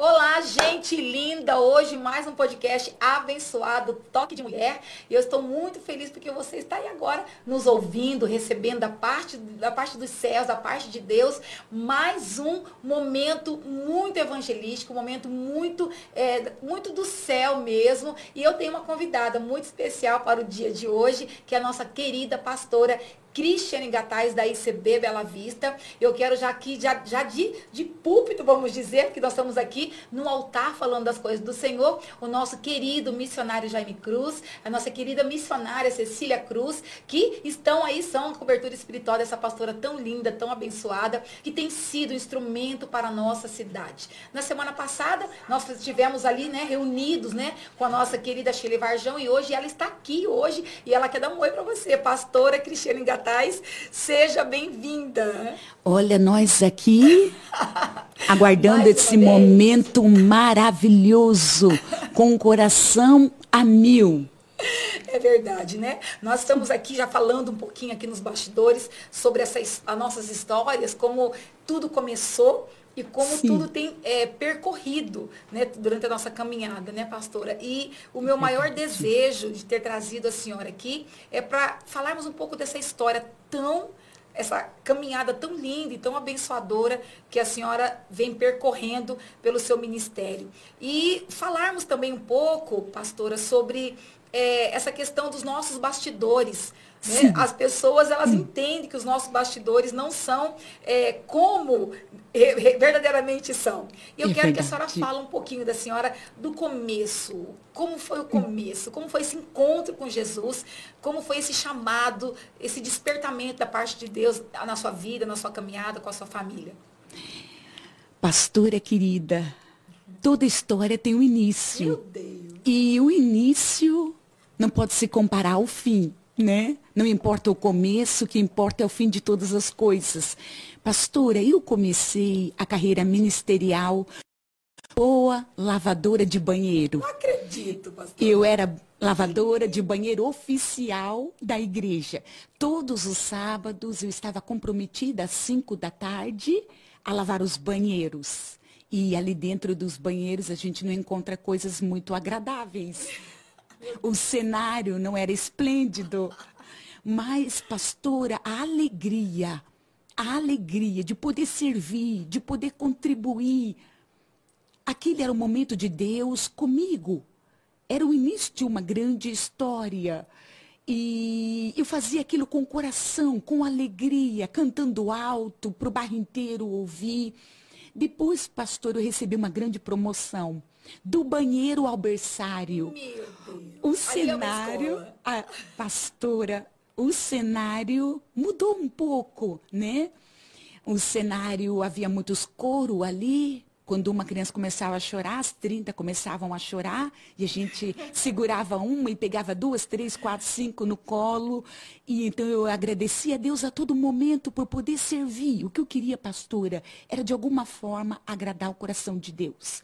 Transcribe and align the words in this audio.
Olá, 0.00 0.40
gente 0.40 0.94
linda! 0.94 1.58
Hoje 1.58 1.96
mais 1.96 2.24
um 2.24 2.32
podcast 2.32 2.94
abençoado, 3.00 3.94
Toque 4.12 4.36
de 4.36 4.44
Mulher. 4.44 4.80
E 5.10 5.14
eu 5.14 5.18
estou 5.18 5.42
muito 5.42 5.80
feliz 5.80 6.08
porque 6.08 6.30
você 6.30 6.58
está 6.58 6.76
aí 6.76 6.86
agora 6.86 7.24
nos 7.44 7.66
ouvindo, 7.66 8.24
recebendo 8.24 8.78
da 8.78 8.88
parte, 8.88 9.36
da 9.36 9.72
parte 9.72 9.98
dos 9.98 10.08
céus, 10.08 10.46
da 10.46 10.54
parte 10.54 10.88
de 10.88 11.00
Deus, 11.00 11.40
mais 11.68 12.38
um 12.38 12.62
momento 12.80 13.56
muito 13.56 14.18
evangelístico, 14.18 14.92
um 14.92 14.96
momento 14.96 15.28
muito, 15.28 15.90
é, 16.14 16.52
muito 16.62 16.92
do 16.92 17.04
céu 17.04 17.56
mesmo. 17.56 18.14
E 18.36 18.42
eu 18.44 18.54
tenho 18.54 18.70
uma 18.70 18.82
convidada 18.82 19.40
muito 19.40 19.64
especial 19.64 20.20
para 20.20 20.42
o 20.42 20.44
dia 20.44 20.70
de 20.70 20.86
hoje, 20.86 21.26
que 21.44 21.56
é 21.56 21.58
a 21.58 21.60
nossa 21.60 21.84
querida 21.84 22.38
pastora 22.38 23.00
Cristiane 23.38 23.88
Gatais, 23.88 24.34
da 24.34 24.44
ICB 24.44 24.98
Bela 24.98 25.22
Vista. 25.22 25.76
Eu 26.00 26.12
quero 26.12 26.34
já 26.34 26.48
aqui, 26.48 26.76
já, 26.80 27.00
já 27.04 27.22
de, 27.22 27.54
de 27.70 27.84
púlpito, 27.84 28.42
vamos 28.42 28.72
dizer, 28.72 29.12
que 29.12 29.20
nós 29.20 29.30
estamos 29.30 29.56
aqui 29.56 29.92
no 30.10 30.28
altar 30.28 30.74
falando 30.74 31.04
das 31.04 31.18
coisas 31.18 31.38
do 31.38 31.52
Senhor, 31.52 32.02
o 32.20 32.26
nosso 32.26 32.58
querido 32.58 33.12
missionário 33.12 33.68
Jaime 33.68 33.94
Cruz, 33.94 34.42
a 34.64 34.68
nossa 34.68 34.90
querida 34.90 35.22
missionária 35.22 35.88
Cecília 35.88 36.40
Cruz, 36.40 36.82
que 37.06 37.40
estão 37.44 37.84
aí, 37.84 38.02
são 38.02 38.30
a 38.30 38.34
cobertura 38.34 38.74
espiritual 38.74 39.16
dessa 39.16 39.36
pastora 39.36 39.72
tão 39.72 40.00
linda, 40.00 40.32
tão 40.32 40.50
abençoada, 40.50 41.22
que 41.44 41.52
tem 41.52 41.70
sido 41.70 42.12
instrumento 42.12 42.88
para 42.88 43.06
a 43.06 43.12
nossa 43.12 43.46
cidade. 43.46 44.08
Na 44.34 44.42
semana 44.42 44.72
passada, 44.72 45.30
nós 45.48 45.68
estivemos 45.68 46.24
ali, 46.24 46.48
né, 46.48 46.66
reunidos, 46.68 47.32
né, 47.32 47.54
com 47.76 47.84
a 47.84 47.88
nossa 47.88 48.18
querida 48.18 48.52
Shirley 48.52 48.78
Varjão, 48.78 49.16
e 49.16 49.28
hoje 49.28 49.54
ela 49.54 49.66
está 49.66 49.84
aqui 49.84 50.26
hoje, 50.26 50.64
e 50.84 50.92
ela 50.92 51.08
quer 51.08 51.20
dar 51.20 51.28
um 51.28 51.38
oi 51.38 51.52
para 51.52 51.62
você, 51.62 51.96
pastora 51.96 52.58
Cristiane 52.58 53.04
Gatais 53.04 53.27
Seja 53.92 54.42
bem-vinda. 54.42 55.54
Olha, 55.84 56.18
nós 56.18 56.62
aqui 56.62 57.34
aguardando 58.26 58.88
esse 58.88 59.18
vez. 59.18 59.22
momento 59.22 60.02
maravilhoso, 60.02 61.68
com 62.14 62.34
o 62.34 62.38
coração 62.38 63.30
a 63.52 63.62
mil. 63.64 64.26
É 65.08 65.18
verdade, 65.18 65.76
né? 65.76 66.00
Nós 66.22 66.40
estamos 66.40 66.70
aqui 66.70 66.94
já 66.96 67.06
falando 67.06 67.50
um 67.50 67.54
pouquinho 67.54 67.92
aqui 67.92 68.06
nos 68.06 68.18
bastidores 68.18 68.88
sobre 69.10 69.42
essas 69.42 69.82
as 69.86 69.98
nossas 69.98 70.30
histórias, 70.30 70.94
como 70.94 71.32
tudo 71.66 71.88
começou 71.90 72.68
e 72.98 73.04
como 73.04 73.28
Sim. 73.28 73.48
tudo 73.48 73.68
tem 73.68 73.96
é, 74.02 74.26
percorrido 74.26 75.30
né, 75.52 75.64
durante 75.64 76.06
a 76.06 76.08
nossa 76.08 76.30
caminhada, 76.30 76.90
né, 76.90 77.04
pastora? 77.04 77.56
E 77.60 77.92
o 78.12 78.20
meu 78.20 78.36
maior 78.36 78.70
desejo 78.70 79.50
de 79.52 79.64
ter 79.64 79.80
trazido 79.80 80.28
a 80.28 80.32
senhora 80.32 80.68
aqui 80.68 81.06
é 81.30 81.40
para 81.40 81.78
falarmos 81.86 82.26
um 82.26 82.32
pouco 82.32 82.56
dessa 82.56 82.78
história 82.78 83.24
tão 83.48 83.90
essa 84.34 84.70
caminhada 84.84 85.34
tão 85.34 85.54
linda 85.54 85.94
e 85.94 85.98
tão 85.98 86.16
abençoadora 86.16 87.02
que 87.28 87.40
a 87.40 87.44
senhora 87.44 88.00
vem 88.08 88.32
percorrendo 88.32 89.18
pelo 89.42 89.58
seu 89.58 89.76
ministério. 89.76 90.48
E 90.80 91.26
falarmos 91.28 91.84
também 91.84 92.12
um 92.12 92.20
pouco, 92.20 92.82
pastora, 92.82 93.36
sobre 93.36 93.98
é, 94.32 94.74
essa 94.74 94.92
questão 94.92 95.30
dos 95.30 95.42
nossos 95.42 95.78
bastidores. 95.78 96.72
Né? 97.06 97.32
As 97.36 97.52
pessoas 97.52 98.10
elas 98.10 98.32
entendem 98.32 98.88
que 98.88 98.96
os 98.96 99.04
nossos 99.04 99.30
bastidores 99.30 99.92
não 99.92 100.10
são 100.10 100.56
é, 100.82 101.12
como 101.26 101.92
verdadeiramente 102.32 103.54
são. 103.54 103.86
E 104.16 104.22
eu 104.22 104.30
é 104.30 104.34
quero 104.34 104.48
verdade. 104.48 104.54
que 104.54 104.60
a 104.60 104.64
senhora 104.64 104.88
fale 104.88 105.18
um 105.24 105.26
pouquinho 105.26 105.64
da 105.64 105.72
senhora 105.72 106.14
do 106.36 106.52
começo. 106.52 107.46
Como 107.72 107.98
foi 107.98 108.20
o 108.20 108.24
começo? 108.24 108.90
Como 108.90 109.08
foi 109.08 109.20
esse 109.20 109.36
encontro 109.36 109.94
com 109.94 110.08
Jesus? 110.08 110.64
Como 111.00 111.22
foi 111.22 111.38
esse 111.38 111.54
chamado, 111.54 112.34
esse 112.58 112.80
despertamento 112.80 113.58
da 113.58 113.66
parte 113.66 113.96
de 113.96 114.08
Deus 114.08 114.42
na 114.66 114.74
sua 114.74 114.90
vida, 114.90 115.24
na 115.24 115.36
sua 115.36 115.52
caminhada 115.52 116.00
com 116.00 116.08
a 116.08 116.12
sua 116.12 116.26
família? 116.26 116.74
Pastora 118.20 118.80
querida, 118.80 119.54
toda 120.20 120.44
história 120.44 120.98
tem 120.98 121.14
um 121.14 121.22
início. 121.22 121.86
Meu 121.86 121.96
Deus. 121.96 122.60
E 122.66 123.00
o 123.00 123.10
início 123.10 124.17
não 124.58 124.68
pode 124.68 124.92
se 124.92 125.06
comparar 125.06 125.52
ao 125.52 125.66
fim 125.66 126.12
né? 126.38 126.76
Não 126.94 127.04
importa 127.04 127.50
o 127.50 127.54
começo, 127.54 128.24
o 128.24 128.28
que 128.28 128.38
importa 128.38 128.84
é 128.84 128.86
o 128.86 128.88
fim 128.88 129.10
de 129.10 129.20
todas 129.20 129.52
as 129.52 129.70
coisas. 129.70 130.36
Pastora, 130.84 131.42
eu 131.42 131.60
comecei 131.60 132.54
a 132.56 132.64
carreira 132.64 133.04
ministerial 133.04 134.06
boa 134.94 135.44
lavadora 135.56 136.24
de 136.24 136.38
banheiro. 136.38 137.00
Não 137.00 137.08
acredito, 137.08 137.90
pastora. 137.90 138.24
Eu 138.24 138.44
era 138.44 138.76
lavadora 139.00 139.68
de 139.68 139.82
banheiro 139.82 140.24
oficial 140.24 141.32
da 141.42 141.58
igreja. 141.58 142.22
Todos 142.58 143.04
os 143.06 143.18
sábados 143.18 144.02
eu 144.02 144.08
estava 144.08 144.40
comprometida 144.40 145.24
às 145.24 145.30
5 145.32 145.76
da 145.76 145.90
tarde 145.90 146.62
a 147.04 147.12
lavar 147.12 147.42
os 147.42 147.56
banheiros. 147.56 148.58
E 148.90 149.14
ali 149.14 149.34
dentro 149.34 149.74
dos 149.74 149.96
banheiros 149.96 150.50
a 150.50 150.54
gente 150.54 150.84
não 150.84 150.92
encontra 150.92 151.36
coisas 151.36 151.80
muito 151.80 152.14
agradáveis. 152.14 153.08
O 154.02 154.14
cenário 154.14 154.98
não 154.98 155.16
era 155.16 155.32
esplêndido. 155.32 156.30
Mas, 157.04 157.60
pastora, 157.60 158.40
a 158.44 158.60
alegria, 158.60 159.62
a 160.16 160.34
alegria 160.34 161.02
de 161.04 161.14
poder 161.14 161.46
servir, 161.46 162.24
de 162.24 162.40
poder 162.40 162.72
contribuir. 162.72 163.76
Aquele 164.84 165.22
era 165.22 165.32
o 165.32 165.34
momento 165.34 165.76
de 165.76 165.88
Deus 165.88 166.48
comigo. 166.48 167.24
Era 167.88 168.06
o 168.06 168.12
início 168.12 168.52
de 168.54 168.64
uma 168.64 168.80
grande 168.80 169.30
história. 169.30 170.26
E 170.86 171.74
eu 171.76 171.84
fazia 171.84 172.22
aquilo 172.22 172.46
com 172.46 172.64
coração, 172.64 173.38
com 173.38 173.62
alegria, 173.62 174.48
cantando 174.48 175.10
alto 175.10 175.70
para 175.70 175.88
o 175.88 175.90
bairro 175.90 176.16
inteiro 176.16 176.66
ouvir. 176.66 177.34
Depois, 177.94 178.46
pastor, 178.48 178.96
eu 178.96 179.02
recebi 179.02 179.36
uma 179.36 179.48
grande 179.48 179.78
promoção. 179.78 180.62
Do 181.04 181.24
banheiro 181.24 181.86
ao 181.86 181.96
berçário. 181.96 182.92
O 183.82 183.94
cenário, 183.94 185.06
a 185.24 185.44
pastora, 185.76 186.66
o 186.96 187.12
cenário 187.12 188.20
mudou 188.34 188.76
um 188.76 188.88
pouco, 188.88 189.60
né? 189.72 190.10
O 190.84 190.98
cenário, 190.98 191.82
havia 191.82 192.08
muitos 192.08 192.46
coro 192.46 193.02
ali, 193.02 193.64
quando 193.88 194.08
uma 194.08 194.22
criança 194.22 194.52
começava 194.52 194.96
a 194.96 195.00
chorar, 195.00 195.38
as 195.38 195.50
30 195.50 195.94
começavam 195.94 196.52
a 196.52 196.58
chorar, 196.58 197.10
e 197.38 197.44
a 197.44 197.48
gente 197.48 197.96
segurava 198.12 198.76
uma 198.76 199.10
e 199.10 199.16
pegava 199.16 199.54
duas, 199.54 199.86
três, 199.86 200.14
quatro, 200.14 200.46
cinco 200.46 200.84
no 200.84 200.94
colo. 200.94 201.64
E 202.06 202.26
então 202.26 202.44
eu 202.44 202.66
agradecia 202.66 203.36
a 203.36 203.38
Deus 203.38 203.64
a 203.64 203.70
todo 203.70 203.94
momento 203.94 204.52
por 204.52 204.66
poder 204.66 204.98
servir. 204.98 205.64
O 205.64 205.70
que 205.70 205.80
eu 205.80 205.86
queria, 205.86 206.18
pastora, 206.18 206.82
era 207.08 207.24
de 207.24 207.32
alguma 207.32 207.64
forma 207.64 208.20
agradar 208.26 208.70
o 208.70 208.74
coração 208.74 209.16
de 209.16 209.32
Deus. 209.32 209.82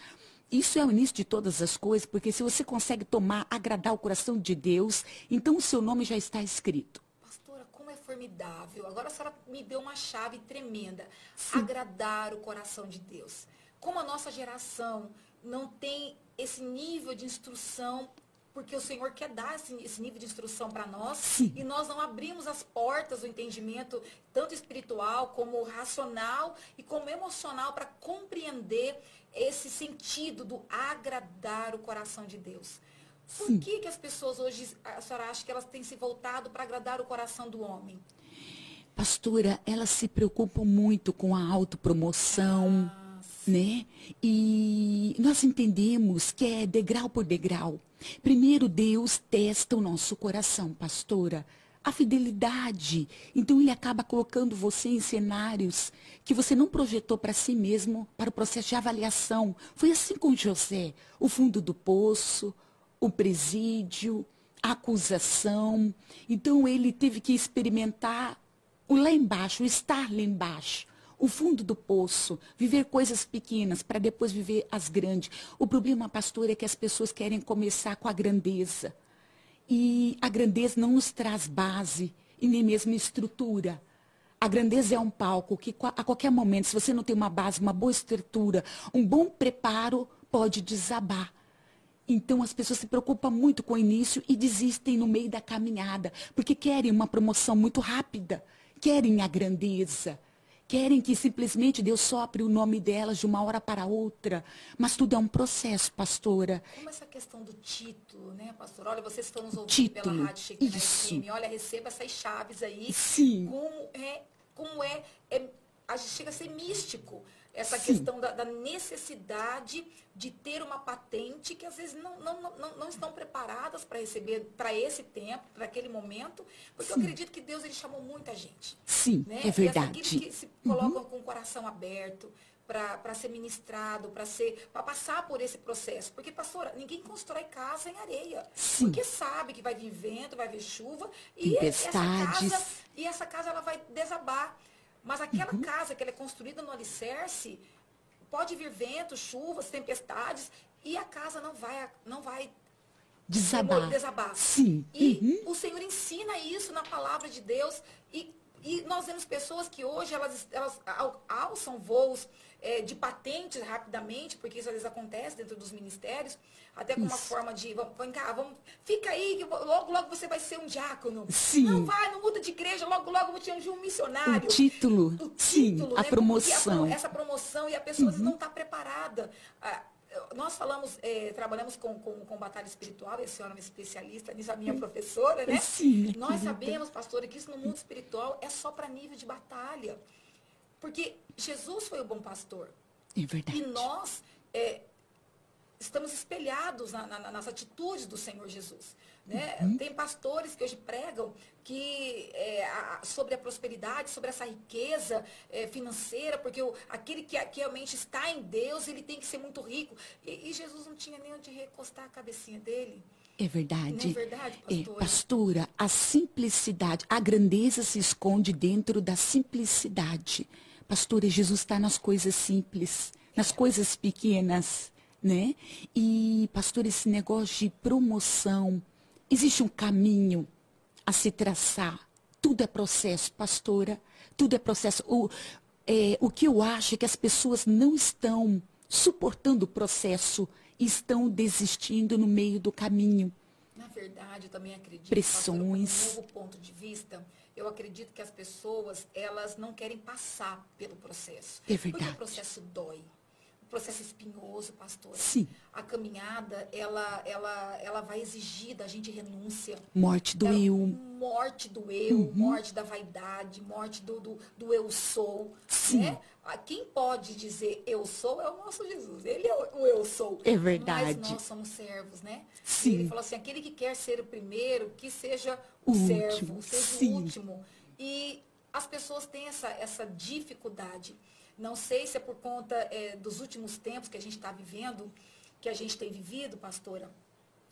Isso 0.55 0.79
é 0.79 0.85
o 0.85 0.91
início 0.91 1.17
de 1.17 1.25
todas 1.25 1.61
as 1.61 1.77
coisas, 1.77 2.07
porque 2.07 2.31
se 2.31 2.43
você 2.43 2.63
consegue 2.63 3.05
tomar, 3.05 3.47
agradar 3.51 3.93
o 3.93 3.99
coração 3.99 4.39
de 4.39 4.55
Deus, 4.55 5.05
então 5.31 5.57
o 5.57 5.61
seu 5.61 5.83
nome 5.83 6.05
já 6.05 6.17
está 6.17 6.43
escrito. 6.43 7.03
Pastora, 7.21 7.67
como 7.73 7.91
é 7.91 7.97
formidável. 7.97 8.87
Agora 8.87 9.09
a 9.09 9.11
senhora 9.11 9.35
me 9.49 9.63
deu 9.63 9.81
uma 9.81 9.97
chave 9.97 10.39
tremenda. 10.39 11.09
Sim. 11.35 11.59
Agradar 11.59 12.33
o 12.33 12.39
coração 12.39 12.87
de 12.87 12.99
Deus 12.99 13.47
como 13.85 13.99
a 13.99 14.03
nossa 14.03 14.33
geração 14.33 15.11
não 15.43 15.69
tem 15.69 16.17
esse 16.39 16.63
nível 16.63 17.15
de 17.15 17.27
instrução, 17.27 18.09
porque 18.55 18.75
o 18.75 18.81
Senhor 18.81 19.11
quer 19.11 19.29
dar 19.29 19.57
esse, 19.57 19.75
esse 19.75 20.01
nível 20.01 20.19
de 20.19 20.25
instrução 20.25 20.71
para 20.71 20.87
nós, 20.87 21.19
Sim. 21.19 21.53
e 21.55 21.63
nós 21.63 21.87
não 21.87 22.01
abrimos 22.01 22.47
as 22.47 22.63
portas 22.63 23.21
do 23.21 23.27
entendimento, 23.27 24.03
tanto 24.33 24.55
espiritual 24.55 25.29
como 25.29 25.63
racional 25.65 26.57
e 26.79 26.83
como 26.83 27.11
emocional, 27.11 27.75
para 27.75 27.85
compreender 27.85 28.99
esse 29.35 29.69
sentido 29.69 30.45
do 30.45 30.63
agradar 30.69 31.75
o 31.75 31.79
coração 31.79 32.27
de 32.27 32.39
Deus. 32.39 32.81
Por 33.39 33.47
Sim. 33.47 33.59
que, 33.59 33.81
que 33.81 33.89
as 33.89 33.97
pessoas 33.97 34.39
hoje, 34.39 34.69
a 34.85 35.01
senhora 35.01 35.31
acha 35.31 35.45
que 35.45 35.51
elas 35.51 35.65
têm 35.65 35.83
se 35.83 35.97
voltado 35.97 36.51
para 36.51 36.63
agradar 36.63 37.01
o 37.01 37.05
coração 37.05 37.49
do 37.49 37.63
homem? 37.63 37.99
Pastora, 38.95 39.59
elas 39.67 39.91
se 39.91 40.07
preocupam 40.07 40.65
muito 40.65 41.13
com 41.13 41.35
a 41.35 41.43
autopromoção. 41.43 42.91
Ah 42.95 43.05
né? 43.47 43.87
E 44.23 45.15
nós 45.19 45.45
entendemos 45.45 46.31
que 46.31 46.47
é 46.47 46.67
degrau 46.67 47.09
por 47.09 47.25
degrau. 47.25 47.81
Primeiro 48.23 48.69
Deus 48.69 49.19
testa 49.19 49.77
o 49.77 49.81
nosso 49.81 50.17
coração, 50.17 50.75
pastora, 50.75 51.47
a 51.85 51.93
fidelidade. 51.93 53.07
Então 53.35 53.61
ele 53.61 53.71
acaba 53.71 54.03
colocando 54.03 54.57
você 54.57 54.89
em 54.89 55.01
cenários 55.01 55.93
que 56.25 56.33
você 56.33 56.57
não 56.57 56.67
projetou 56.67 57.19
para 57.19 57.35
si 57.35 57.55
mesmo, 57.55 58.09
para 58.17 58.31
o 58.31 58.33
processo 58.33 58.71
de 58.71 58.75
avaliação. 58.75 59.55
Foi 59.77 59.91
assim 59.91 60.17
com 60.17 60.35
José, 60.35 60.95
o 61.21 61.29
fundo 61.29 61.61
do 61.61 61.75
poço, 61.75 62.55
o 62.99 63.11
presídio, 63.11 64.25
a 64.63 64.73
acusação. 64.73 65.95
Então 66.27 66.67
ele 66.67 66.91
teve 66.91 67.21
que 67.21 67.35
experimentar 67.35 68.41
o 68.89 68.97
lá 68.97 69.11
embaixo, 69.11 69.63
o 69.63 69.67
estar 69.67 70.11
lá 70.11 70.23
embaixo 70.23 70.87
o 71.17 71.29
fundo 71.29 71.65
do 71.65 71.75
poço, 71.75 72.39
viver 72.59 72.85
coisas 72.85 73.25
pequenas 73.25 73.83
para 73.83 73.99
depois 73.99 74.31
viver 74.31 74.67
as 74.71 74.91
grandes. 74.91 75.31
O 75.59 75.67
problema, 75.67 76.07
pastor, 76.07 76.51
é 76.51 76.55
que 76.55 76.67
as 76.67 76.75
pessoas 76.75 77.13
querem 77.13 77.41
começar 77.41 77.97
com 77.97 78.09
a 78.09 78.13
grandeza. 78.13 78.95
E 79.69 80.17
a 80.21 80.29
grandeza 80.29 80.81
não 80.81 80.93
nos 80.93 81.11
traz 81.13 81.47
base 81.47 82.15
e 82.41 82.47
nem 82.47 82.63
mesmo 82.63 82.93
estrutura. 82.93 83.81
A 84.41 84.49
grandeza 84.49 84.95
é 84.95 84.99
um 84.99 85.09
palco 85.09 85.57
que 85.57 85.75
a 85.81 86.05
qualquer 86.05 86.31
momento, 86.31 86.67
se 86.67 86.75
você 86.75 86.93
não 86.93 87.03
tem 87.03 87.17
uma 87.17 87.31
base, 87.31 87.61
uma 87.61 87.73
boa 87.73 87.91
estrutura, 87.91 88.63
um 88.93 89.05
bom 89.05 89.27
preparo, 89.27 90.07
pode 90.31 90.61
desabar. 90.61 91.33
Então 92.07 92.43
as 92.43 92.53
pessoas 92.53 92.79
se 92.79 92.87
preocupam 92.87 93.31
muito 93.31 93.63
com 93.63 93.75
o 93.75 93.79
início 93.79 94.23
e 94.29 94.37
desistem 94.37 94.99
no 94.99 95.07
meio 95.07 95.31
da 95.31 95.41
caminhada, 95.41 96.13
porque 96.35 96.55
querem 96.55 96.91
uma 96.91 97.07
promoção 97.07 97.57
muito 97.57 97.81
rápida, 97.81 98.45
querem 98.79 99.23
a 99.23 99.27
grandeza. 99.27 100.19
Querem 100.75 101.01
que 101.01 101.15
simplesmente 101.15 101.81
Deus 101.81 102.01
sopre 102.01 102.43
o 102.43 102.49
nome 102.49 102.81
delas 102.81 103.19
de 103.19 103.27
uma 103.27 103.41
hora 103.45 103.61
para 103.61 103.87
outra. 103.87 104.45
Mas 104.77 104.97
tudo 104.97 105.15
é 105.15 105.19
um 105.21 105.29
processo, 105.29 105.93
pastora. 105.93 106.65
Como 106.75 106.91
essa 106.91 107.07
questão 107.07 107.45
do 107.45 107.53
título, 107.53 108.35
né, 108.35 108.53
pastor? 108.59 108.89
Olha, 108.89 109.01
vocês 109.01 109.27
estão 109.27 109.45
nos 109.45 109.57
ouvindo 109.57 109.71
título, 109.71 110.17
pela 110.17 110.27
Rádio 110.27 110.43
Shekinah 110.43 110.81
FM. 110.81 111.31
Olha, 111.31 111.49
receba 111.49 111.87
essas 111.87 112.11
chaves 112.11 112.61
aí. 112.61 112.93
Sim. 112.93 113.47
Como 113.47 113.89
é, 113.95 114.23
como 114.53 114.83
é, 114.83 115.05
é 115.31 115.49
a 115.87 115.97
gente 115.97 116.11
chega 116.11 116.31
a 116.31 116.33
ser 116.33 116.51
místico 116.51 117.23
essa 117.55 117.79
Sim. 117.79 117.95
questão 117.95 118.21
da, 118.21 118.33
da, 118.33 118.45
necessidade 118.45 119.87
de 120.15 120.31
ter 120.31 120.61
uma 120.61 120.79
patente 120.79 121.55
que 121.55 121.65
às 121.65 121.77
vezes 121.77 121.95
não, 121.95 122.19
não, 122.19 122.41
não, 122.41 122.77
não 122.77 122.89
estão 122.89 123.13
preparadas 123.13 123.85
para 123.85 124.01
receber 124.01 124.53
para 124.57 124.75
esse 124.75 125.05
tempo, 125.05 125.45
para 125.55 125.65
aquele 125.65 125.89
momento, 125.89 126.45
porque 126.77 126.93
Sim. 126.93 126.99
eu 126.99 127.03
acredito 127.05 127.31
que 127.31 127.41
Deus 127.41 127.65
ele 127.65 127.73
chamou 127.73 128.03
muita 128.03 128.35
gente. 128.35 128.77
Sim, 128.85 129.25
né? 129.27 129.43
é 129.45 129.51
verdade. 129.51 129.87
E 129.87 130.01
aqueles 130.01 130.25
que 130.25 130.33
se 130.33 130.51
colocam 130.65 131.03
uhum. 131.03 131.09
com 131.09 131.19
o 131.19 131.23
coração 131.23 131.67
aberto, 131.67 132.31
para 132.67 133.15
ser 133.15 133.29
ministrado, 133.29 134.09
para 134.09 134.25
ser 134.25 134.69
para 134.73 134.83
passar 134.83 135.27
por 135.27 135.41
esse 135.41 135.59
processo. 135.59 136.13
Porque, 136.13 136.33
pastora, 136.33 136.73
ninguém 136.77 137.03
constrói 137.03 137.45
casa 137.45 137.91
em 137.91 137.99
areia. 137.99 138.47
Sim. 138.55 138.87
Porque 138.87 139.05
sabe 139.05 139.53
que 139.53 139.61
vai 139.61 139.75
vir 139.75 139.91
vento, 139.91 140.37
vai 140.37 140.49
vir 140.49 140.63
chuva 140.63 141.11
e 141.37 141.57
essa 141.59 141.93
casa, 141.93 142.67
e 142.97 143.07
essa 143.07 143.27
casa 143.27 143.51
ela 143.51 143.61
vai 143.61 143.81
desabar. 143.91 144.57
Mas 145.05 145.21
aquela 145.21 145.55
uhum. 145.55 145.61
casa 145.61 145.95
que 145.95 146.03
ela 146.03 146.11
é 146.11 146.15
construída 146.15 146.63
no 146.63 146.73
alicerce, 146.73 147.61
pode 148.31 148.57
vir 148.57 148.71
ventos, 148.71 149.21
chuvas, 149.21 149.69
tempestades, 149.69 150.51
e 150.83 150.97
a 150.97 151.05
casa 151.05 151.41
não 151.41 151.55
vai, 151.55 151.91
não 152.05 152.23
vai 152.23 152.51
desabar. 153.29 153.89
desabar. 153.89 154.35
Sim. 154.35 154.85
E 154.93 155.19
uhum. 155.45 155.53
o 155.53 155.55
Senhor 155.55 155.81
ensina 155.81 156.39
isso 156.39 156.73
na 156.73 156.83
palavra 156.83 157.29
de 157.29 157.41
Deus. 157.41 157.83
E, 158.13 158.35
e 158.63 158.83
nós 158.83 159.07
vemos 159.07 159.25
pessoas 159.25 159.69
que 159.69 159.85
hoje 159.85 160.15
elas, 160.15 160.49
elas 160.51 160.81
alçam 161.29 161.79
voos 161.79 162.27
é, 162.61 162.81
de 162.81 162.95
patentes 162.95 163.63
rapidamente, 163.63 164.39
porque 164.39 164.59
isso 164.59 164.69
às 164.69 164.75
vezes 164.75 164.87
acontece 164.87 165.37
dentro 165.37 165.55
dos 165.55 165.71
ministérios, 165.71 166.39
até 166.77 166.95
com 166.95 167.03
uma 167.03 167.17
forma 167.17 167.55
de, 167.55 167.73
vamos, 167.73 167.97
vem 167.97 168.11
cá, 168.11 168.33
vamos, 168.33 168.55
fica 168.85 169.11
aí, 169.11 169.37
que 169.37 169.45
logo, 169.45 169.93
logo 169.93 170.09
você 170.09 170.27
vai 170.27 170.41
ser 170.41 170.59
um 170.59 170.67
diácono. 170.67 171.27
Sim. 171.31 171.65
Não 171.65 171.85
vai, 171.85 172.11
não 172.11 172.21
muda 172.21 172.41
de 172.41 172.51
igreja, 172.51 172.87
logo, 172.87 173.11
logo 173.11 173.33
vou 173.33 173.41
te 173.41 173.51
ungir 173.51 173.73
um 173.73 173.81
missionário. 173.81 174.45
O 174.45 174.49
título. 174.49 175.09
O 175.09 175.29
título, 175.29 175.37
Sim, 175.39 175.95
né? 175.95 176.01
a 176.01 176.05
promoção. 176.05 176.85
A, 176.85 176.91
essa 176.91 177.09
promoção 177.09 177.69
e 177.69 177.77
a 177.77 177.81
pessoa 177.81 178.11
uhum. 178.11 178.19
não 178.19 178.35
está 178.35 178.49
preparada. 178.49 179.31
Ah, 179.63 179.83
nós 180.35 180.57
falamos, 180.57 180.99
eh, 181.03 181.33
trabalhamos 181.35 181.77
com, 181.77 181.99
com, 181.99 182.25
com 182.25 182.37
batalha 182.37 182.67
espiritual, 182.67 183.21
esse 183.21 183.37
senhora 183.37 183.55
é 183.55 183.59
especialista 183.59 184.33
nisso, 184.33 184.53
a 184.53 184.57
minha 184.57 184.75
professora, 184.75 185.45
né? 185.47 185.59
Sim, 185.61 186.13
nós 186.17 186.41
sabemos, 186.43 186.89
pastora, 186.89 187.27
que 187.27 187.39
isso 187.39 187.51
no 187.51 187.59
mundo 187.59 187.77
espiritual 187.77 188.39
é 188.41 188.49
só 188.49 188.71
para 188.71 188.89
nível 188.89 189.17
de 189.17 189.27
batalha. 189.27 189.99
Porque 190.81 191.17
Jesus 191.37 191.89
foi 191.89 192.01
o 192.01 192.05
bom 192.05 192.21
pastor. 192.21 192.69
É 193.17 193.25
verdade. 193.25 193.59
E 193.59 193.67
nós 193.67 194.23
é, 194.53 194.81
estamos 195.85 196.13
espelhados 196.13 196.93
na, 196.93 197.07
na, 197.07 197.31
nas 197.31 197.49
atitudes 197.49 198.07
do 198.07 198.17
Senhor 198.17 198.49
Jesus. 198.49 198.97
Né? 199.27 199.57
Uhum. 199.63 199.79
Tem 199.79 199.93
pastores 199.93 200.55
que 200.55 200.63
hoje 200.63 200.77
pregam 200.77 201.33
que 201.63 202.31
é, 202.35 202.67
a, 202.67 203.01
sobre 203.03 203.35
a 203.35 203.39
prosperidade, 203.39 204.11
sobre 204.11 204.29
essa 204.29 204.45
riqueza 204.45 205.25
é, 205.51 205.67
financeira, 205.67 206.37
porque 206.37 206.61
o, 206.61 206.75
aquele 206.91 207.23
que, 207.23 207.43
que, 207.47 207.61
realmente 207.61 207.97
está 207.97 208.31
em 208.31 208.43
Deus, 208.43 208.87
ele 208.87 209.03
tem 209.03 209.19
que 209.19 209.27
ser 209.27 209.39
muito 209.39 209.63
rico. 209.63 209.97
E, 210.27 210.51
e 210.51 210.53
Jesus 210.53 210.87
não 210.87 210.95
tinha 210.95 211.19
nem 211.19 211.33
onde 211.33 211.51
recostar 211.51 212.05
a 212.05 212.09
cabecinha 212.09 212.61
dele. 212.61 213.03
É 213.39 213.49
verdade. 213.49 214.11
É 214.11 214.13
verdade, 214.13 214.59
pastora? 214.59 214.97
É, 214.97 215.01
pastora, 215.01 215.69
a 215.77 215.89
simplicidade, 215.89 217.05
a 217.09 217.19
grandeza 217.19 217.83
se 217.83 217.99
esconde 217.99 218.53
dentro 218.53 219.01
da 219.01 219.17
simplicidade. 219.17 220.47
Pastora, 220.87 221.29
Jesus 221.29 221.61
está 221.61 221.79
nas 221.79 221.97
coisas 221.97 222.35
simples, 222.35 223.13
nas 223.35 223.51
coisas 223.51 223.97
pequenas, 223.97 224.93
né? 225.25 225.55
E, 225.97 226.51
pastor, 226.53 226.85
esse 226.85 227.09
negócio 227.09 227.67
de 227.67 227.71
promoção, 227.83 228.83
existe 229.31 229.63
um 229.63 229.69
caminho 229.69 230.47
a 231.07 231.13
se 231.13 231.31
traçar. 231.31 232.07
Tudo 232.43 232.63
é 232.63 232.67
processo, 232.67 233.33
pastora. 233.33 233.99
Tudo 234.37 234.55
é 234.55 234.59
processo. 234.59 235.03
O, 235.09 235.31
é, 235.87 236.19
o 236.21 236.31
que 236.31 236.47
eu 236.47 236.61
acho 236.61 236.95
é 236.95 236.99
que 236.99 237.07
as 237.07 237.17
pessoas 237.17 237.65
não 237.65 237.95
estão 237.95 238.63
suportando 238.87 239.65
o 239.65 239.69
processo 239.69 240.47
e 240.79 240.85
estão 240.85 241.27
desistindo 241.27 242.19
no 242.19 242.27
meio 242.27 242.61
do 242.61 242.71
caminho. 242.71 243.33
Na 243.75 243.87
verdade, 243.87 244.47
eu 244.47 244.51
também 244.51 244.75
acredito, 244.75 245.09
Pressões. 245.09 245.91
Pastora, 245.91 246.13
um 246.13 246.17
novo 246.17 246.23
ponto 246.35 246.59
de 246.59 246.71
vista, 246.71 247.27
eu 247.57 247.67
acredito 247.67 248.13
que 248.13 248.21
as 248.21 248.31
pessoas, 248.31 249.07
elas 249.15 249.57
não 249.57 249.73
querem 249.73 249.97
passar 249.97 250.69
pelo 250.77 250.97
processo. 250.97 251.63
É 251.67 251.77
verdade. 251.79 252.05
Porque 252.05 252.11
o 252.11 252.17
processo 252.17 252.61
dói. 252.61 253.03
O 253.75 253.77
processo 253.77 254.03
espinhoso, 254.03 254.73
pastor. 254.75 255.17
Sim. 255.17 255.49
A 255.73 255.83
caminhada, 255.83 256.69
ela, 256.71 257.23
ela, 257.27 257.77
ela 257.83 258.01
vai 258.03 258.21
exigir 258.21 258.77
da 258.77 258.87
gente 258.87 259.11
renúncia. 259.11 259.77
Morte 259.93 260.37
do 260.37 260.47
eu. 260.47 260.77
Morte 260.77 261.69
do 261.69 261.91
eu, 261.91 262.19
uhum. 262.19 262.33
morte 262.37 262.73
da 262.73 262.85
vaidade, 262.85 263.61
morte 263.61 264.01
do, 264.01 264.21
do, 264.21 264.39
do 264.57 264.73
eu 264.73 264.89
sou. 264.93 265.55
Sim. 265.67 266.03
Né? 266.03 266.21
Quem 266.65 266.85
pode 266.85 267.35
dizer 267.35 267.83
eu 267.85 268.07
sou 268.07 268.41
é 268.41 268.49
o 268.49 268.59
nosso 268.59 268.87
Jesus. 268.87 269.27
Ele 269.27 269.49
é 269.49 269.55
o 269.75 269.85
eu 269.85 270.05
sou. 270.05 270.39
É 270.45 270.57
verdade. 270.57 271.19
Mas 271.21 271.31
nós 271.33 271.43
somos 271.43 271.69
servos, 271.71 272.23
né? 272.23 272.45
Sim. 272.63 272.91
E 272.91 272.95
ele 272.95 273.09
falou 273.09 273.23
assim, 273.23 273.35
aquele 273.35 273.61
que 273.61 273.73
quer 273.73 273.97
ser 273.97 274.21
o 274.21 274.25
primeiro, 274.25 274.93
que 274.97 275.11
seja 275.11 275.59
o, 275.85 275.91
o 275.91 275.95
servo, 276.07 276.31
último. 276.31 276.63
seja 276.63 276.83
Sim. 276.83 277.13
o 277.13 277.17
último. 277.17 277.65
E 277.99 278.41
as 278.73 278.87
pessoas 278.87 279.27
têm 279.27 279.49
essa, 279.49 279.69
essa 279.69 280.07
dificuldade. 280.07 281.17
Não 281.57 281.77
sei 281.77 282.07
se 282.07 282.17
é 282.17 282.21
por 282.21 282.37
conta 282.37 282.75
é, 282.91 283.17
dos 283.17 283.41
últimos 283.41 283.79
tempos 283.79 284.09
que 284.09 284.17
a 284.17 284.21
gente 284.21 284.37
está 284.37 284.51
vivendo, 284.51 285.11
que 285.61 285.69
a 285.69 285.75
gente 285.75 285.97
tem 285.97 286.11
vivido, 286.11 286.57
pastora, 286.57 287.11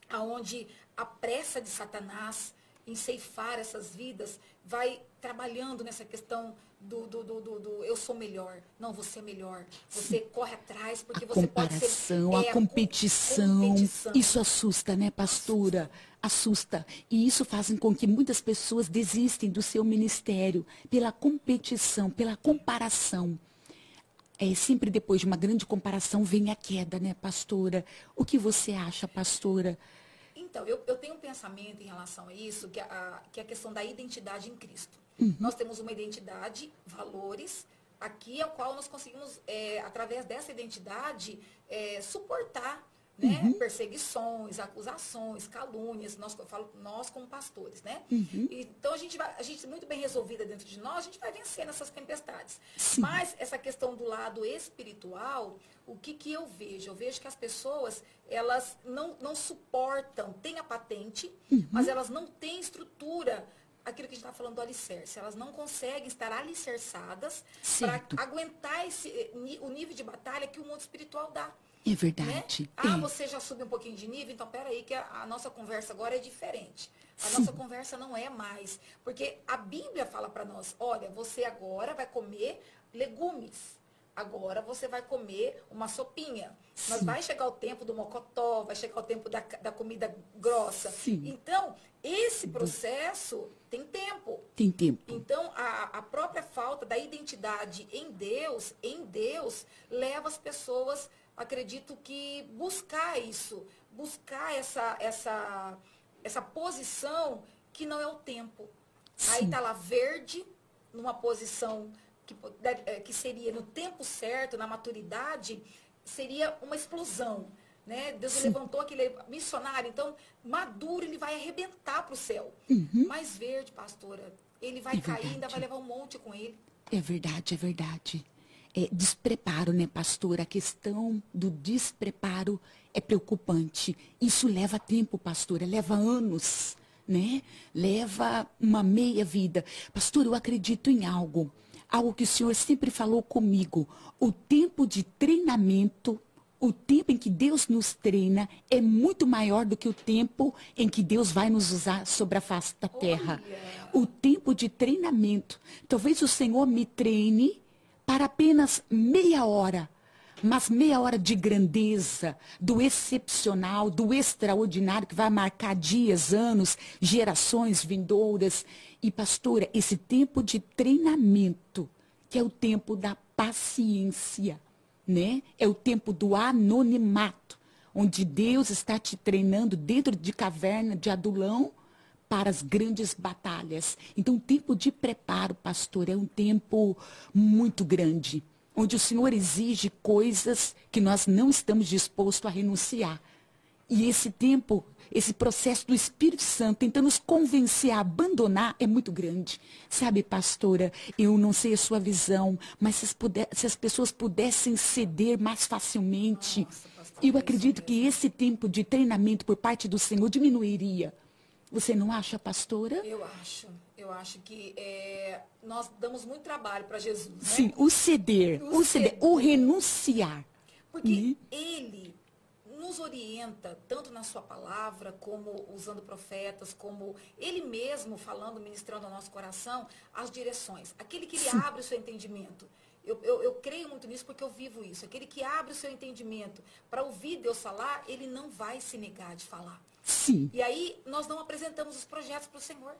aonde 0.08 0.66
a 0.96 1.04
pressa 1.04 1.60
de 1.60 1.68
Satanás 1.68 2.54
em 2.86 2.94
ceifar 2.94 3.58
essas 3.58 3.94
vidas 3.94 4.38
vai 4.64 5.00
trabalhando 5.20 5.84
nessa 5.84 6.04
questão 6.04 6.54
do, 6.80 7.06
do, 7.06 7.22
do, 7.22 7.40
do, 7.40 7.60
do 7.60 7.84
eu 7.84 7.96
sou 7.96 8.14
melhor. 8.14 8.60
Não, 8.78 8.92
você 8.92 9.20
é 9.20 9.22
melhor. 9.22 9.64
Você 9.88 10.18
Sim. 10.18 10.24
corre 10.32 10.54
atrás 10.54 11.02
porque 11.02 11.24
a 11.24 11.28
você 11.28 11.46
comparação, 11.46 11.80
pode 11.80 11.90
ser. 11.90 12.34
a 12.34 12.50
é, 12.50 12.52
competição, 12.52 13.68
competição. 13.68 14.12
Isso 14.14 14.40
assusta, 14.40 14.96
né, 14.96 15.10
pastora? 15.10 15.90
Assusta. 16.20 16.84
E 17.10 17.26
isso 17.26 17.44
faz 17.44 17.72
com 17.78 17.94
que 17.94 18.06
muitas 18.06 18.40
pessoas 18.40 18.88
desistem 18.88 19.50
do 19.50 19.62
seu 19.62 19.84
ministério 19.84 20.66
pela 20.90 21.12
competição, 21.12 22.10
pela 22.10 22.36
comparação. 22.36 23.38
É, 24.38 24.54
sempre 24.54 24.90
depois 24.90 25.20
de 25.20 25.26
uma 25.26 25.36
grande 25.36 25.64
comparação 25.64 26.24
vem 26.24 26.50
a 26.50 26.56
queda, 26.56 26.98
né, 26.98 27.14
pastora? 27.14 27.84
O 28.16 28.24
que 28.24 28.38
você 28.38 28.72
acha, 28.72 29.06
pastora? 29.06 29.78
Então, 30.34 30.66
eu, 30.66 30.82
eu 30.86 30.96
tenho 30.96 31.14
um 31.14 31.18
pensamento 31.18 31.80
em 31.82 31.86
relação 31.86 32.28
a 32.28 32.34
isso, 32.34 32.68
que 32.68 32.80
é 32.80 32.82
a, 32.82 33.22
que 33.30 33.40
é 33.40 33.42
a 33.42 33.46
questão 33.46 33.72
da 33.72 33.84
identidade 33.84 34.50
em 34.50 34.56
Cristo. 34.56 34.98
Uhum. 35.18 35.36
Nós 35.38 35.54
temos 35.54 35.78
uma 35.78 35.92
identidade, 35.92 36.72
valores, 36.84 37.66
aqui 38.00 38.42
ao 38.42 38.50
qual 38.50 38.74
nós 38.74 38.88
conseguimos, 38.88 39.40
é, 39.46 39.80
através 39.80 40.24
dessa 40.24 40.50
identidade, 40.50 41.38
é, 41.68 42.00
suportar 42.02 42.86
né? 43.18 43.40
Uhum. 43.44 43.52
perseguições, 43.52 44.58
acusações, 44.58 45.46
calúnias, 45.46 46.16
nós, 46.16 46.36
eu 46.38 46.46
falo 46.46 46.70
nós 46.82 47.10
como 47.10 47.26
pastores, 47.26 47.82
né? 47.82 48.02
Uhum. 48.10 48.48
Então 48.50 48.92
a 48.92 48.96
gente 48.96 49.16
vai, 49.16 49.34
a 49.38 49.42
gente 49.42 49.66
muito 49.66 49.86
bem 49.86 50.00
resolvida 50.00 50.44
dentro 50.44 50.66
de 50.66 50.80
nós, 50.80 50.98
a 50.98 51.02
gente 51.02 51.18
vai 51.18 51.30
vencer 51.30 51.66
nessas 51.66 51.90
tempestades. 51.90 52.60
Sim. 52.76 53.02
Mas 53.02 53.36
essa 53.38 53.58
questão 53.58 53.94
do 53.94 54.04
lado 54.04 54.44
espiritual, 54.44 55.58
o 55.86 55.96
que, 55.96 56.14
que 56.14 56.32
eu 56.32 56.46
vejo? 56.46 56.90
Eu 56.90 56.94
vejo 56.94 57.20
que 57.20 57.28
as 57.28 57.36
pessoas, 57.36 58.02
elas 58.28 58.76
não, 58.84 59.16
não 59.20 59.34
suportam, 59.34 60.32
têm 60.42 60.58
a 60.58 60.64
patente, 60.64 61.30
uhum. 61.50 61.66
mas 61.70 61.88
elas 61.88 62.08
não 62.08 62.26
têm 62.26 62.60
estrutura 62.60 63.46
aquilo 63.84 64.08
que 64.08 64.14
a 64.14 64.16
gente 64.16 64.24
está 64.24 64.32
falando 64.32 64.56
do 64.56 64.60
alicerce. 64.60 65.18
Elas 65.18 65.34
não 65.34 65.52
conseguem 65.52 66.06
estar 66.06 66.32
alicerçadas 66.32 67.44
para 67.78 68.02
aguentar 68.16 68.86
esse, 68.86 69.30
o 69.60 69.68
nível 69.68 69.94
de 69.94 70.02
batalha 70.02 70.46
que 70.46 70.60
o 70.60 70.64
mundo 70.64 70.80
espiritual 70.80 71.30
dá. 71.30 71.52
É 71.84 71.94
verdade. 71.94 72.62
Né? 72.62 72.68
Ah, 72.76 72.96
é. 72.96 73.00
você 73.00 73.26
já 73.26 73.40
subiu 73.40 73.66
um 73.66 73.68
pouquinho 73.68 73.96
de 73.96 74.06
nível, 74.06 74.32
então 74.32 74.46
peraí 74.46 74.82
que 74.82 74.94
a, 74.94 75.22
a 75.22 75.26
nossa 75.26 75.50
conversa 75.50 75.92
agora 75.92 76.16
é 76.16 76.18
diferente. 76.18 76.90
A 77.22 77.28
Sim. 77.28 77.38
nossa 77.38 77.52
conversa 77.52 77.96
não 77.96 78.16
é 78.16 78.28
mais. 78.30 78.78
Porque 79.04 79.38
a 79.46 79.56
Bíblia 79.56 80.06
fala 80.06 80.28
para 80.28 80.44
nós, 80.44 80.76
olha, 80.78 81.10
você 81.10 81.44
agora 81.44 81.94
vai 81.94 82.06
comer 82.06 82.62
legumes. 82.94 83.80
Agora 84.14 84.60
você 84.60 84.86
vai 84.86 85.00
comer 85.00 85.64
uma 85.70 85.88
sopinha. 85.88 86.56
Sim. 86.74 86.92
Mas 86.92 87.02
vai 87.02 87.22
chegar 87.22 87.46
o 87.46 87.52
tempo 87.52 87.84
do 87.84 87.94
mocotó, 87.94 88.62
vai 88.62 88.76
chegar 88.76 89.00
o 89.00 89.02
tempo 89.02 89.28
da, 89.28 89.40
da 89.40 89.72
comida 89.72 90.14
grossa. 90.36 90.90
Sim. 90.90 91.22
Então, 91.24 91.74
esse 92.02 92.48
processo 92.48 93.50
tem 93.70 93.84
tempo. 93.86 94.40
Tem 94.54 94.70
tempo. 94.70 95.00
Então, 95.08 95.50
a, 95.56 95.84
a 95.98 96.02
própria 96.02 96.42
falta 96.42 96.84
da 96.84 96.98
identidade 96.98 97.88
em 97.90 98.10
Deus, 98.10 98.74
em 98.82 99.02
Deus, 99.06 99.64
leva 99.88 100.28
as 100.28 100.36
pessoas, 100.36 101.08
acredito 101.36 101.96
que, 102.02 102.44
buscar 102.54 103.18
isso, 103.18 103.66
buscar 103.90 104.54
essa, 104.54 104.96
essa, 105.00 105.78
essa 106.22 106.42
posição 106.42 107.42
que 107.72 107.86
não 107.86 108.00
é 108.00 108.06
o 108.06 108.16
tempo. 108.16 108.68
Sim. 109.16 109.30
Aí 109.32 109.44
está 109.44 109.60
lá 109.60 109.72
verde, 109.72 110.44
numa 110.92 111.14
posição 111.14 111.90
que, 112.26 112.36
é, 112.62 113.00
que 113.00 113.12
seria 113.12 113.52
no 113.52 113.62
tempo 113.62 114.04
certo, 114.04 114.56
na 114.56 114.66
maturidade, 114.66 115.62
seria 116.04 116.56
uma 116.62 116.76
explosão. 116.76 117.48
Né? 117.86 118.12
Deus 118.12 118.34
Sim. 118.34 118.44
levantou 118.44 118.80
aquele 118.80 119.10
missionário, 119.28 119.88
então, 119.88 120.14
maduro, 120.44 121.04
ele 121.04 121.18
vai 121.18 121.34
arrebentar 121.34 122.04
para 122.04 122.14
o 122.14 122.16
céu. 122.16 122.54
Uhum. 122.70 123.06
Mais 123.08 123.36
verde, 123.36 123.72
pastora, 123.72 124.32
ele 124.60 124.80
vai 124.80 124.98
é 124.98 125.00
cair, 125.00 125.26
ainda 125.26 125.48
vai 125.48 125.58
levar 125.58 125.76
um 125.76 125.82
monte 125.82 126.16
com 126.18 126.32
ele. 126.32 126.56
É 126.92 127.00
verdade, 127.00 127.54
é 127.54 127.56
verdade. 127.56 128.24
É, 128.74 128.88
despreparo, 128.90 129.72
né, 129.72 129.86
pastora? 129.86 130.44
A 130.44 130.46
questão 130.46 131.22
do 131.32 131.50
despreparo 131.50 132.60
é 132.94 133.00
preocupante. 133.00 133.96
Isso 134.20 134.48
leva 134.48 134.78
tempo, 134.78 135.18
pastora, 135.18 135.66
leva 135.66 135.94
anos, 135.94 136.76
né? 137.06 137.42
Leva 137.74 138.46
uma 138.58 138.82
meia 138.82 139.24
vida. 139.24 139.64
Pastor, 139.92 140.24
eu 140.26 140.34
acredito 140.34 140.90
em 140.90 141.04
algo. 141.04 141.52
Algo 141.88 142.14
que 142.14 142.24
o 142.24 142.26
senhor 142.26 142.54
sempre 142.54 142.90
falou 142.90 143.22
comigo. 143.22 143.86
O 144.18 144.32
tempo 144.32 144.86
de 144.86 145.02
treinamento 145.02 146.20
o 146.62 146.72
tempo 146.72 147.10
em 147.10 147.16
que 147.16 147.28
Deus 147.28 147.66
nos 147.66 147.92
treina 147.92 148.48
é 148.70 148.80
muito 148.80 149.26
maior 149.26 149.66
do 149.66 149.76
que 149.76 149.88
o 149.88 149.92
tempo 149.92 150.54
em 150.76 150.88
que 150.88 151.02
Deus 151.02 151.32
vai 151.32 151.50
nos 151.50 151.72
usar 151.72 152.06
sobre 152.06 152.38
a 152.38 152.40
face 152.40 152.76
da 152.80 152.86
terra. 152.86 153.42
O 153.92 154.06
tempo 154.06 154.54
de 154.54 154.68
treinamento. 154.68 155.60
Talvez 155.88 156.22
o 156.22 156.28
Senhor 156.28 156.64
me 156.64 156.86
treine 156.86 157.60
para 158.04 158.26
apenas 158.26 158.82
meia 158.90 159.44
hora, 159.44 159.88
mas 160.42 160.68
meia 160.68 161.00
hora 161.00 161.18
de 161.18 161.34
grandeza, 161.34 162.36
do 162.60 162.80
excepcional, 162.80 163.88
do 163.88 164.12
extraordinário, 164.12 165.06
que 165.06 165.14
vai 165.14 165.30
marcar 165.30 165.74
dias, 165.74 166.34
anos, 166.34 166.76
gerações 167.00 167.84
vindouras. 167.84 168.66
E, 169.02 169.10
pastora, 169.10 169.68
esse 169.72 169.96
tempo 169.96 170.42
de 170.42 170.58
treinamento, 170.58 171.88
que 172.28 172.38
é 172.38 172.42
o 172.42 172.50
tempo 172.50 172.96
da 172.96 173.16
paciência 173.36 174.60
né? 175.06 175.42
É 175.58 175.66
o 175.66 175.74
tempo 175.74 176.12
do 176.12 176.34
anonimato, 176.34 177.58
onde 177.94 178.24
Deus 178.24 178.70
está 178.70 178.98
te 178.98 179.16
treinando 179.16 179.76
dentro 179.76 180.14
de 180.14 180.32
caverna 180.32 180.96
de 180.96 181.10
adulão 181.10 181.72
para 182.32 182.48
as 182.48 182.62
grandes 182.62 183.12
batalhas. 183.12 183.98
Então, 184.16 184.36
o 184.36 184.40
tempo 184.40 184.74
de 184.74 184.90
preparo, 184.90 185.54
pastor, 185.54 186.08
é 186.08 186.16
um 186.16 186.24
tempo 186.24 186.96
muito 187.34 187.84
grande, 187.84 188.42
onde 188.74 188.96
o 188.96 188.98
Senhor 188.98 189.34
exige 189.34 189.92
coisas 190.02 190.74
que 190.90 190.98
nós 190.98 191.26
não 191.26 191.50
estamos 191.50 191.86
dispostos 191.86 192.46
a 192.46 192.48
renunciar. 192.48 193.20
E 193.86 194.08
esse 194.08 194.30
tempo, 194.30 194.82
esse 195.14 195.34
processo 195.34 195.86
do 195.86 195.94
Espírito 195.94 196.42
Santo 196.42 196.78
tentando 196.78 197.04
nos 197.04 197.18
convencer 197.18 197.90
a 197.90 198.00
abandonar 198.00 198.76
é 198.80 198.86
muito 198.86 199.12
grande. 199.12 199.60
Sabe, 199.90 200.22
pastora, 200.22 200.90
eu 201.18 201.36
não 201.36 201.52
sei 201.52 201.74
a 201.74 201.76
sua 201.76 202.00
visão, 202.00 202.58
mas 202.80 202.94
se 202.94 203.04
as, 203.04 203.12
puder, 203.12 203.46
se 203.52 203.66
as 203.66 203.76
pessoas 203.76 204.10
pudessem 204.10 204.74
ceder 204.74 205.38
mais 205.38 205.66
facilmente, 205.66 206.64
Nossa, 206.64 206.88
eu 207.22 207.36
acredito 207.36 207.82
que 207.82 208.06
esse 208.06 208.30
tempo 208.30 208.70
de 208.70 208.82
treinamento 208.82 209.44
por 209.44 209.56
parte 209.58 209.86
do 209.86 209.98
Senhor 209.98 210.30
diminuiria. 210.30 211.12
Você 211.72 211.94
não 211.94 212.12
acha, 212.12 212.38
pastora? 212.38 212.96
Eu 212.96 213.24
acho. 213.40 213.66
Eu 213.96 214.12
acho 214.12 214.38
que 214.40 214.74
é, 214.76 215.40
nós 215.62 215.90
damos 215.98 216.22
muito 216.22 216.42
trabalho 216.42 216.84
para 216.84 216.98
Jesus. 216.98 217.30
Né? 217.30 217.40
Sim, 217.42 217.72
o 217.76 217.88
ceder, 217.88 218.62
o, 218.62 218.76
o 218.76 218.84
ceder, 218.84 219.12
ceder, 219.12 219.24
o 219.24 219.36
renunciar. 219.36 220.44
Porque 220.90 221.08
né? 221.08 221.36
ele 221.50 222.14
nos 222.66 222.98
orienta, 222.98 223.78
tanto 223.88 224.10
na 224.10 224.22
sua 224.22 224.42
palavra, 224.42 225.12
como 225.12 225.66
usando 225.74 226.02
profetas, 226.02 226.74
como 226.74 227.16
ele 227.38 227.64
mesmo 227.64 228.18
falando, 228.18 228.60
ministrando 228.60 229.06
ao 229.06 229.12
nosso 229.12 229.30
coração, 229.30 229.86
as 230.12 230.30
direções. 230.30 230.94
Aquele 230.98 231.26
que 231.26 231.38
abre 231.48 231.80
o 231.80 231.84
seu 231.84 231.96
entendimento. 231.96 232.68
Eu, 233.02 233.18
eu, 233.22 233.42
eu, 233.42 233.54
creio 233.54 233.88
muito 233.88 234.06
nisso 234.06 234.26
porque 234.26 234.44
eu 234.44 234.50
vivo 234.50 234.84
isso. 234.84 235.06
Aquele 235.06 235.26
que 235.26 235.42
abre 235.42 235.72
o 235.72 235.74
seu 235.74 235.90
entendimento 235.90 236.62
para 236.90 237.02
ouvir 237.02 237.38
Deus 237.38 237.58
falar, 237.58 238.04
ele 238.06 238.26
não 238.26 238.50
vai 238.50 238.80
se 238.80 238.98
negar 238.98 239.34
de 239.34 239.46
falar. 239.46 239.80
Sim. 240.02 240.50
E 240.52 240.62
aí 240.62 241.00
nós 241.06 241.26
não 241.26 241.38
apresentamos 241.38 241.96
os 241.96 242.04
projetos 242.04 242.48
para 242.48 242.58
o 242.58 242.60
Senhor. 242.60 242.94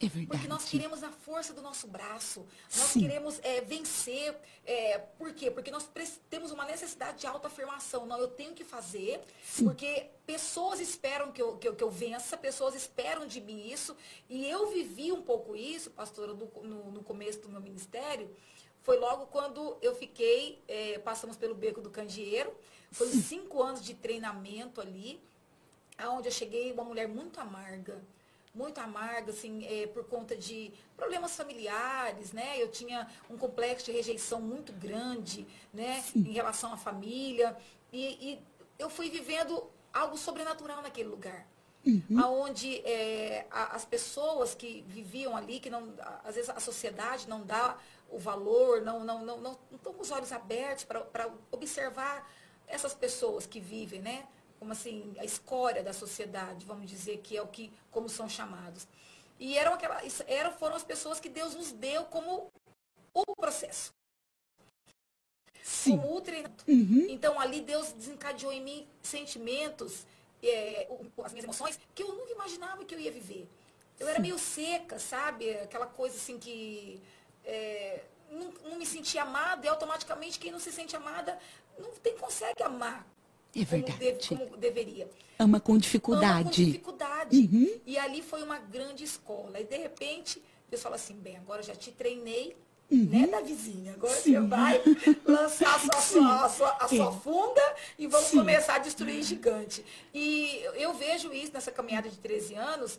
É 0.00 0.06
verdade. 0.06 0.26
Porque 0.26 0.48
nós 0.48 0.64
queremos 0.64 1.02
a 1.04 1.10
força 1.10 1.52
do 1.52 1.62
nosso 1.62 1.86
braço. 1.86 2.44
Nós 2.76 2.88
Sim. 2.90 3.00
queremos 3.00 3.38
é, 3.42 3.60
vencer. 3.60 4.36
É, 4.64 4.98
por 4.98 5.32
quê? 5.32 5.50
Porque 5.50 5.70
nós 5.70 5.88
temos 6.28 6.50
uma 6.50 6.64
necessidade 6.64 7.20
de 7.20 7.26
autoafirmação. 7.26 8.04
Não, 8.04 8.18
eu 8.18 8.28
tenho 8.28 8.54
que 8.54 8.64
fazer, 8.64 9.20
Sim. 9.44 9.64
porque 9.64 10.10
pessoas 10.26 10.80
esperam 10.80 11.30
que 11.30 11.40
eu, 11.40 11.56
que, 11.56 11.68
eu, 11.68 11.74
que 11.76 11.84
eu 11.84 11.90
vença, 11.90 12.36
pessoas 12.36 12.74
esperam 12.74 13.26
de 13.26 13.40
mim 13.40 13.70
isso. 13.70 13.96
E 14.28 14.48
eu 14.48 14.70
vivi 14.70 15.12
um 15.12 15.22
pouco 15.22 15.54
isso, 15.54 15.90
pastora, 15.90 16.34
no, 16.34 16.50
no, 16.62 16.90
no 16.90 17.02
começo 17.02 17.40
do 17.40 17.48
meu 17.48 17.60
ministério. 17.60 18.28
Foi 18.82 18.98
logo 18.98 19.26
quando 19.26 19.78
eu 19.80 19.94
fiquei, 19.94 20.62
é, 20.68 20.98
passamos 20.98 21.36
pelo 21.36 21.54
beco 21.54 21.80
do 21.80 21.88
candeeiro. 21.88 22.52
Foi 22.90 23.08
cinco 23.08 23.62
anos 23.62 23.82
de 23.82 23.94
treinamento 23.94 24.80
ali, 24.80 25.20
aonde 25.98 26.28
eu 26.28 26.32
cheguei 26.32 26.72
uma 26.72 26.84
mulher 26.84 27.08
muito 27.08 27.40
amarga 27.40 28.00
muito 28.54 28.78
amarga, 28.78 29.32
assim, 29.32 29.66
é, 29.66 29.86
por 29.88 30.04
conta 30.04 30.36
de 30.36 30.72
problemas 30.96 31.36
familiares, 31.36 32.32
né? 32.32 32.62
Eu 32.62 32.70
tinha 32.70 33.08
um 33.28 33.36
complexo 33.36 33.86
de 33.86 33.92
rejeição 33.92 34.40
muito 34.40 34.72
grande, 34.72 35.44
né? 35.72 36.00
Sim. 36.02 36.20
Em 36.20 36.32
relação 36.32 36.72
à 36.72 36.76
família. 36.76 37.56
E, 37.92 38.32
e, 38.32 38.42
eu 38.78 38.88
fui 38.88 39.10
vivendo 39.10 39.64
algo 39.92 40.16
sobrenatural 40.16 40.82
naquele 40.82 41.08
lugar. 41.08 41.46
Uhum. 41.84 42.42
Onde 42.42 42.78
é, 42.86 43.46
as 43.50 43.84
pessoas 43.84 44.54
que 44.54 44.84
viviam 44.88 45.36
ali, 45.36 45.58
que 45.58 45.68
não, 45.68 45.92
às 46.24 46.36
vezes 46.36 46.48
a 46.48 46.60
sociedade 46.60 47.28
não 47.28 47.44
dá 47.44 47.76
o 48.08 48.18
valor, 48.18 48.80
não 48.80 49.04
não, 49.04 49.24
não, 49.24 49.40
não, 49.40 49.58
não 49.70 49.76
estão 49.76 49.92
com 49.92 50.00
os 50.00 50.10
olhos 50.10 50.32
abertos 50.32 50.84
para 50.84 51.28
observar 51.50 52.30
essas 52.66 52.94
pessoas 52.94 53.46
que 53.46 53.60
vivem, 53.60 54.00
né? 54.00 54.26
Como 54.64 54.72
assim, 54.72 55.14
a 55.18 55.24
escória 55.24 55.82
da 55.82 55.92
sociedade, 55.92 56.64
vamos 56.64 56.88
dizer, 56.90 57.18
que 57.18 57.36
é 57.36 57.42
o 57.42 57.46
que, 57.46 57.70
como 57.90 58.08
são 58.08 58.26
chamados. 58.26 58.88
E 59.38 59.58
eram, 59.58 59.74
aquelas, 59.74 60.22
eram, 60.26 60.52
foram 60.52 60.74
as 60.74 60.82
pessoas 60.82 61.20
que 61.20 61.28
Deus 61.28 61.54
nos 61.54 61.70
deu 61.70 62.04
como 62.06 62.50
o 63.12 63.36
processo. 63.36 63.92
Sim. 65.62 65.98
Como 65.98 66.16
o 66.16 66.20
treinamento. 66.22 66.64
Uhum. 66.66 67.06
Então 67.10 67.38
ali 67.38 67.60
Deus 67.60 67.92
desencadeou 67.92 68.50
em 68.52 68.62
mim 68.62 68.88
sentimentos, 69.02 70.06
é, 70.42 70.88
as 71.22 71.32
minhas 71.32 71.44
emoções, 71.44 71.78
que 71.94 72.02
eu 72.02 72.14
nunca 72.14 72.32
imaginava 72.32 72.84
que 72.86 72.94
eu 72.94 72.98
ia 72.98 73.12
viver. 73.12 73.46
Eu 74.00 74.06
Sim. 74.06 74.12
era 74.12 74.20
meio 74.20 74.38
seca, 74.38 74.98
sabe? 74.98 75.50
Aquela 75.58 75.86
coisa 75.86 76.16
assim 76.16 76.38
que 76.38 77.02
é, 77.44 78.02
não, 78.30 78.50
não, 78.70 78.78
me 78.78 78.86
sentia 78.86 79.22
amada 79.22 79.66
e 79.66 79.68
automaticamente 79.68 80.38
quem 80.38 80.50
não 80.50 80.58
se 80.58 80.72
sente 80.72 80.96
amada 80.96 81.38
não 81.78 81.90
tem, 81.96 82.16
consegue 82.16 82.62
amar 82.62 83.06
é 83.62 83.64
verdade. 83.64 84.28
Como, 84.28 84.46
como 84.46 84.56
deveria. 84.56 85.08
Ama 85.38 85.60
com 85.60 85.76
dificuldade. 85.78 86.32
Ama 86.32 86.44
com 86.44 86.50
dificuldade. 86.50 87.36
Uhum. 87.36 87.80
E 87.86 87.98
ali 87.98 88.22
foi 88.22 88.42
uma 88.42 88.58
grande 88.58 89.04
escola. 89.04 89.60
E 89.60 89.64
de 89.64 89.76
repente, 89.76 90.42
Deus 90.70 90.82
fala 90.82 90.96
assim, 90.96 91.14
bem, 91.14 91.36
agora 91.36 91.62
já 91.62 91.74
te 91.74 91.90
treinei, 91.90 92.56
uhum. 92.90 93.04
né, 93.04 93.26
da 93.26 93.40
vizinha. 93.40 93.92
Agora 93.94 94.14
Sim. 94.14 94.34
você 94.34 94.40
vai 94.40 94.82
lançar 95.24 95.74
a 95.74 95.78
sua, 95.78 96.00
sua, 96.00 96.44
a 96.44 96.48
sua, 96.48 96.76
a 96.80 96.88
sua 96.88 97.12
funda 97.12 97.74
e 97.98 98.06
vamos 98.06 98.28
Sim. 98.28 98.38
começar 98.38 98.76
a 98.76 98.78
destruir 98.78 99.22
gigante. 99.22 99.84
E 100.12 100.62
eu 100.74 100.94
vejo 100.94 101.32
isso 101.32 101.52
nessa 101.52 101.70
caminhada 101.70 102.08
de 102.08 102.16
13 102.18 102.54
anos, 102.54 102.98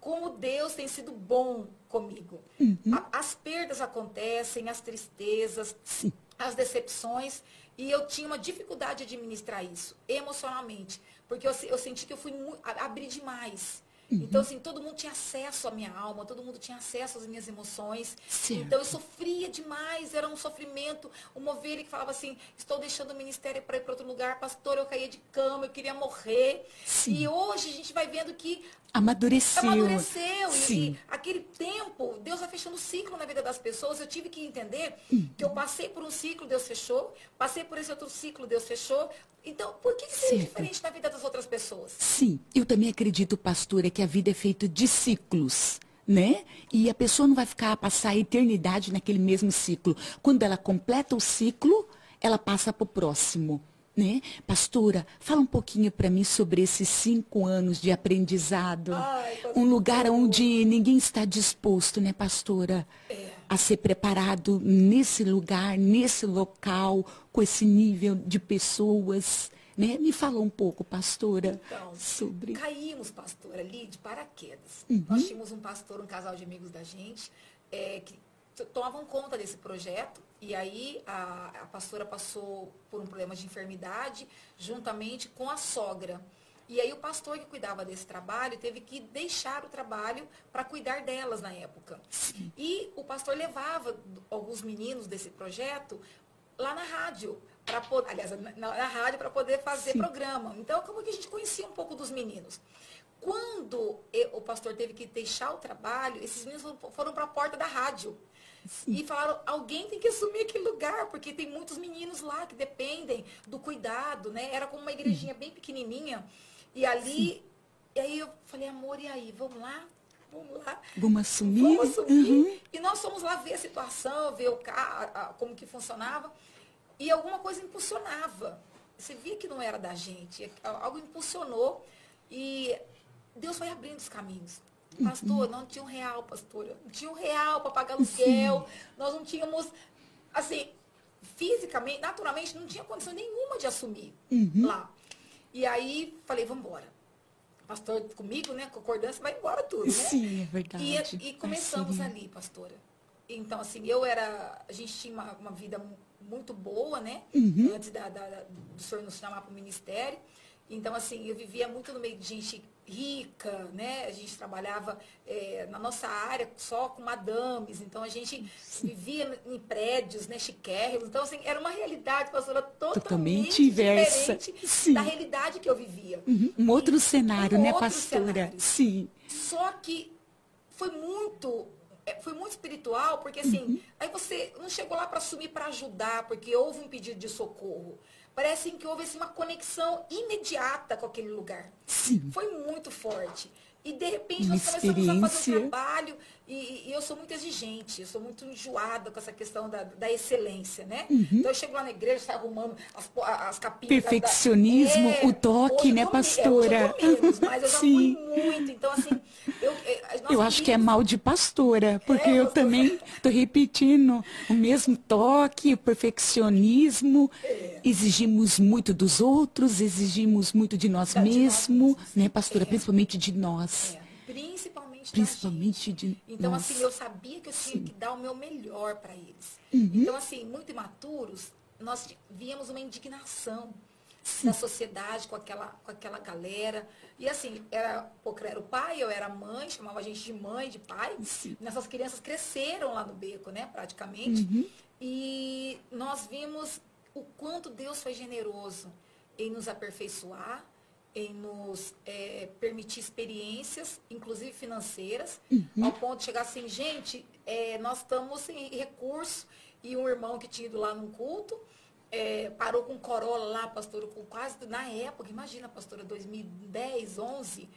como 0.00 0.30
Deus 0.30 0.74
tem 0.74 0.86
sido 0.88 1.12
bom 1.12 1.66
comigo. 1.88 2.40
Uhum. 2.60 2.78
as 3.12 3.34
perdas 3.34 3.80
acontecem, 3.80 4.68
as 4.68 4.80
tristezas, 4.80 5.74
Sim. 5.84 6.12
as 6.38 6.54
decepções. 6.54 7.42
E 7.78 7.90
eu 7.90 8.06
tinha 8.06 8.26
uma 8.26 8.38
dificuldade 8.38 9.04
de 9.04 9.14
administrar 9.14 9.64
isso, 9.64 9.96
emocionalmente. 10.08 11.00
Porque 11.28 11.46
eu, 11.46 11.52
eu 11.64 11.78
senti 11.78 12.06
que 12.06 12.12
eu 12.12 12.16
fui 12.16 12.32
abrir 12.62 13.08
demais. 13.08 13.82
Uhum. 14.10 14.18
Então, 14.22 14.40
assim, 14.40 14.58
todo 14.58 14.80
mundo 14.80 14.94
tinha 14.94 15.12
acesso 15.12 15.66
à 15.66 15.70
minha 15.70 15.92
alma, 15.92 16.24
todo 16.24 16.42
mundo 16.42 16.58
tinha 16.58 16.76
acesso 16.76 17.18
às 17.18 17.26
minhas 17.26 17.48
emoções. 17.48 18.16
Certo. 18.28 18.62
Então, 18.62 18.78
eu 18.78 18.84
sofria 18.84 19.48
demais, 19.48 20.14
era 20.14 20.28
um 20.28 20.36
sofrimento. 20.36 21.10
Uma 21.34 21.52
ovelha 21.52 21.82
que 21.82 21.90
falava 21.90 22.10
assim: 22.10 22.36
estou 22.56 22.78
deixando 22.78 23.10
o 23.10 23.14
ministério 23.14 23.62
para 23.62 23.78
ir 23.78 23.80
para 23.80 23.92
outro 23.92 24.06
lugar, 24.06 24.38
pastor, 24.38 24.78
eu 24.78 24.86
caía 24.86 25.08
de 25.08 25.18
cama, 25.32 25.66
eu 25.66 25.70
queria 25.70 25.94
morrer. 25.94 26.68
Sim. 26.84 27.14
E 27.14 27.28
hoje 27.28 27.68
a 27.68 27.72
gente 27.72 27.92
vai 27.92 28.06
vendo 28.06 28.32
que 28.34 28.64
Amadureceu. 28.96 29.62
Amadureceu. 29.62 30.50
Sim. 30.50 30.96
E 30.96 30.98
aquele 31.08 31.40
tempo, 31.40 32.18
Deus 32.22 32.40
vai 32.40 32.48
fechando 32.48 32.78
ciclo 32.78 33.14
na 33.18 33.26
vida 33.26 33.42
das 33.42 33.58
pessoas. 33.58 34.00
Eu 34.00 34.06
tive 34.06 34.30
que 34.30 34.40
entender 34.40 34.94
uhum. 35.12 35.28
que 35.36 35.44
eu 35.44 35.50
passei 35.50 35.90
por 35.90 36.02
um 36.02 36.10
ciclo, 36.10 36.46
Deus 36.46 36.66
fechou. 36.66 37.14
Passei 37.36 37.62
por 37.62 37.76
esse 37.76 37.90
outro 37.90 38.08
ciclo, 38.08 38.46
Deus 38.46 38.64
fechou. 38.64 39.10
Então, 39.44 39.74
por 39.80 39.94
que, 39.96 40.06
que 40.06 40.12
seria 40.12 40.38
diferente 40.40 40.82
na 40.82 40.90
vida 40.90 41.08
das 41.08 41.22
outras 41.22 41.46
pessoas? 41.46 41.92
Sim, 41.96 42.40
eu 42.52 42.66
também 42.66 42.88
acredito, 42.88 43.36
pastora, 43.36 43.88
que 43.96 44.02
a 44.02 44.06
vida 44.06 44.30
é 44.30 44.34
feita 44.34 44.68
de 44.68 44.86
ciclos. 44.86 45.80
né? 46.06 46.44
E 46.70 46.90
a 46.90 46.94
pessoa 46.94 47.26
não 47.26 47.34
vai 47.34 47.46
ficar 47.46 47.74
passar 47.78 48.10
a 48.10 48.16
eternidade 48.16 48.92
naquele 48.92 49.18
mesmo 49.18 49.50
ciclo. 49.50 49.96
Quando 50.22 50.42
ela 50.42 50.56
completa 50.56 51.16
o 51.16 51.20
ciclo, 51.20 51.88
ela 52.20 52.38
passa 52.38 52.72
para 52.74 52.84
o 52.84 52.86
próximo. 52.86 53.60
Né? 53.96 54.20
Pastora, 54.46 55.06
fala 55.18 55.40
um 55.40 55.46
pouquinho 55.46 55.90
para 55.90 56.10
mim 56.10 56.22
sobre 56.22 56.60
esses 56.60 56.86
cinco 56.86 57.46
anos 57.46 57.80
de 57.80 57.90
aprendizado. 57.90 58.92
Ai, 58.92 59.38
um 59.56 59.64
lugar 59.64 60.08
onde 60.10 60.64
ninguém 60.66 60.98
está 60.98 61.24
disposto, 61.24 61.98
né, 61.98 62.12
pastora? 62.12 62.86
É. 63.08 63.30
A 63.48 63.56
ser 63.56 63.78
preparado 63.78 64.60
nesse 64.62 65.24
lugar, 65.24 65.78
nesse 65.78 66.26
local, 66.26 67.04
com 67.32 67.42
esse 67.42 67.64
nível 67.64 68.14
de 68.14 68.38
pessoas. 68.38 69.50
Né? 69.76 69.98
Me 69.98 70.12
fala 70.12 70.40
um 70.40 70.48
pouco, 70.48 70.82
pastora, 70.82 71.60
então, 71.66 71.94
sobre. 71.94 72.54
Caímos, 72.54 73.10
pastora, 73.10 73.60
ali 73.60 73.86
de 73.86 73.98
paraquedas. 73.98 74.86
Uhum. 74.88 75.04
Nós 75.08 75.26
tínhamos 75.26 75.52
um 75.52 75.58
pastor, 75.58 76.00
um 76.00 76.06
casal 76.06 76.34
de 76.34 76.44
amigos 76.44 76.70
da 76.70 76.82
gente, 76.82 77.30
é, 77.70 78.00
que 78.00 78.18
tomavam 78.72 79.04
conta 79.04 79.36
desse 79.36 79.58
projeto 79.58 80.20
e 80.40 80.54
aí 80.54 81.02
a, 81.06 81.50
a 81.62 81.66
pastora 81.66 82.04
passou 82.04 82.72
por 82.90 83.00
um 83.00 83.06
problema 83.06 83.34
de 83.34 83.44
enfermidade 83.44 84.26
juntamente 84.56 85.28
com 85.28 85.50
a 85.50 85.56
sogra. 85.56 86.20
E 86.68 86.80
aí 86.80 86.92
o 86.92 86.96
pastor 86.96 87.38
que 87.38 87.46
cuidava 87.46 87.84
desse 87.84 88.06
trabalho 88.06 88.58
teve 88.58 88.80
que 88.80 89.00
deixar 89.00 89.64
o 89.64 89.68
trabalho 89.68 90.26
para 90.50 90.64
cuidar 90.64 91.02
delas 91.02 91.40
na 91.40 91.52
época. 91.52 92.00
Sim. 92.10 92.50
E 92.56 92.90
o 92.96 93.04
pastor 93.04 93.36
levava 93.36 93.96
alguns 94.28 94.62
meninos 94.62 95.06
desse 95.06 95.30
projeto 95.30 96.00
lá 96.58 96.74
na 96.74 96.82
rádio, 96.82 97.40
para 97.66 97.82
aliás, 98.10 98.30
na, 98.40 98.52
na 98.52 98.86
rádio 98.86 99.18
para 99.18 99.28
poder 99.28 99.62
fazer 99.62 99.92
Sim. 99.92 99.98
programa. 99.98 100.54
Então, 100.56 100.80
como 100.82 101.02
que 101.02 101.10
a 101.10 101.12
gente 101.12 101.28
conhecia 101.28 101.66
um 101.66 101.72
pouco 101.72 101.94
dos 101.94 102.10
meninos? 102.10 102.60
Quando 103.20 104.00
o 104.32 104.40
pastor 104.40 104.74
teve 104.74 104.94
que 104.94 105.04
deixar 105.04 105.52
o 105.52 105.58
trabalho, 105.58 106.22
esses 106.22 106.44
meninos 106.44 106.62
foram 106.92 107.12
para 107.12 107.24
a 107.24 107.26
porta 107.26 107.56
da 107.56 107.66
rádio. 107.66 108.16
Sim. 108.68 108.92
E 108.92 109.06
falaram, 109.06 109.40
alguém 109.46 109.88
tem 109.88 109.98
que 109.98 110.08
assumir 110.08 110.42
aquele 110.42 110.64
lugar, 110.64 111.06
porque 111.06 111.32
tem 111.32 111.48
muitos 111.48 111.76
meninos 111.78 112.20
lá 112.20 112.46
que 112.46 112.54
dependem 112.54 113.24
do 113.46 113.58
cuidado, 113.58 114.30
né? 114.32 114.50
Era 114.52 114.66
como 114.66 114.82
uma 114.82 114.92
igrejinha 114.92 115.34
bem 115.34 115.50
pequenininha. 115.50 116.24
E 116.74 116.84
ali, 116.84 117.34
Sim. 117.34 117.42
e 117.94 118.00
aí 118.00 118.18
eu 118.18 118.28
falei, 118.44 118.68
amor, 118.68 119.00
e 119.00 119.08
aí, 119.08 119.34
vamos 119.36 119.60
lá? 119.60 119.84
Vamos 120.32 120.64
lá. 120.64 120.80
Vamos 120.96 121.20
assumir? 121.22 121.62
Vamos 121.62 121.98
assumir. 121.98 122.30
Uhum. 122.30 122.58
E 122.72 122.80
nós 122.80 123.00
fomos 123.00 123.22
lá 123.22 123.36
ver 123.36 123.54
a 123.54 123.58
situação, 123.58 124.34
ver 124.34 124.48
o 124.48 124.56
carro, 124.56 125.34
como 125.38 125.54
que 125.54 125.66
funcionava. 125.66 126.32
E 126.98 127.10
alguma 127.10 127.38
coisa 127.38 127.62
impulsionava. 127.62 128.60
Você 128.96 129.14
via 129.14 129.36
que 129.36 129.46
não 129.48 129.60
era 129.60 129.78
da 129.78 129.94
gente. 129.94 130.50
Algo 130.62 130.98
impulsionou. 130.98 131.86
E 132.30 132.76
Deus 133.34 133.58
foi 133.58 133.68
abrindo 133.68 133.98
os 133.98 134.08
caminhos. 134.08 134.60
Pastor, 135.02 135.48
não 135.50 135.66
tinha 135.66 135.82
um 135.82 135.86
real, 135.86 136.22
pastora. 136.22 136.76
Não 136.82 136.90
tinha 136.90 137.10
um 137.10 137.14
real 137.14 137.60
para 137.60 137.70
pagar 137.70 137.94
aluguel. 137.94 138.66
Nós 138.96 139.12
não 139.12 139.24
tínhamos, 139.24 139.68
assim, 140.32 140.70
fisicamente, 141.36 142.00
naturalmente, 142.00 142.56
não 142.56 142.66
tinha 142.66 142.84
condição 142.84 143.12
nenhuma 143.12 143.58
de 143.58 143.66
assumir 143.66 144.14
uhum. 144.30 144.66
lá. 144.66 144.90
E 145.52 145.66
aí, 145.66 146.18
falei, 146.24 146.44
vamos 146.46 146.64
embora. 146.64 146.96
Pastor 147.66 148.00
comigo, 148.14 148.52
né? 148.52 148.66
Concordância, 148.72 149.20
vai 149.20 149.36
embora 149.36 149.62
tudo, 149.62 149.86
né? 149.86 149.92
Sim, 149.92 150.42
é 150.42 150.44
verdade. 150.46 151.18
E, 151.20 151.28
e 151.30 151.34
começamos 151.34 152.00
ali, 152.00 152.28
pastora. 152.28 152.74
Então, 153.28 153.60
assim, 153.60 153.84
eu 153.86 154.04
era. 154.04 154.64
A 154.68 154.72
gente 154.72 154.92
tinha 154.92 155.12
uma, 155.12 155.32
uma 155.32 155.50
vida 155.50 155.84
muito 156.28 156.52
boa, 156.52 157.00
né? 157.00 157.22
Uhum. 157.34 157.72
Antes 157.74 157.90
da, 157.90 158.08
da, 158.08 158.44
do 158.76 158.82
senhor 158.82 159.02
nos 159.02 159.16
chamar 159.16 159.40
para 159.42 159.50
o 159.50 159.54
ministério. 159.54 160.18
Então, 160.68 160.94
assim, 160.94 161.26
eu 161.26 161.34
vivia 161.34 161.68
muito 161.68 161.92
no 161.92 162.00
meio 162.00 162.16
de 162.16 162.26
gente 162.26 162.64
rica, 162.84 163.68
né? 163.72 164.04
A 164.06 164.12
gente 164.12 164.36
trabalhava 164.36 164.98
é, 165.26 165.66
na 165.70 165.78
nossa 165.78 166.06
área 166.06 166.48
só 166.56 166.88
com 166.88 167.02
madames, 167.02 167.80
então 167.80 168.02
a 168.02 168.08
gente 168.08 168.48
vivia 168.82 169.40
em 169.44 169.58
prédios, 169.58 170.28
né, 170.28 170.38
chiquérrimos. 170.38 171.08
Então, 171.08 171.22
assim, 171.22 171.40
era 171.44 171.58
uma 171.58 171.70
realidade, 171.70 172.30
pastora, 172.30 172.62
totalmente, 172.62 173.02
totalmente 173.02 173.62
inversa 173.62 174.38
Sim. 174.64 174.92
da 174.92 175.02
realidade 175.02 175.58
que 175.58 175.68
eu 175.68 175.74
vivia. 175.74 176.22
Uhum. 176.26 176.52
Um 176.58 176.70
outro 176.70 176.98
cenário, 177.00 177.58
um 177.58 177.62
né, 177.62 177.68
outro 177.68 177.86
pastora? 177.86 178.32
Cenário. 178.32 178.60
Sim. 178.60 179.08
Só 179.28 179.72
que 179.72 180.12
foi 180.70 180.90
muito 180.90 181.66
foi 182.20 182.32
muito 182.34 182.52
espiritual, 182.52 183.18
porque 183.18 183.40
assim, 183.40 183.62
uhum. 183.62 183.80
aí 183.98 184.08
você 184.08 184.52
não 184.58 184.68
chegou 184.68 184.96
lá 184.96 185.06
para 185.06 185.18
assumir 185.18 185.48
para 185.48 185.66
ajudar, 185.66 186.26
porque 186.26 186.54
houve 186.54 186.80
um 186.80 186.88
pedido 186.88 187.18
de 187.18 187.28
socorro. 187.28 187.98
Parece 188.34 188.70
que 188.72 188.86
houve 188.86 189.02
assim, 189.02 189.16
uma 189.16 189.28
conexão 189.28 190.04
imediata 190.10 190.96
com 190.96 191.06
aquele 191.06 191.30
lugar. 191.30 191.72
Sim. 191.86 192.30
Foi 192.32 192.50
muito 192.50 192.90
forte. 192.90 193.50
E 193.82 193.92
de 193.92 194.04
repente 194.04 194.46
nós 194.46 194.64
começamos 194.64 195.08
a 195.08 195.28
fazer 195.28 195.56
um 195.56 195.70
trabalho 195.70 196.18
e, 196.48 196.84
e, 196.86 196.92
eu 196.92 197.02
sou 197.02 197.16
muito 197.16 197.34
exigente, 197.34 198.02
eu 198.02 198.06
sou 198.06 198.20
muito 198.20 198.44
enjoada 198.44 199.10
com 199.10 199.18
essa 199.18 199.32
questão 199.32 199.68
da, 199.68 199.82
da 199.82 200.10
excelência, 200.10 200.86
né? 200.86 201.04
Uhum. 201.10 201.26
Então 201.32 201.50
eu 201.50 201.54
chego 201.54 201.72
lá 201.72 201.82
na 201.82 201.90
igreja, 201.90 202.20
saio 202.20 202.38
arrumando 202.38 202.76
as, 202.94 203.10
as 203.48 203.58
capinhas. 203.58 203.88
Perfeccionismo, 203.88 205.10
da, 205.10 205.16
é, 205.16 205.26
o 205.26 205.32
toque, 205.32 205.92
né, 205.92 206.06
pastora? 206.06 206.94
É, 206.98 207.04
eu 207.04 207.16
menos, 207.20 207.40
mas 207.40 207.62
eu 207.62 207.68
já 207.68 207.78
Sim. 207.78 208.16
fui 208.16 208.44
muito. 208.44 208.70
Então, 208.70 208.92
assim, 208.92 209.10
eu. 209.60 209.72
É, 209.72 210.20
eu 210.30 210.40
acho 210.40 210.62
que 210.62 210.70
é 210.70 210.78
mal 210.78 211.02
de 211.02 211.18
pastora, 211.18 212.00
porque 212.06 212.30
é, 212.30 212.36
eu 212.36 212.46
também 212.46 212.98
estou 213.16 213.32
repetindo 213.32 214.24
o 214.48 214.54
mesmo 214.54 214.96
toque, 214.96 215.74
o 215.74 215.76
perfeccionismo. 215.76 217.30
É. 217.42 217.80
Exigimos 217.84 218.58
muito 218.58 218.94
dos 218.94 219.20
outros, 219.20 219.80
exigimos 219.80 220.52
muito 220.52 220.76
de 220.78 220.88
nós 220.88 221.14
mesmos, 221.14 221.96
né, 222.14 222.28
pastora? 222.28 222.62
É. 222.62 222.66
Principalmente 222.66 223.18
de 223.18 223.32
nós. 223.32 223.96
Principalmente, 224.26 224.85
Principalmente 225.10 225.92
de 225.92 226.16
Então, 226.28 226.54
assim, 226.54 226.80
eu 226.80 226.90
sabia 226.90 227.40
que 227.40 227.48
eu 227.48 227.52
tinha 227.52 227.76
Sim. 227.76 227.84
que 227.84 227.92
dar 227.92 228.12
o 228.12 228.18
meu 228.18 228.34
melhor 228.34 228.96
para 228.96 229.14
eles. 229.14 229.58
Uhum. 229.72 229.90
Então, 229.94 230.16
assim, 230.16 230.44
muito 230.44 230.70
imaturos, 230.70 231.52
nós 231.78 232.08
víamos 232.30 232.68
uma 232.68 232.80
indignação 232.80 233.72
Sim. 234.22 234.48
da 234.48 234.52
sociedade 234.52 235.28
com 235.28 235.36
aquela, 235.36 235.68
com 235.84 235.90
aquela 235.90 236.18
galera. 236.18 236.88
E 237.18 237.28
assim, 237.28 237.64
era, 237.70 238.10
era 238.44 238.58
o 238.58 238.62
pai, 238.62 239.00
eu 239.00 239.08
era 239.08 239.28
mãe, 239.28 239.70
chamava 239.70 240.00
a 240.00 240.02
gente 240.02 240.22
de 240.22 240.32
mãe, 240.32 240.68
de 240.68 240.80
pai. 240.80 241.16
Sim. 241.22 241.56
Nessas 241.60 241.86
crianças 241.86 242.18
cresceram 242.18 242.94
lá 242.94 243.04
no 243.04 243.14
beco, 243.14 243.50
né, 243.50 243.70
praticamente. 243.72 244.42
Uhum. 244.42 244.68
E 245.00 245.78
nós 245.92 246.26
vimos 246.26 246.80
o 247.14 247.22
quanto 247.36 247.70
Deus 247.70 248.02
foi 248.02 248.14
generoso 248.14 248.92
em 249.38 249.50
nos 249.50 249.68
aperfeiçoar, 249.68 250.64
em 251.16 251.32
nos 251.32 251.94
é, 252.04 252.50
permitir 252.60 253.00
experiências, 253.00 253.98
inclusive 254.10 254.52
financeiras, 254.52 255.40
uhum. 255.50 255.86
ao 255.86 255.92
ponto 255.92 256.18
de 256.18 256.24
chegar 256.26 256.42
assim, 256.42 256.68
gente, 256.68 257.24
é, 257.46 257.78
nós 257.78 257.98
estamos 257.98 258.42
sem 258.42 258.68
recurso, 258.68 259.48
e 259.82 259.96
um 259.96 260.06
irmão 260.06 260.38
que 260.38 260.46
tinha 260.46 260.66
ido 260.66 260.78
lá 260.78 260.94
num 260.94 261.10
culto, 261.10 261.58
é, 262.12 262.50
parou 262.50 262.82
com 262.82 262.98
Corolla 262.98 263.46
lá, 263.46 263.66
pastora, 263.66 264.06
com 264.08 264.26
quase, 264.26 264.66
na 264.66 264.88
época, 264.90 265.30
imagina, 265.30 265.68
pastora, 265.68 266.04
2010, 266.04 267.18
11, 267.18 267.68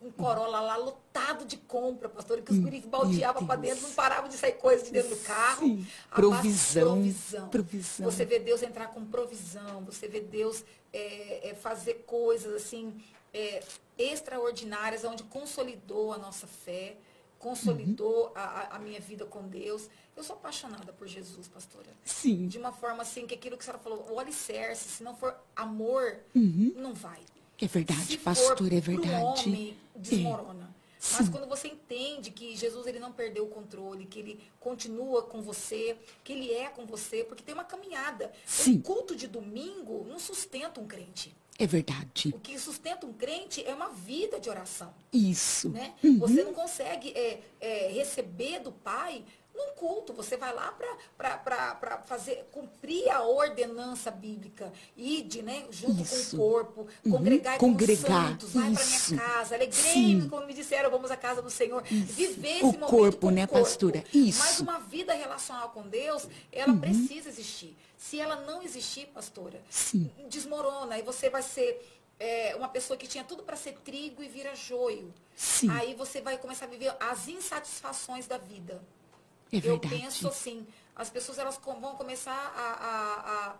um 0.00 0.10
Corolla 0.10 0.60
lá 0.60 0.76
lotado 0.76 1.44
de 1.44 1.56
compra, 1.56 2.08
pastora, 2.08 2.40
que 2.40 2.52
os 2.52 2.58
guris 2.58 2.84
baldeavam 2.84 3.46
para 3.46 3.60
dentro, 3.60 3.82
não 3.82 3.92
paravam 3.92 4.28
de 4.28 4.36
sair 4.36 4.52
coisas 4.52 4.86
de 4.86 4.92
dentro 4.92 5.10
do 5.10 5.22
carro. 5.22 5.66
Sim. 5.66 5.86
Provisão, 6.14 6.94
provisão. 6.94 7.48
Provisão. 7.48 8.10
Você 8.10 8.24
vê 8.24 8.38
Deus 8.38 8.62
entrar 8.62 8.88
com 8.88 9.04
provisão, 9.04 9.84
você 9.84 10.06
vê 10.06 10.20
Deus 10.20 10.64
é, 10.92 11.50
é, 11.50 11.54
fazer 11.54 12.04
coisas 12.06 12.54
assim 12.54 12.94
é, 13.34 13.62
extraordinárias, 13.98 15.04
onde 15.04 15.24
consolidou 15.24 16.12
a 16.12 16.18
nossa 16.18 16.46
fé, 16.46 16.96
consolidou 17.38 18.26
uhum. 18.26 18.32
a, 18.34 18.76
a, 18.76 18.78
minha 18.78 19.00
vida 19.00 19.24
com 19.24 19.46
Deus. 19.48 19.88
Eu 20.16 20.24
sou 20.24 20.36
apaixonada 20.36 20.92
por 20.92 21.06
Jesus, 21.06 21.48
pastora. 21.48 21.88
Sim. 22.04 22.46
De 22.48 22.58
uma 22.58 22.72
forma 22.72 23.02
assim, 23.02 23.26
que 23.26 23.34
aquilo 23.34 23.56
que 23.56 23.62
a 23.62 23.66
senhora 23.66 23.82
falou, 23.82 24.06
o 24.10 24.18
alicerce, 24.18 24.88
se 24.88 25.02
não 25.02 25.14
for 25.14 25.36
amor, 25.54 26.18
uhum. 26.34 26.72
não 26.76 26.94
vai. 26.94 27.20
É 27.60 27.66
verdade, 27.66 28.18
pastor, 28.18 28.72
é 28.72 28.80
verdade. 28.80 29.48
Homem, 29.48 29.76
desmorona. 29.96 30.64
É. 30.64 30.78
Mas 31.00 31.26
Sim. 31.26 31.32
quando 31.32 31.48
você 31.48 31.68
entende 31.68 32.30
que 32.30 32.56
Jesus 32.56 32.86
ele 32.86 32.98
não 32.98 33.12
perdeu 33.12 33.44
o 33.44 33.48
controle, 33.48 34.04
que 34.04 34.18
ele 34.18 34.40
continua 34.58 35.22
com 35.22 35.40
você, 35.40 35.96
que 36.24 36.32
ele 36.32 36.52
é 36.52 36.68
com 36.68 36.84
você, 36.86 37.24
porque 37.24 37.42
tem 37.42 37.54
uma 37.54 37.64
caminhada. 37.64 38.32
Sim. 38.44 38.76
O 38.76 38.82
culto 38.82 39.14
de 39.14 39.28
domingo 39.28 40.04
não 40.08 40.18
sustenta 40.18 40.80
um 40.80 40.86
crente. 40.86 41.34
É 41.58 41.66
verdade. 41.66 42.32
O 42.32 42.38
que 42.38 42.56
sustenta 42.56 43.04
um 43.04 43.12
crente 43.12 43.64
é 43.64 43.74
uma 43.74 43.88
vida 43.88 44.38
de 44.38 44.48
oração. 44.48 44.94
Isso. 45.12 45.68
Né? 45.70 45.92
Uhum. 46.04 46.18
Você 46.20 46.44
não 46.44 46.54
consegue 46.54 47.10
é, 47.10 47.40
é, 47.60 47.88
receber 47.88 48.60
do 48.60 48.70
Pai 48.70 49.24
num 49.58 49.74
culto. 49.74 50.12
Você 50.12 50.36
vai 50.36 50.54
lá 50.54 50.72
para 51.16 52.02
fazer, 52.06 52.48
cumprir 52.52 53.10
a 53.10 53.22
ordenança 53.22 54.10
bíblica. 54.10 54.72
Ide, 54.96 55.42
né? 55.42 55.66
Junto 55.70 56.02
isso. 56.02 56.36
com 56.36 56.42
o 56.42 56.50
corpo, 56.50 56.86
uhum. 57.04 57.12
congregar 57.12 57.58
Congregar. 57.58 58.38
com 58.38 58.46
os 58.46 58.52
santos, 58.52 58.52
vai 58.52 58.72
para 58.72 58.84
minha 58.84 59.18
casa, 59.18 59.54
alegrei-me, 59.56 60.28
como 60.28 60.46
me 60.46 60.54
disseram, 60.54 60.90
vamos 60.90 61.10
à 61.10 61.16
casa 61.16 61.42
do 61.42 61.50
Senhor. 61.50 61.82
Isso. 61.90 62.12
Viver 62.12 62.64
o 62.64 62.68
esse 62.68 62.78
momento 62.78 62.86
corpo, 62.86 63.30
né, 63.30 63.44
o 63.44 63.48
corpo. 63.48 63.64
pastora? 63.64 64.04
Isso. 64.14 64.38
Mas 64.38 64.60
uma 64.60 64.78
vida 64.78 65.12
relacional 65.12 65.70
com 65.70 65.82
Deus, 65.82 66.28
ela 66.52 66.72
uhum. 66.72 66.80
precisa 66.80 67.28
existir. 67.28 67.76
Se 67.96 68.20
ela 68.20 68.36
não 68.36 68.62
existir, 68.62 69.06
pastora, 69.08 69.60
Sim. 69.68 70.08
desmorona 70.28 70.98
e 70.98 71.02
você 71.02 71.28
vai 71.28 71.42
ser 71.42 71.84
é, 72.18 72.54
uma 72.56 72.68
pessoa 72.68 72.96
que 72.96 73.06
tinha 73.06 73.24
tudo 73.24 73.42
para 73.42 73.56
ser 73.56 73.72
trigo 73.84 74.22
e 74.22 74.28
vira 74.28 74.54
joio. 74.54 75.12
Sim. 75.36 75.70
Aí 75.70 75.94
você 75.94 76.20
vai 76.20 76.36
começar 76.38 76.66
a 76.66 76.68
viver 76.68 76.94
as 76.98 77.28
insatisfações 77.28 78.26
da 78.26 78.38
vida. 78.38 78.80
É 79.52 79.56
Eu 79.62 79.78
penso 79.78 80.28
assim, 80.28 80.66
as 80.94 81.08
pessoas 81.10 81.38
elas 81.38 81.58
vão 81.58 81.94
começar 81.96 82.32
a, 82.56 82.60
a- 82.72 83.46
a 83.50 83.56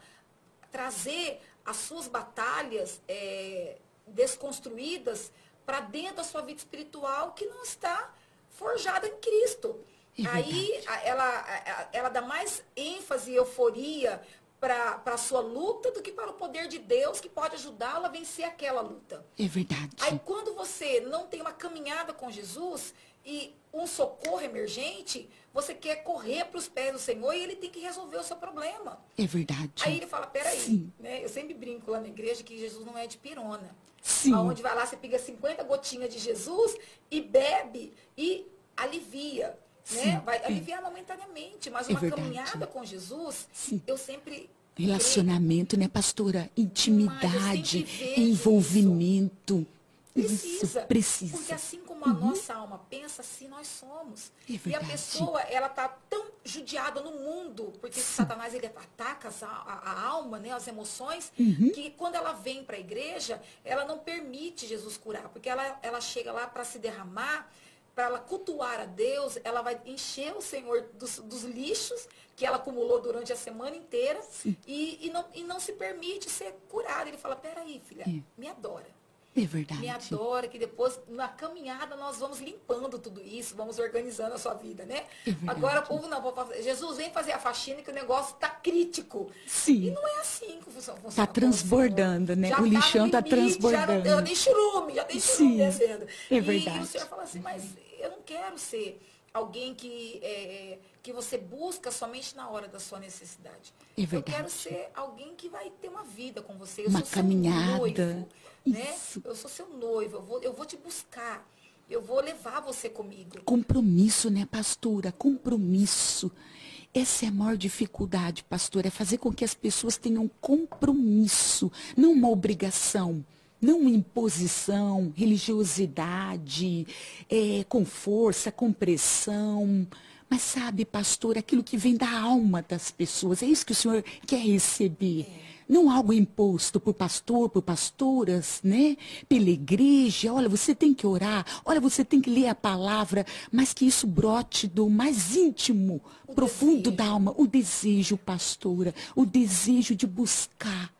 trazer 0.70 1.40
as 1.64 1.77
suas 1.77 2.07
batalhas 2.09 3.01
é, 3.09 3.77
desconstruídas 4.07 5.31
para 5.66 5.81
dentro 5.81 6.16
da 6.16 6.24
sua 6.24 6.42
vida 6.42 6.59
espiritual 6.59 7.33
que 7.33 7.44
não 7.46 7.62
está 7.62 8.12
forjada 8.51 9.07
em 9.07 9.16
Cristo. 9.18 9.79
É 10.18 10.27
Aí 10.29 10.72
ela, 11.05 11.88
ela 11.92 12.09
dá 12.09 12.22
mais 12.22 12.62
ênfase 12.77 13.31
e 13.31 13.37
euforia 13.37 14.20
para 14.59 15.01
a 15.07 15.16
sua 15.16 15.40
luta 15.40 15.92
do 15.92 16.03
que 16.03 16.11
para 16.11 16.31
o 16.31 16.35
poder 16.35 16.66
de 16.66 16.79
Deus 16.79 17.20
que 17.20 17.29
pode 17.29 17.55
ajudá-la 17.55 18.09
a 18.09 18.11
vencer 18.11 18.44
aquela 18.44 18.81
luta. 18.81 19.24
É 19.38 19.44
verdade. 19.46 19.94
Aí 20.01 20.18
quando 20.24 20.53
você 20.55 21.01
não 21.01 21.27
tem 21.29 21.40
uma 21.40 21.53
caminhada 21.53 22.12
com 22.12 22.31
Jesus 22.31 22.92
e 23.24 23.55
um 23.72 23.87
socorro 23.87 24.40
emergente, 24.40 25.31
você 25.61 25.75
quer 25.75 25.97
correr 26.05 26.44
para 26.44 26.59
os 26.59 26.68
pés 26.68 26.92
do 26.92 26.99
Senhor 26.99 27.33
e 27.35 27.42
ele 27.42 27.57
tem 27.57 27.68
que 27.68 27.81
resolver 27.81 28.16
o 28.16 28.23
seu 28.23 28.37
problema. 28.37 28.99
É 29.16 29.27
verdade. 29.27 29.73
Aí 29.85 29.97
ele 29.97 30.07
fala, 30.07 30.27
peraí, 30.27 30.59
Sim. 30.59 30.92
né? 31.01 31.25
Eu 31.25 31.29
sempre 31.29 31.53
brinco 31.55 31.90
lá 31.90 32.01
na 32.01 32.07
igreja 32.09 32.44
que 32.44 32.57
Jesus 32.57 32.87
não 32.87 32.97
é 32.97 33.07
de 33.07 33.18
pirona. 33.18 33.75
Sim. 34.01 34.33
Aonde 34.35 34.62
vai 34.62 34.75
lá, 34.75 34.87
você 34.87 34.97
pega 34.97 35.18
50 35.18 35.62
gotinhas 35.64 36.12
de 36.12 36.21
Jesus 36.21 36.77
e 37.11 37.21
bebe 37.21 37.92
e 38.16 38.47
alivia. 38.77 39.49
Né? 39.90 40.03
Sim, 40.03 40.18
Vai 40.25 40.37
é. 40.38 40.47
aliviar 40.47 40.81
momentaneamente, 40.83 41.71
mas 41.71 41.88
É 41.88 41.92
uma 41.92 42.01
verdade. 42.01 42.23
caminhada 42.23 42.66
com 42.66 42.85
Jesus, 42.85 43.49
Sim. 43.53 43.83
eu 43.87 43.97
sempre 43.99 44.49
Relacionamento, 44.77 45.77
né, 45.77 45.88
pastora? 45.88 46.49
Intimidade, 46.57 47.85
envolvimento. 48.16 49.66
Precisa. 50.22 50.64
Isso, 50.81 50.87
precisa. 50.87 51.37
Porque 51.37 51.52
assim 51.54 51.81
como 51.83 52.04
a 52.04 52.12
nossa 52.12 52.54
alma 52.54 52.78
pensa, 52.90 53.22
assim 53.22 53.48
nós 53.48 53.66
somos. 53.66 54.31
É 54.48 54.68
e 54.68 54.74
a 54.74 54.81
pessoa, 54.81 55.40
ela 55.42 55.68
tá 55.68 55.88
tão 56.11 56.26
judiada 56.44 57.00
no 57.00 57.12
mundo, 57.12 57.72
porque 57.81 58.00
Satanás 58.00 58.54
ele 58.54 58.66
ataca 58.66 59.28
a, 59.42 59.46
a- 59.46 59.90
a 59.90 60.07
alma, 60.07 60.38
né, 60.38 60.50
as 60.52 60.66
emoções, 60.66 61.33
Uhum. 61.38 61.70
que 61.72 61.90
quando 61.90 62.14
ela 62.14 62.33
vem 62.33 62.64
para 62.64 62.76
a 62.76 62.81
igreja, 62.81 63.40
ela 63.64 63.85
não 63.85 63.98
permite 63.98 64.66
Jesus 64.66 64.96
curar, 64.96 65.28
porque 65.28 65.48
ela, 65.48 65.78
ela 65.83 66.00
chega 66.00 66.33
lá 66.33 66.46
para 66.46 66.64
se 66.64 66.78
derramar, 66.78 67.50
para 67.94 68.04
ela 68.04 68.18
cultuar 68.20 68.81
a 68.81 68.85
Deus, 68.85 69.38
ela 69.42 69.61
vai 69.61 69.81
encher 69.85 70.33
o 70.37 70.40
Senhor 70.40 70.83
dos, 70.94 71.18
dos 71.18 71.42
lixos 71.42 72.07
que 72.37 72.46
ela 72.46 72.57
acumulou 72.57 73.00
durante 73.00 73.33
a 73.33 73.37
semana 73.37 73.74
inteira 73.74 74.20
e, 74.64 75.07
e, 75.07 75.11
não, 75.11 75.24
e 75.35 75.42
não 75.42 75.59
se 75.59 75.72
permite 75.72 76.31
ser 76.31 76.52
curada. 76.68 77.09
Ele 77.09 77.18
fala, 77.18 77.35
peraí, 77.35 77.81
filha, 77.85 78.04
É. 78.04 78.22
me 78.40 78.46
adora 78.48 78.87
É 79.37 79.43
verdade. 79.47 79.81
me 79.81 79.88
adora, 79.88 80.49
que 80.49 80.59
depois, 80.59 80.99
na 81.09 81.29
caminhada, 81.29 81.95
nós 81.95 82.17
vamos 82.19 82.41
limpando 82.41 82.99
tudo 82.99 83.21
isso, 83.23 83.55
vamos 83.55 83.79
organizando 83.79 84.35
a 84.35 84.38
sua 84.38 84.55
vida, 84.55 84.85
né? 84.85 85.05
É. 85.27 85.33
Agora 85.47 85.81
o 85.81 85.87
povo 85.87 86.09
não, 86.09 86.21
vou 86.21 86.33
fazer- 86.33 86.61
Jesus 86.62 86.97
vem 86.97 87.11
fazer 87.12 87.33
a 87.33 87.38
faxina 87.38 87.81
que 87.83 87.91
o 87.91 87.95
negócio 87.95 88.35
está 88.35 88.49
crítico. 88.51 89.31
Sim. 89.47 89.85
E 89.87 89.91
não 89.93 90.07
é 90.09 90.21
assim 90.21 90.59
que 90.61 90.71
funciona. 90.71 90.99
Tá 91.14 91.27
transbordando, 91.27 92.35
né? 92.35 92.53
O 92.57 92.61
no 92.62 92.67
lixão 92.67 93.09
tá 93.09 93.21
limite, 93.21 93.37
Já, 93.37 93.43
transbordando. 93.87 94.09
já 94.09 94.23
tem 94.23 94.35
churume, 94.35 94.95
já 94.95 95.05
tem 95.05 95.21
churume 95.21 95.51
Sim, 95.51 95.57
descendo. 95.59 96.07
é 96.31 96.41
verdade. 96.41 96.79
E, 96.79 96.83
o 96.83 96.87
Senhor 96.87 97.07
fala 97.07 97.23
assim, 97.23 97.41
mas 97.41 97.62
eu 97.99 98.11
não 98.11 98.23
quero 98.23 98.59
ser 98.59 99.01
alguém 99.33 99.73
que, 99.75 100.19
é, 100.23 100.79
que 101.03 101.12
você 101.12 101.38
busca 101.38 101.91
somente 101.93 102.35
na 102.35 102.49
hora 102.49 102.67
da 102.67 102.81
sua 102.81 102.99
necessidade. 102.99 103.73
É 103.97 104.03
Eu 104.03 104.07
verdade. 104.07 104.37
quero 104.37 104.51
ser 104.51 104.88
alguém 104.97 105.35
que 105.37 105.49
vai 105.49 105.71
ter 105.81 105.88
uma 105.88 106.03
vida 106.03 106.43
com 106.43 106.55
você. 106.59 106.83
Eu 106.83 106.88
Uma 106.88 107.01
sou 107.01 107.07
seu 107.09 107.17
caminhada. 107.23 107.77
noivo, 107.79 108.29
né? 108.68 108.94
Eu 109.24 109.35
sou 109.35 109.50
seu 109.50 109.68
noivo, 109.68 110.16
eu 110.16 110.22
vou, 110.22 110.42
eu 110.42 110.52
vou 110.52 110.66
te 110.66 110.76
buscar. 110.76 111.46
Eu 111.88 112.02
vou 112.02 112.20
levar 112.20 112.61
você 112.61 112.90
comigo. 112.90 113.40
Compromisso, 113.44 114.28
né, 114.28 114.46
pastora? 114.50 115.11
Compromisso. 115.11 116.31
Essa 116.92 117.26
é 117.26 117.28
a 117.28 117.33
maior 117.33 117.57
dificuldade, 117.57 118.44
pastora, 118.44 118.88
é 118.88 118.90
fazer 118.90 119.18
com 119.18 119.33
que 119.33 119.44
as 119.44 119.54
pessoas 119.54 119.96
tenham 119.96 120.28
compromisso, 120.40 121.70
não 121.96 122.12
uma 122.12 122.28
obrigação, 122.28 123.24
não 123.61 123.81
uma 123.81 123.90
imposição, 123.90 125.12
religiosidade, 125.14 126.87
é, 127.28 127.64
com 127.68 127.85
força, 127.85 128.50
com 128.50 128.72
pressão. 128.72 129.87
Mas 130.31 130.42
sabe, 130.42 130.85
pastor, 130.85 131.38
aquilo 131.38 131.62
que 131.62 131.76
vem 131.76 131.96
da 131.96 132.11
alma 132.11 132.62
das 132.66 132.90
pessoas, 132.90 133.42
é 133.42 133.46
isso 133.46 133.64
que 133.66 133.72
o 133.72 133.76
senhor 133.76 134.02
quer 134.26 134.40
receber. 134.40 135.26
Não 135.68 135.90
algo 135.90 136.14
imposto 136.14 136.81
por 136.81 136.94
pastor, 136.94 137.50
por 137.50 137.61
pastoras, 137.61 138.61
né? 138.64 138.96
Pela 139.28 139.50
igreja. 139.50 140.33
Olha, 140.33 140.48
você 140.48 140.74
tem 140.74 140.94
que 140.94 141.07
orar. 141.07 141.44
Olha, 141.64 141.78
você 141.81 142.02
tem 142.04 142.20
que 142.22 142.31
ler 142.31 142.48
a 142.48 142.54
palavra. 142.54 143.26
Mas 143.52 143.74
que 143.74 143.85
isso 143.85 144.07
brote 144.07 144.66
do 144.66 144.88
mais 144.88 145.37
íntimo, 145.37 146.00
O 146.26 146.35
profundo 146.35 146.90
desejo. 146.90 146.96
da 146.96 147.07
alma. 147.07 147.35
O 147.37 147.46
desejo, 147.46 148.16
pastora. 148.16 148.94
O 149.14 149.26
desejo 149.26 149.94
de 149.94 150.07
buscar. 150.07 150.90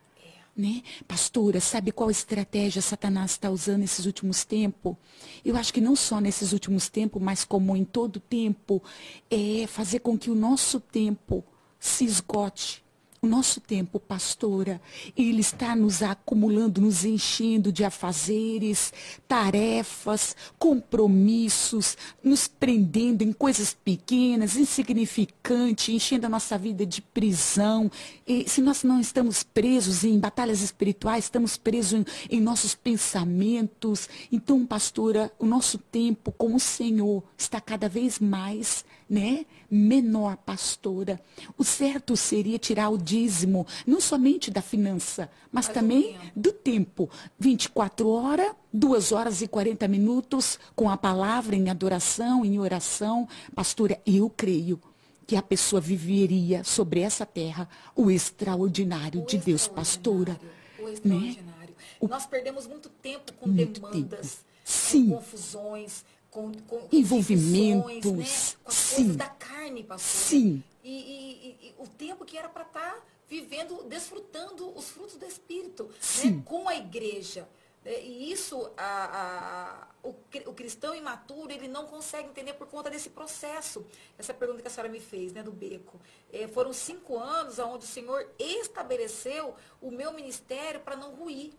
Né? 0.55 0.83
Pastora, 1.07 1.61
sabe 1.61 1.91
qual 1.91 2.11
estratégia 2.11 2.81
Satanás 2.81 3.31
está 3.31 3.49
usando 3.49 3.79
nesses 3.79 4.05
últimos 4.05 4.43
tempos? 4.43 4.95
Eu 5.43 5.55
acho 5.55 5.73
que 5.73 5.79
não 5.79 5.95
só 5.95 6.19
nesses 6.19 6.51
últimos 6.51 6.89
tempos, 6.89 7.21
mas 7.21 7.45
como 7.45 7.77
em 7.77 7.85
todo 7.85 8.19
tempo, 8.19 8.83
é 9.31 9.65
fazer 9.67 9.99
com 9.99 10.17
que 10.17 10.29
o 10.29 10.35
nosso 10.35 10.81
tempo 10.81 11.45
se 11.79 12.03
esgote. 12.03 12.83
O 13.21 13.27
nosso 13.27 13.59
tempo, 13.59 13.99
pastora, 13.99 14.81
ele 15.15 15.41
está 15.41 15.75
nos 15.75 16.01
acumulando, 16.01 16.79
nos 16.79 17.03
enchendo 17.03 17.69
de 17.69 17.83
afazeres, 17.83 18.93
tarefas, 19.27 20.37
compromissos, 20.57 21.97
nos 22.23 22.47
prendendo 22.47 23.21
em 23.21 23.33
coisas 23.33 23.73
pequenas, 23.73 24.55
insignificantes, 24.55 25.89
enchendo 25.89 26.27
a 26.27 26.29
nossa 26.29 26.57
vida 26.57 26.85
de 26.85 27.01
prisão. 27.01 27.91
E 28.25 28.49
se 28.49 28.61
nós 28.61 28.83
não 28.83 29.01
estamos 29.01 29.43
presos 29.43 30.05
em 30.05 30.17
batalhas 30.17 30.61
espirituais, 30.61 31.25
estamos 31.25 31.57
presos 31.57 31.99
em, 31.99 32.05
em 32.37 32.39
nossos 32.39 32.73
pensamentos. 32.73 34.07
Então, 34.31 34.65
pastora, 34.65 35.29
o 35.37 35.45
nosso 35.45 35.77
tempo 35.77 36.31
com 36.31 36.55
o 36.55 36.59
Senhor 36.59 37.21
está 37.37 37.59
cada 37.59 37.89
vez 37.89 38.17
mais 38.17 38.85
né, 39.09 39.45
menor, 39.71 40.37
pastora. 40.37 41.19
O 41.57 41.63
certo 41.63 42.15
seria 42.15 42.59
tirar 42.59 42.89
o 42.89 42.97
dízimo, 42.97 43.65
não 43.87 43.99
somente 43.99 44.51
da 44.51 44.61
finança, 44.61 45.29
mas, 45.51 45.65
Mas 45.65 45.67
do 45.67 45.73
também 45.73 46.03
tempo. 46.13 46.31
do 46.35 46.51
tempo. 46.51 47.09
24 47.39 48.07
horas, 48.09 48.51
2 48.71 49.11
horas 49.11 49.41
e 49.41 49.47
40 49.47 49.87
minutos 49.87 50.59
com 50.75 50.89
a 50.89 50.95
palavra 50.97 51.55
em 51.55 51.69
adoração, 51.69 52.45
em 52.45 52.59
oração. 52.59 53.27
Pastora, 53.55 53.99
eu 54.05 54.29
creio 54.29 54.79
que 55.25 55.35
a 55.35 55.41
pessoa 55.41 55.79
viveria 55.81 56.63
sobre 56.63 57.01
essa 57.01 57.25
terra 57.25 57.67
o 57.95 58.09
extraordinário 58.11 59.21
O 59.21 59.25
de 59.25 59.37
Deus, 59.37 59.67
pastora. 59.67 60.31
extraordinário, 60.33 60.59
O 60.79 60.83
Né? 60.83 60.91
extraordinário. 61.29 61.75
Nós 62.01 62.25
perdemos 62.25 62.65
muito 62.67 62.89
tempo 62.89 63.33
com 63.33 63.49
Muito 63.49 63.79
demandas, 63.81 64.31
tempo. 64.35 64.43
Sim. 64.63 65.09
com 65.09 65.15
confusões, 65.17 66.05
com, 66.31 66.51
com, 66.67 66.87
Envolvimentos. 66.91 67.95
Né? 67.95 68.01
Com 68.01 68.21
as 68.67 68.75
Sim. 68.75 68.95
coisas 68.95 69.15
da 69.15 69.27
carne, 69.27 69.83
pastor. 69.83 70.09
Sim. 70.09 70.63
E, 70.83 70.89
e- 70.91 71.67
e- 71.67 71.73
o 71.77 71.87
tempo 71.87 72.25
que 72.25 72.37
era 72.37 72.49
para 72.49 72.63
estar 72.63 73.05
vivendo, 73.29 73.83
desfrutando 73.83 74.75
os 74.75 74.89
frutos 74.89 75.15
do 75.15 75.25
Espírito, 75.25 75.89
Sim. 75.99 76.31
né? 76.37 76.41
com 76.45 76.67
a 76.67 76.75
igreja. 76.75 77.47
né? 77.85 78.01
E 78.01 78.31
isso, 78.31 78.71
a- 78.77 79.85
a- 79.85 79.87
o, 80.07 80.15
o 80.49 80.53
cristão 80.53 80.95
imaturo, 80.95 81.51
ele 81.51 81.67
não 81.67 81.85
consegue 81.85 82.27
entender 82.29 82.53
por 82.53 82.67
conta 82.67 82.89
desse 82.89 83.09
processo. 83.09 83.85
Essa 84.17 84.33
pergunta 84.33 84.61
que 84.61 84.67
a 84.67 84.71
senhora 84.71 84.91
me 84.91 84.99
fez, 84.99 85.31
né, 85.31 85.41
do 85.43 85.51
beco. 85.51 85.99
Eh, 86.31 86.47
foram 86.47 86.73
cinco 86.73 87.17
anos 87.17 87.57
onde 87.59 87.85
o 87.85 87.87
Senhor 87.87 88.27
estabeleceu 88.39 89.55
o 89.81 89.91
meu 89.91 90.11
ministério 90.13 90.79
para 90.81 90.95
não 90.95 91.13
ruir. 91.15 91.51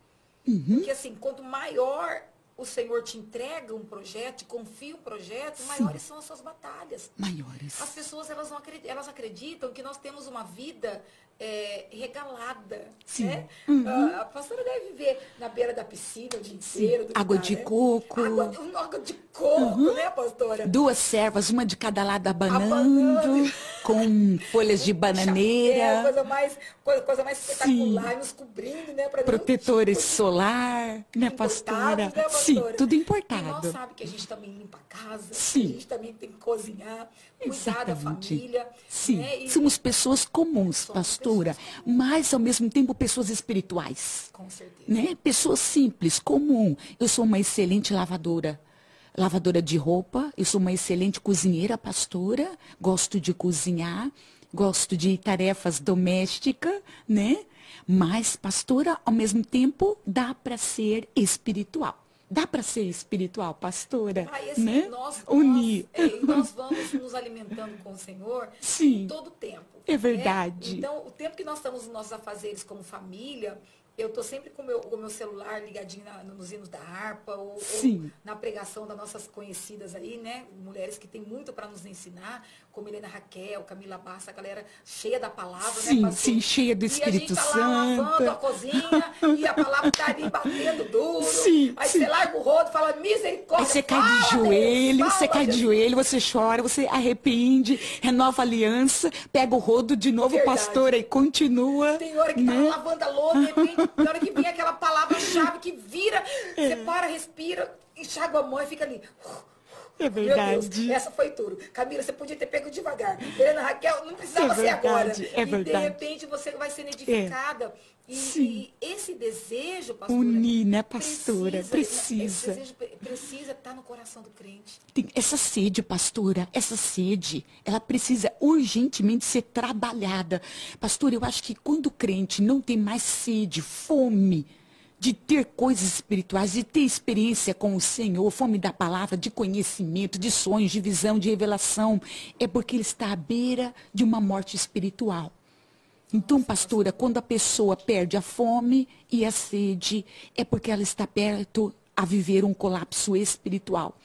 Uhum. 0.46 0.76
Porque 0.76 0.90
assim, 0.90 1.14
quanto 1.14 1.42
maior 1.42 2.22
o 2.60 2.66
Senhor 2.66 3.02
te 3.02 3.16
entrega 3.16 3.74
um 3.74 3.84
projeto, 3.84 4.40
te 4.40 4.44
confia 4.44 4.94
um 4.94 5.00
projeto, 5.00 5.62
maiores 5.64 6.02
são 6.02 6.18
as 6.18 6.26
suas 6.26 6.42
batalhas. 6.42 7.10
Maiores. 7.16 7.80
As 7.80 7.88
pessoas 7.90 8.28
elas, 8.28 8.50
não 8.50 8.58
acreditam, 8.58 8.90
elas 8.90 9.08
acreditam 9.08 9.72
que 9.72 9.82
nós 9.82 9.96
temos 9.96 10.26
uma 10.26 10.44
vida 10.44 11.02
é, 11.40 11.86
regalada. 11.90 12.86
Sim. 13.06 13.24
Né? 13.24 13.46
Uhum. 13.66 13.84
Ah, 13.88 14.20
a 14.20 14.24
pastora 14.26 14.62
deve 14.62 14.90
viver 14.92 15.18
na 15.38 15.48
beira 15.48 15.72
da 15.72 15.82
piscina 15.82 16.28
o 16.36 16.40
dia 16.40 16.54
inteiro. 16.54 17.06
do 17.06 17.12
Água 17.14 17.38
de 17.38 17.56
né? 17.56 17.62
coco. 17.62 18.22
Água, 18.22 18.52
água 18.76 19.00
de 19.00 19.14
coco, 19.32 19.92
né, 19.94 20.10
pastora? 20.10 20.68
Duas 20.68 20.98
servas, 20.98 21.48
uma 21.48 21.64
de 21.64 21.76
cada 21.76 22.04
lado 22.04 22.26
abanando, 22.28 22.74
Abanando. 22.74 23.52
com 23.82 24.38
folhas 24.52 24.84
de 24.84 24.90
É, 24.92 24.94
bananeira, 24.94 26.02
coisa 26.02 26.24
mais, 26.24 26.58
coisa, 26.84 27.00
coisa 27.02 27.24
mais 27.24 27.38
espetacular, 27.38 28.16
nos 28.18 28.32
cobrindo, 28.32 28.92
né? 28.92 29.08
protetores 29.08 29.98
solar, 29.98 31.04
né, 31.16 31.30
pastora? 31.30 32.12
né, 32.14 32.28
Sim, 32.28 32.54
pastora? 32.56 32.74
tudo 32.76 32.92
E 32.94 32.98
nós 32.98 33.02
importado. 33.02 33.72
sabe 33.72 33.94
que 33.94 34.04
a 34.04 34.06
gente 34.06 34.28
também 34.28 34.50
limpa 34.52 34.78
a 34.78 34.94
casa, 35.08 35.32
Sim. 35.32 35.64
a 35.64 35.68
gente 35.68 35.86
também 35.86 36.12
tem 36.12 36.30
que 36.30 36.36
cozinhar, 36.38 37.08
cuidar 37.38 37.84
da 37.84 37.92
Exatamente. 37.92 38.28
família. 38.28 38.68
Sim, 38.88 39.16
né? 39.18 39.36
E 39.38 39.50
somos 39.50 39.78
pessoas 39.78 40.24
comuns, 40.26 40.76
somos 40.78 41.08
pastora. 41.16 41.29
Pastora, 41.30 41.56
mas 41.86 42.34
ao 42.34 42.40
mesmo 42.40 42.68
tempo 42.68 42.94
pessoas 42.94 43.30
espirituais. 43.30 44.28
Com 44.32 44.50
certeza. 44.50 44.84
Né? 44.88 45.16
Pessoas 45.22 45.60
simples, 45.60 46.18
comum. 46.18 46.76
Eu 46.98 47.08
sou 47.08 47.24
uma 47.24 47.38
excelente 47.38 47.94
lavadora. 47.94 48.60
Lavadora 49.16 49.62
de 49.62 49.76
roupa, 49.76 50.32
eu 50.36 50.44
sou 50.44 50.60
uma 50.60 50.72
excelente 50.72 51.20
cozinheira, 51.20 51.76
pastora, 51.76 52.50
gosto 52.80 53.20
de 53.20 53.34
cozinhar, 53.34 54.10
gosto 54.52 54.96
de 54.96 55.18
tarefas 55.18 55.80
domésticas, 55.80 56.80
né? 57.08 57.38
Mas, 57.86 58.36
pastora, 58.36 58.98
ao 59.04 59.12
mesmo 59.12 59.44
tempo, 59.44 59.96
dá 60.06 60.32
para 60.32 60.56
ser 60.56 61.08
espiritual. 61.14 61.98
Dá 62.30 62.46
para 62.46 62.62
ser 62.62 62.84
espiritual, 62.84 63.54
pastora? 63.54 64.28
Ah, 64.30 64.36
assim, 64.52 64.62
né? 64.62 64.88
nós, 64.88 65.24
Unir. 65.26 65.86
Nós, 65.92 66.12
é, 66.12 66.20
nós 66.24 66.50
vamos 66.52 66.92
nos 66.92 67.12
alimentando 67.12 67.82
com 67.82 67.92
o 67.92 67.98
Senhor 67.98 68.48
Sim. 68.60 69.08
todo 69.08 69.26
o 69.26 69.30
tempo. 69.32 69.64
É 69.84 69.96
verdade. 69.96 70.72
Né? 70.72 70.78
Então, 70.78 71.04
o 71.06 71.10
tempo 71.10 71.36
que 71.36 71.42
nós 71.42 71.58
estamos 71.58 71.84
nos 71.84 71.92
nossos 71.92 72.12
afazeres 72.12 72.62
como 72.62 72.84
família, 72.84 73.60
eu 73.98 74.08
estou 74.08 74.22
sempre 74.22 74.50
com 74.50 74.62
meu, 74.62 74.80
o 74.80 74.96
meu 74.96 75.10
celular 75.10 75.62
ligadinho 75.62 76.04
na, 76.04 76.22
nos 76.22 76.52
hinos 76.52 76.68
da 76.68 76.78
harpa 76.78 77.34
ou, 77.34 77.54
ou, 77.54 78.10
na 78.24 78.36
pregação 78.36 78.86
das 78.86 78.96
nossas 78.96 79.26
conhecidas 79.26 79.94
aí, 79.94 80.16
né? 80.16 80.46
Mulheres 80.64 80.96
que 80.98 81.08
têm 81.08 81.20
muito 81.20 81.52
para 81.52 81.66
nos 81.66 81.84
ensinar, 81.84 82.46
como 82.72 82.88
Helena 82.88 83.08
Raquel, 83.08 83.62
Camila 83.64 83.98
Bassa, 83.98 84.30
a 84.30 84.34
galera 84.34 84.64
cheia 84.84 85.18
da 85.18 85.28
palavra, 85.28 85.70
sim, 85.82 86.02
né? 86.02 86.12
Sim, 86.12 86.40
cheia 86.40 86.74
do 86.74 86.84
Espírito 86.86 87.34
Santo. 87.34 87.58
E 87.58 87.60
a 87.60 87.60
gente 87.60 87.60
tá 87.60 87.68
lá 87.68 87.84
lavando 87.84 88.30
a 88.30 88.34
cozinha 88.34 89.14
e 89.36 89.46
a 89.46 89.54
palavra 89.54 89.88
está 89.88 90.06
ali 90.10 90.30
batendo 90.30 90.90
duro. 90.90 91.24
Sim, 91.24 91.74
aí 91.76 91.88
sim. 91.88 91.98
você 91.98 92.06
larga 92.06 92.38
o 92.38 92.42
rodo, 92.42 92.70
fala 92.70 92.92
misericórdia. 92.96 93.66
Aí 93.66 93.72
você 93.72 93.82
cai 93.82 94.00
de 94.00 94.30
joelho, 94.30 94.98
Deus, 94.98 95.12
você 95.12 95.28
cai 95.28 95.46
de 95.46 95.60
joelho, 95.60 95.96
você 95.96 96.18
chora, 96.20 96.62
você 96.62 96.86
arrepende, 96.86 97.78
renova 98.00 98.42
a 98.42 98.44
aliança, 98.44 99.10
pega 99.32 99.54
o 99.54 99.58
rodo 99.58 99.96
de 99.96 100.12
novo, 100.12 100.36
Verdade. 100.36 100.56
pastora, 100.56 100.96
e 100.96 101.02
continua. 101.02 101.98
Tem 101.98 102.16
hora 102.16 102.32
que 102.32 102.44
tá 102.44 102.52
né? 102.52 102.70
tá 102.70 102.76
lavando 102.76 103.04
a 103.04 103.08
louça, 103.08 103.40
de 103.40 103.46
repente 103.46 103.90
na 103.96 104.10
hora 104.10 104.18
que 104.20 104.30
vem 104.30 104.46
aquela 104.46 104.72
palavra-chave 104.72 105.58
que 105.58 105.72
vira, 105.72 106.22
é. 106.56 106.68
você 106.68 106.76
para, 106.76 107.06
respira, 107.08 107.78
enxaga 107.96 108.38
a 108.38 108.42
mão 108.42 108.62
e 108.62 108.66
fica 108.66 108.84
ali. 108.84 109.00
É 110.00 110.08
verdade. 110.08 110.50
Meu 110.50 110.60
Deus, 110.62 110.90
essa 110.90 111.10
foi 111.10 111.30
tudo. 111.30 111.56
Camila, 111.72 112.02
você 112.02 112.12
podia 112.12 112.34
ter 112.34 112.46
pego 112.46 112.70
devagar. 112.70 113.18
Helena 113.38 113.60
Raquel, 113.60 114.06
não 114.06 114.14
precisava 114.14 114.52
é 114.52 114.56
ser 114.56 114.68
agora. 114.68 115.12
É 115.34 115.44
verdade. 115.44 115.70
E 115.70 115.72
de 115.72 115.78
repente 115.78 116.26
você 116.26 116.50
vai 116.52 116.70
sendo 116.70 116.88
edificada. 116.88 117.66
É. 117.66 118.00
E, 118.12 118.40
e, 118.40 118.74
esse 118.80 119.14
desejo, 119.14 119.94
pastora. 119.94 120.18
Unir, 120.18 120.66
né, 120.66 120.82
pastora? 120.82 121.62
Precisa. 121.62 122.24
Esse 122.24 122.46
desejo 122.48 122.74
precisa 122.98 123.52
estar 123.52 123.72
no 123.72 123.82
coração 123.82 124.20
do 124.22 124.30
crente. 124.30 124.80
Tem 124.92 125.06
essa 125.14 125.36
sede, 125.36 125.80
pastora, 125.80 126.48
essa 126.52 126.76
sede, 126.76 127.44
ela 127.64 127.78
precisa 127.78 128.32
urgentemente 128.40 129.24
ser 129.24 129.42
trabalhada. 129.42 130.42
Pastora, 130.80 131.14
eu 131.14 131.24
acho 131.24 131.42
que 131.42 131.54
quando 131.54 131.86
o 131.86 131.90
crente 131.90 132.42
não 132.42 132.60
tem 132.60 132.76
mais 132.76 133.02
sede, 133.02 133.62
fome, 133.62 134.44
de 135.00 135.14
ter 135.14 135.46
coisas 135.46 135.94
espirituais, 135.94 136.52
de 136.52 136.62
ter 136.62 136.80
experiência 136.80 137.54
com 137.54 137.74
o 137.74 137.80
Senhor, 137.80 138.30
fome 138.30 138.58
da 138.58 138.70
palavra, 138.70 139.16
de 139.16 139.30
conhecimento, 139.30 140.18
de 140.18 140.30
sonhos, 140.30 140.70
de 140.70 140.78
visão, 140.78 141.18
de 141.18 141.30
revelação, 141.30 141.98
é 142.38 142.46
porque 142.46 142.76
ele 142.76 142.82
está 142.82 143.10
à 143.10 143.16
beira 143.16 143.74
de 143.94 144.04
uma 144.04 144.20
morte 144.20 144.56
espiritual. 144.56 145.32
Então, 146.12 146.42
pastora, 146.42 146.92
quando 146.92 147.16
a 147.16 147.22
pessoa 147.22 147.76
perde 147.76 148.18
a 148.18 148.20
fome 148.20 148.86
e 149.10 149.24
a 149.24 149.30
sede, 149.30 150.04
é 150.36 150.44
porque 150.44 150.70
ela 150.70 150.82
está 150.82 151.06
perto 151.06 151.72
a 151.96 152.04
viver 152.04 152.44
um 152.44 152.52
colapso 152.52 153.16
espiritual. 153.16 153.96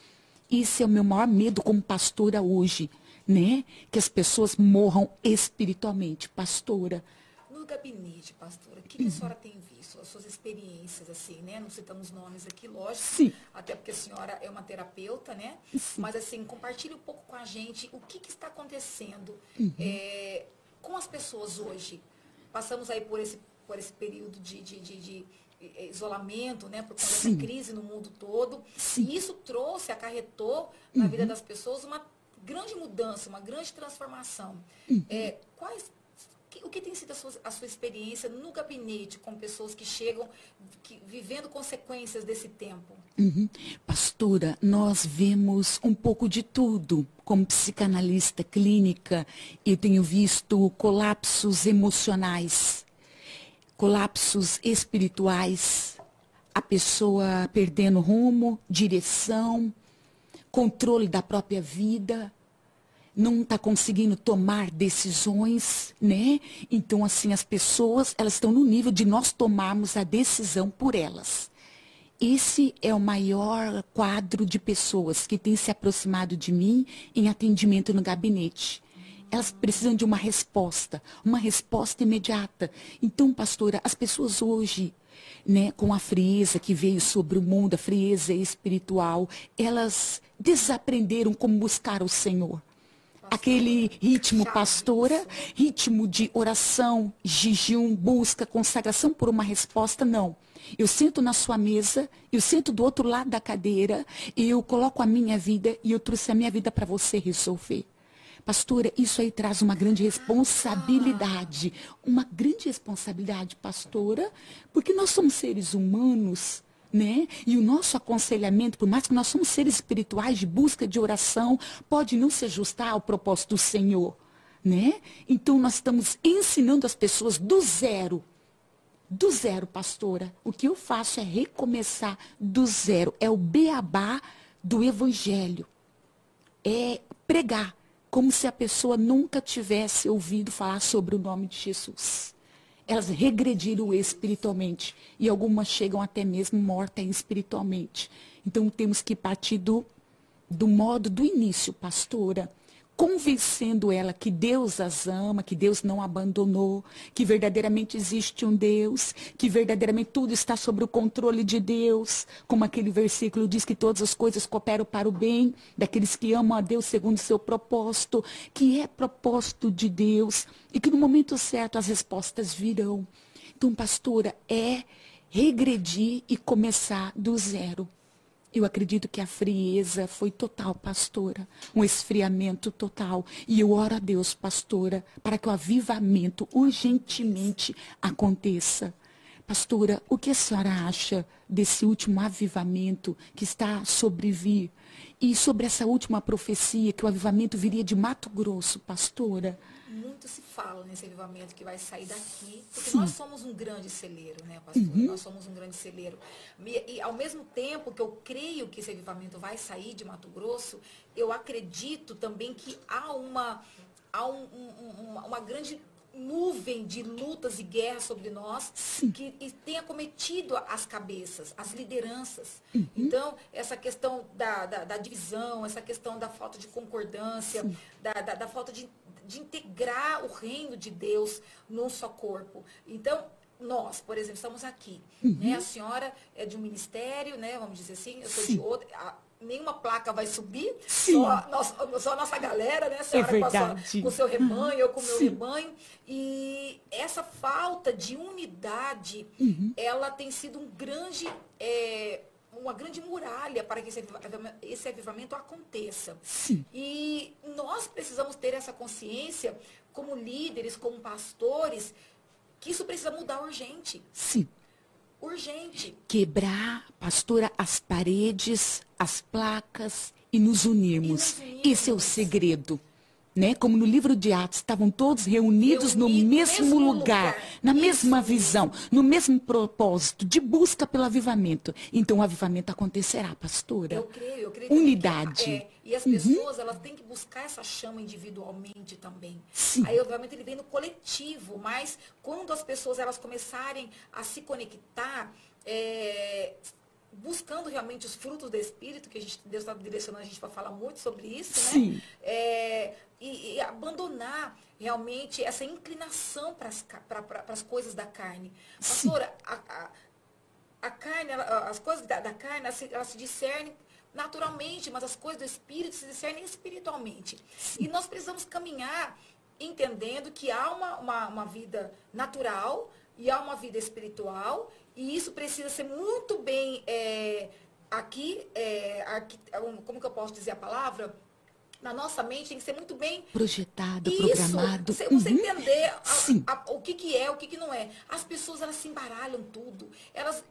Isso 0.49 0.81
é 0.81 0.86
o 0.86 0.89
meu 0.89 1.03
maior 1.03 1.27
medo 1.27 1.62
como 1.62 1.81
pastora 1.81 2.41
hoje, 2.41 2.89
né? 3.27 3.65
Que 3.91 3.99
as 3.99 4.08
pessoas 4.08 4.55
morram 4.55 5.10
espiritualmente. 5.21 6.29
Pastora. 6.29 7.03
No 7.65 7.67
gabinete, 7.67 8.32
pastora, 8.36 8.80
o 8.80 8.84
que 8.84 9.08
a 9.08 9.10
senhora 9.10 9.34
tem 9.34 9.60
visto? 9.60 9.99
As 9.99 10.08
suas 10.08 10.23
experiências, 10.23 11.10
assim, 11.10 11.41
né? 11.41 11.60
Não 11.60 11.67
citamos 11.67 12.12
nomes 12.12 12.45
aqui, 12.45 12.67
lógico. 12.67 13.04
Sim. 13.04 13.34
Até 13.56 13.73
porque 13.73 13.89
a 13.89 13.93
senhora 13.95 14.38
é 14.39 14.47
uma 14.47 14.62
terapeuta, 14.62 15.34
né? 15.34 15.58
Sim. 15.71 15.99
Mas, 15.99 16.15
assim, 16.15 16.43
compartilhe 16.43 16.93
um 16.93 16.99
pouco 16.99 17.23
com 17.25 17.36
a 17.36 17.43
gente 17.43 17.89
o 17.91 17.99
que, 17.99 18.19
que 18.19 18.30
está 18.30 18.47
acontecendo. 18.47 19.36
Uhum. 19.60 19.73
É, 19.80 20.45
com 20.80 20.95
as 20.95 21.08
pessoas 21.08 21.58
hoje. 21.58 21.99
Passamos 22.54 22.91
aí 22.91 23.01
por 23.01 23.19
esse, 23.19 23.39
por 23.65 23.80
esse 23.80 23.91
período 23.93 24.39
de, 24.39 24.62
de, 24.62 24.80
de, 24.80 24.97
de 24.97 25.25
isolamento, 25.89 26.69
né, 26.69 26.84
por 26.84 26.89
conta 26.89 27.04
Sim. 27.04 27.36
da 27.36 27.41
crise 27.41 27.73
no 27.73 27.82
mundo 27.82 28.12
todo. 28.19 28.63
Sim. 28.78 29.06
E 29.06 29.15
isso 29.15 29.34
trouxe, 29.34 29.91
acarretou 29.91 30.71
na 30.93 31.06
uhum. 31.06 31.10
vida 31.10 31.25
das 31.25 31.41
pessoas 31.41 31.84
uma 31.84 32.06
grande 32.43 32.75
mudança, 32.75 33.28
uma 33.28 33.39
grande 33.39 33.73
transformação. 33.73 34.56
Uhum. 34.88 35.04
É, 35.10 35.39
quais, 35.56 35.91
o 36.65 36.69
que 36.69 36.82
tem 36.82 36.95
sido 36.95 37.12
a 37.12 37.15
sua, 37.15 37.32
a 37.43 37.51
sua, 37.51 37.67
experiência 37.67 38.30
no 38.30 38.51
gabinete 38.51 39.19
com 39.19 39.36
pessoas 39.36 39.75
que 39.75 39.86
chegam 39.86 40.28
que, 40.84 40.99
vivendo 41.08 41.47
consequências 41.49 42.23
desse 42.23 42.49
tempo? 42.49 42.93
Uhum. 43.17 43.47
Pastora, 43.86 44.58
nós 44.62 45.06
vemos 45.06 45.80
um 45.84 45.93
pouco 45.93 46.28
de 46.28 46.43
tudo. 46.43 47.08
Como 47.23 47.45
psicanalista 47.45 48.43
clínica, 48.43 49.25
eu 49.65 49.75
tenho 49.75 50.04
visto 50.04 50.69
colapsos 50.78 51.65
emocionais, 51.65 52.86
colapsos 53.75 54.60
espirituais, 54.63 55.97
a 56.54 56.62
pessoa 56.62 57.49
perdendo 57.51 57.99
rumo, 57.99 58.60
direção, 58.69 59.73
controle 60.51 61.08
da 61.08 61.21
própria 61.21 61.62
vida, 61.62 62.32
não 63.15 63.43
está 63.43 63.58
conseguindo 63.58 64.15
tomar 64.15 64.69
decisões, 64.69 65.95
né? 66.01 66.39
Então, 66.69 67.06
assim, 67.06 67.32
as 67.32 67.43
pessoas, 67.43 68.13
elas 68.17 68.34
estão 68.34 68.51
no 68.51 68.65
nível 68.65 68.91
de 68.91 69.06
nós 69.06 69.32
tomarmos 69.32 69.95
a 69.95 70.04
decisão 70.04 70.69
por 70.69 70.93
elas. 70.93 71.49
Esse 72.19 72.73
é 72.82 72.93
o 72.93 72.99
maior 72.99 73.84
quadro 73.93 74.45
de 74.45 74.60
pessoas 74.60 75.25
que 75.25 75.38
têm 75.38 75.56
se 75.56 75.71
aproximado 75.71 76.36
de 76.36 76.51
mim 76.51 76.86
em 77.15 77.30
atendimento 77.30 77.93
no 77.93 78.01
gabinete. 78.01 78.84
Elas 79.32 79.51
precisam 79.51 79.95
de 79.95 80.06
uma 80.06 80.17
resposta, 80.17 81.01
uma 81.23 81.38
resposta 81.38 82.04
imediata. 82.04 82.69
Então, 83.01 83.34
pastora, 83.34 83.82
as 83.84 83.93
pessoas 83.93 84.41
hoje, 84.41 84.93
né, 85.45 85.71
com 85.71 85.93
a 85.93 85.99
frieza 85.99 86.60
que 86.60 86.73
veio 86.73 87.01
sobre 87.01 87.38
o 87.38 87.41
mundo, 87.41 87.73
a 87.73 87.78
frieza 87.78 88.34
espiritual, 88.34 89.28
elas 89.58 90.21
desaprenderam 90.39 91.34
como 91.34 91.58
buscar 91.58 92.01
o 92.01 92.10
Senhor 92.10 92.62
aquele 93.29 93.91
ritmo 94.01 94.45
pastora, 94.45 95.25
ritmo 95.53 96.07
de 96.07 96.29
oração, 96.33 97.13
jejum, 97.23 97.95
busca, 97.95 98.45
consagração 98.45 99.13
por 99.13 99.29
uma 99.29 99.43
resposta, 99.43 100.03
não. 100.03 100.35
Eu 100.77 100.88
sento 100.88 101.21
na 101.21 101.33
sua 101.33 101.57
mesa, 101.57 102.09
eu 102.31 102.41
sento 102.41 102.71
do 102.71 102.83
outro 102.83 103.07
lado 103.07 103.29
da 103.29 103.39
cadeira, 103.39 104.05
eu 104.35 104.63
coloco 104.63 105.01
a 105.01 105.05
minha 105.05 105.38
vida 105.38 105.77
e 105.83 105.91
eu 105.91 105.99
trouxe 105.99 106.31
a 106.31 106.35
minha 106.35 106.49
vida 106.49 106.71
para 106.71 106.85
você 106.85 107.19
resolver. 107.19 107.85
Pastora, 108.43 108.91
isso 108.95 109.21
aí 109.21 109.31
traz 109.31 109.63
uma 109.63 109.73
grande 109.73 110.03
responsabilidade. 110.03 111.73
Uma 112.05 112.27
grande 112.31 112.65
responsabilidade, 112.65 113.55
pastora, 113.55 114.31
porque 114.71 114.93
nós 114.93 115.09
somos 115.09 115.33
seres 115.33 115.73
humanos 115.73 116.63
né? 116.95 117.27
E 117.45 117.58
o 117.58 117.62
nosso 117.62 117.97
aconselhamento, 117.97 118.77
por 118.77 118.88
mais 118.88 119.05
que 119.05 119.13
nós 119.13 119.27
somos 119.27 119.49
seres 119.49 119.75
espirituais 119.75 120.38
de 120.39 120.45
busca 120.45 120.88
de 120.88 120.97
oração, 120.97 121.60
pode 121.89 122.15
não 122.15 122.29
se 122.29 122.45
ajustar 122.45 122.88
ao 122.88 123.01
propósito 123.01 123.49
do 123.49 123.58
Senhor, 123.58 124.15
né? 124.63 125.01
Então 125.27 125.60
nós 125.60 125.73
estamos 125.73 126.17
ensinando 126.23 126.86
as 126.86 126.95
pessoas 126.95 127.38
do 127.38 127.60
zero. 127.60 128.23
Do 129.10 129.29
zero, 129.29 129.67
pastora. 129.67 130.34
O 130.41 130.53
que 130.53 130.69
eu 130.69 130.73
faço 130.73 131.19
é 131.19 131.23
recomeçar 131.23 132.17
do 132.39 132.65
zero. 132.65 133.13
É 133.19 133.29
o 133.29 133.36
beabá 133.36 134.21
do 134.63 134.81
evangelho. 134.81 135.67
É 136.63 137.01
pregar 137.27 137.75
como 138.10 138.31
se 138.31 138.47
a 138.47 138.53
pessoa 138.53 138.95
nunca 138.95 139.41
tivesse 139.41 140.08
ouvido 140.08 140.49
falar 140.49 140.79
sobre 140.79 141.13
o 141.13 141.19
nome 141.19 141.45
de 141.47 141.58
Jesus 141.58 142.34
elas 142.87 143.09
regrediram 143.09 143.93
espiritualmente. 143.93 144.95
E 145.19 145.27
algumas 145.27 145.67
chegam 145.67 146.01
até 146.01 146.23
mesmo 146.23 146.59
mortas 146.59 147.05
espiritualmente. 147.05 148.09
Então 148.45 148.69
temos 148.69 149.01
que 149.01 149.15
partir 149.15 149.57
do, 149.57 149.85
do 150.49 150.67
modo 150.67 151.09
do 151.09 151.23
início, 151.23 151.73
pastora 151.73 152.49
convencendo 152.95 153.91
ela 153.91 154.13
que 154.13 154.31
Deus 154.31 154.79
as 154.79 155.08
ama, 155.08 155.43
que 155.43 155.55
Deus 155.55 155.84
não 155.84 156.01
abandonou, 156.01 156.84
que 157.13 157.25
verdadeiramente 157.25 157.97
existe 157.97 158.45
um 158.45 158.55
Deus, 158.55 159.13
que 159.38 159.49
verdadeiramente 159.49 160.12
tudo 160.12 160.34
está 160.34 160.55
sob 160.55 160.84
o 160.84 160.88
controle 160.88 161.43
de 161.43 161.60
Deus, 161.60 162.25
como 162.47 162.63
aquele 162.63 162.89
versículo 162.89 163.47
diz 163.47 163.65
que 163.65 163.75
todas 163.75 164.01
as 164.01 164.13
coisas 164.13 164.45
cooperam 164.45 164.86
para 164.86 165.10
o 165.10 165.12
bem 165.12 165.53
daqueles 165.77 166.15
que 166.15 166.34
amam 166.34 166.58
a 166.58 166.62
Deus 166.62 166.86
segundo 166.86 167.17
seu 167.17 167.38
propósito, 167.38 168.23
que 168.53 168.79
é 168.79 168.88
propósito 168.88 169.69
de 169.69 169.89
Deus 169.89 170.47
e 170.73 170.79
que 170.79 170.89
no 170.89 170.97
momento 170.97 171.38
certo 171.38 171.77
as 171.77 171.88
respostas 171.88 172.53
virão. 172.53 173.05
Então, 173.58 173.73
pastora, 173.73 174.36
é 174.49 174.84
regredir 175.29 176.23
e 176.29 176.38
começar 176.38 177.12
do 177.15 177.38
zero. 177.38 177.88
Eu 178.55 178.63
acredito 178.63 179.09
que 179.09 179.19
a 179.19 179.27
frieza 179.27 180.07
foi 180.07 180.31
total, 180.31 180.73
pastora. 180.73 181.45
Um 181.75 181.83
esfriamento 181.83 182.71
total. 182.71 183.25
E 183.45 183.59
eu 183.59 183.71
oro 183.71 183.95
a 183.95 183.99
Deus, 183.99 184.33
pastora, 184.33 185.03
para 185.21 185.37
que 185.37 185.49
o 185.49 185.51
avivamento 185.51 186.47
urgentemente 186.53 187.75
aconteça. 188.01 188.93
Pastora, 189.45 190.01
o 190.07 190.17
que 190.17 190.29
a 190.29 190.33
senhora 190.33 190.69
acha 190.87 191.25
desse 191.49 191.85
último 191.85 192.21
avivamento 192.21 193.17
que 193.35 193.43
está 193.43 193.79
a 193.79 193.85
sobrevir? 193.85 194.71
E 195.19 195.35
sobre 195.35 195.65
essa 195.65 195.85
última 195.85 196.21
profecia, 196.21 196.93
que 196.93 197.03
o 197.03 197.09
avivamento 197.09 197.57
viria 197.57 197.83
de 197.83 197.93
Mato 197.93 198.29
Grosso, 198.29 198.79
pastora? 198.79 199.59
Muito 199.95 200.27
se 200.27 200.41
fala 200.41 200.84
nesse 200.84 201.05
avivamento 201.05 201.55
que 201.55 201.63
vai 201.63 201.77
sair 201.77 202.05
daqui, 202.05 202.63
porque 202.73 202.89
Sim. 202.89 202.97
nós 202.97 203.12
somos 203.12 203.43
um 203.43 203.53
grande 203.53 203.89
celeiro, 203.89 204.43
né, 204.45 204.62
pastor? 204.65 204.84
Uhum. 204.84 205.05
Nós 205.05 205.21
somos 205.21 205.47
um 205.47 205.53
grande 205.53 205.75
celeiro. 205.75 206.19
E, 206.65 206.95
e, 206.95 207.01
ao 207.01 207.13
mesmo 207.13 207.45
tempo 207.45 207.93
que 207.93 208.01
eu 208.01 208.19
creio 208.23 208.67
que 208.67 208.81
esse 208.81 208.91
avivamento 208.91 209.39
vai 209.39 209.58
sair 209.58 209.93
de 209.93 210.03
Mato 210.03 210.27
Grosso, 210.27 210.81
eu 211.15 211.31
acredito 211.31 212.13
também 212.13 212.53
que 212.53 212.77
há 212.88 213.13
uma, 213.13 213.63
há 214.12 214.27
um, 214.27 214.43
um, 214.43 214.89
uma, 214.99 215.25
uma 215.25 215.39
grande 215.39 215.79
nuvem 216.15 216.86
de 216.86 217.03
lutas 217.03 217.60
e 217.60 217.63
guerras 217.63 218.03
sobre 218.03 218.29
nós 218.29 218.71
Sim. 218.73 219.12
que 219.12 219.31
tenha 219.65 219.84
cometido 219.84 220.55
as 220.55 220.86
cabeças, 220.86 221.53
as 221.58 221.73
lideranças. 221.73 222.62
Uhum. 222.73 222.88
Então, 222.95 223.36
essa 223.51 223.75
questão 223.75 224.25
da, 224.34 224.65
da, 224.65 224.84
da, 224.86 224.97
divisão, 224.97 225.65
essa 225.65 225.81
questão 225.81 226.17
da 226.17 226.29
falta 226.29 226.58
de 226.58 226.67
concordância, 226.67 227.69
da, 228.01 228.13
da, 228.13 228.36
da, 228.36 228.47
falta 228.47 228.71
de, 228.71 228.89
de 229.25 229.39
integrar 229.39 230.23
o 230.23 230.33
reino 230.33 230.77
de 230.77 230.89
Deus 230.89 231.41
num 231.69 231.89
só 231.89 232.07
corpo. 232.07 232.63
Então, 232.88 233.25
nós, 233.59 234.01
por 234.01 234.17
exemplo, 234.17 234.35
estamos 234.35 234.63
aqui. 234.63 235.01
Uhum. 235.23 235.38
Né? 235.39 235.55
A 235.55 235.61
senhora 235.61 236.13
é 236.35 236.45
de 236.45 236.55
um 236.55 236.59
ministério, 236.59 237.38
né? 237.38 237.57
vamos 237.57 237.77
dizer 237.77 237.93
assim, 237.93 238.21
eu 238.21 238.29
sou 238.29 238.43
Sim. 238.43 238.53
de 238.53 238.59
outro. 238.59 238.88
A, 238.93 239.15
nenhuma 239.39 239.73
placa 239.73 240.11
vai 240.11 240.25
subir, 240.25 240.75
só, 240.88 241.47
nós, 241.49 241.73
só 242.01 242.13
a 242.13 242.15
nossa 242.15 242.38
galera, 242.38 242.89
né? 242.89 242.99
A 242.99 243.03
senhora 243.03 243.38
é 243.38 243.39
com, 243.39 243.45
a 243.45 243.49
sua, 243.49 244.01
com 244.01 244.07
o 244.07 244.11
seu 244.11 244.27
rebanho, 244.27 244.79
eu 244.79 244.89
com 244.89 244.99
o 244.99 245.03
meu 245.03 245.17
Sim. 245.17 245.25
rebanho. 245.25 245.73
E 246.07 246.81
essa 246.89 247.23
falta 247.23 247.93
de 247.93 248.15
unidade, 248.15 249.27
uhum. 249.39 249.73
ela 249.77 250.09
tem 250.09 250.31
sido 250.31 250.59
um 250.59 250.67
grande. 250.67 251.27
É, 251.59 252.21
uma 252.59 252.73
grande 252.73 253.01
muralha 253.01 253.63
para 253.63 253.81
que 253.81 253.89
esse 254.61 254.89
avivamento, 254.89 255.35
aconteça. 255.35 256.17
Sim. 256.21 256.65
E 256.73 257.33
nós 257.55 257.87
precisamos 257.87 258.35
ter 258.35 258.53
essa 258.53 258.73
consciência, 258.73 259.57
como 259.93 260.15
líderes, 260.15 260.75
como 260.75 260.99
pastores, 260.99 261.93
que 262.59 262.71
isso 262.71 262.85
precisa 262.85 263.11
mudar 263.11 263.41
urgente. 263.43 264.01
Sim 264.11 264.47
urgente. 265.21 265.95
Quebrar, 266.07 266.85
pastora, 266.99 267.51
as 267.57 267.79
paredes, 267.79 268.81
as 268.97 269.21
placas 269.21 270.13
e 270.31 270.39
nos 270.39 270.65
unirmos. 270.65 271.09
E 271.09 271.11
nos 271.11 271.39
unirmos. 271.39 271.65
Esse 271.65 271.89
é 271.89 271.93
o 271.93 271.99
segredo 271.99 272.79
né? 273.35 273.53
Como 273.53 273.75
no 273.75 273.85
livro 273.85 274.15
de 274.15 274.31
Atos, 274.31 274.59
estavam 274.59 274.89
todos 274.89 275.25
reunidos 275.25 275.93
no 275.93 276.07
mesmo, 276.07 276.29
mesmo 276.29 276.79
lugar, 276.79 277.35
lugar, 277.35 277.43
na 277.61 277.73
Isso. 277.73 277.81
mesma 277.81 278.21
visão, 278.21 278.71
no 278.91 279.03
mesmo 279.03 279.39
propósito 279.39 280.25
de 280.25 280.39
busca 280.39 280.87
pelo 280.87 281.03
avivamento. 281.03 281.75
Então 281.91 282.19
o 282.19 282.21
avivamento 282.21 282.71
acontecerá, 282.71 283.35
pastora. 283.35 283.95
Eu 283.95 284.03
creio, 284.03 284.39
eu 284.39 284.51
creio. 284.51 284.73
Unidade. 284.73 285.43
Que, 285.43 285.51
é, 285.51 285.67
e 285.83 285.95
as 285.95 286.05
uhum. 286.05 286.13
pessoas, 286.13 286.55
uhum. 286.55 286.61
elas 286.61 286.79
têm 286.79 286.95
que 286.95 287.03
buscar 287.03 287.43
essa 287.43 287.63
chama 287.63 288.01
individualmente 288.01 288.95
também. 288.95 289.41
Sim. 289.53 289.83
Aí, 289.85 289.99
obviamente, 289.99 290.33
ele 290.33 290.43
vem 290.43 290.55
no 290.55 290.63
coletivo, 290.63 291.59
mas 291.59 291.99
quando 292.23 292.51
as 292.53 292.63
pessoas 292.63 292.97
elas 292.97 293.17
começarem 293.17 293.89
a 294.11 294.23
se 294.23 294.41
conectar, 294.41 295.31
é, 295.65 296.53
buscando 297.15 297.69
realmente 297.69 298.06
os 298.06 298.15
frutos 298.15 298.49
do 298.49 298.58
Espírito, 298.58 299.10
que 299.10 299.17
a 299.17 299.21
gente, 299.21 299.39
Deus 299.45 299.63
está 299.63 299.73
direcionando 299.73 300.23
a 300.23 300.25
gente 300.25 300.39
para 300.39 300.49
falar 300.49 300.71
muito 300.71 300.99
sobre 300.99 301.28
isso, 301.28 301.60
né? 301.60 301.71
Sim. 301.71 302.01
É, 302.21 302.93
e, 303.19 303.56
e, 303.56 303.62
abandonar 303.62 304.60
realmente 304.80 305.43
essa 305.43 305.63
inclinação 305.63 306.54
para 306.54 306.69
as 307.47 307.62
coisas 307.62 307.93
da 307.93 308.06
carne. 308.06 308.51
Pastora, 308.78 309.34
a, 309.45 309.56
a, 309.56 309.91
a, 310.82 310.91
carne, 310.91 311.32
ela, 311.32 311.69
as 311.69 311.80
coisas 311.80 312.06
da, 312.06 312.19
da 312.19 312.34
carne, 312.34 312.65
ela 312.65 312.71
se, 312.71 312.93
ela 312.93 313.06
se 313.06 313.17
discernem 313.17 313.75
naturalmente, 314.13 314.89
mas 314.91 315.04
as 315.04 315.15
coisas 315.15 315.41
do 315.41 315.45
Espírito 315.45 315.95
se 315.95 316.06
discernem 316.06 316.43
espiritualmente. 316.43 317.43
Sim. 317.58 317.84
E 317.84 317.88
nós 317.88 318.08
precisamos 318.08 318.45
caminhar 318.45 319.17
entendendo 319.60 320.32
que 320.32 320.51
há 320.51 320.71
uma, 320.71 320.97
uma, 320.97 321.28
uma 321.28 321.45
vida 321.45 321.91
natural 322.13 322.91
e 323.17 323.32
há 323.32 323.39
uma 323.39 323.56
vida 323.56 323.78
espiritual 323.78 324.71
e 324.95 325.15
isso 325.15 325.31
precisa 325.34 325.69
ser 325.69 325.84
muito 325.84 326.39
bem 326.39 326.84
é, 326.88 327.49
aqui, 327.91 328.47
é, 328.55 329.01
aqui, 329.03 329.38
como 329.86 329.99
que 329.99 330.05
eu 330.05 330.12
posso 330.12 330.34
dizer 330.34 330.51
a 330.51 330.55
palavra? 330.55 331.15
Na 331.85 331.93
nossa 331.93 332.23
mente 332.23 332.49
tem 332.49 332.57
que 332.57 332.63
ser 332.63 332.73
muito 332.73 332.95
bem 332.95 333.23
projetado, 333.31 334.09
isso, 334.09 334.23
programado. 334.23 334.91
Você, 334.91 335.07
você 335.07 335.29
uhum. 335.29 335.35
entender 335.35 335.93
a, 336.47 336.53
a, 336.53 336.71
o 336.71 336.81
que, 336.81 336.95
que 336.95 337.15
é, 337.15 337.29
o 337.29 337.37
que, 337.37 337.45
que 337.45 337.57
não 337.57 337.71
é. 337.71 337.89
As 338.09 338.23
pessoas 338.23 338.59
elas 338.63 338.75
se 338.75 338.87
embaralham 338.87 339.43
tudo. 339.53 339.87
Elas, 340.11 340.43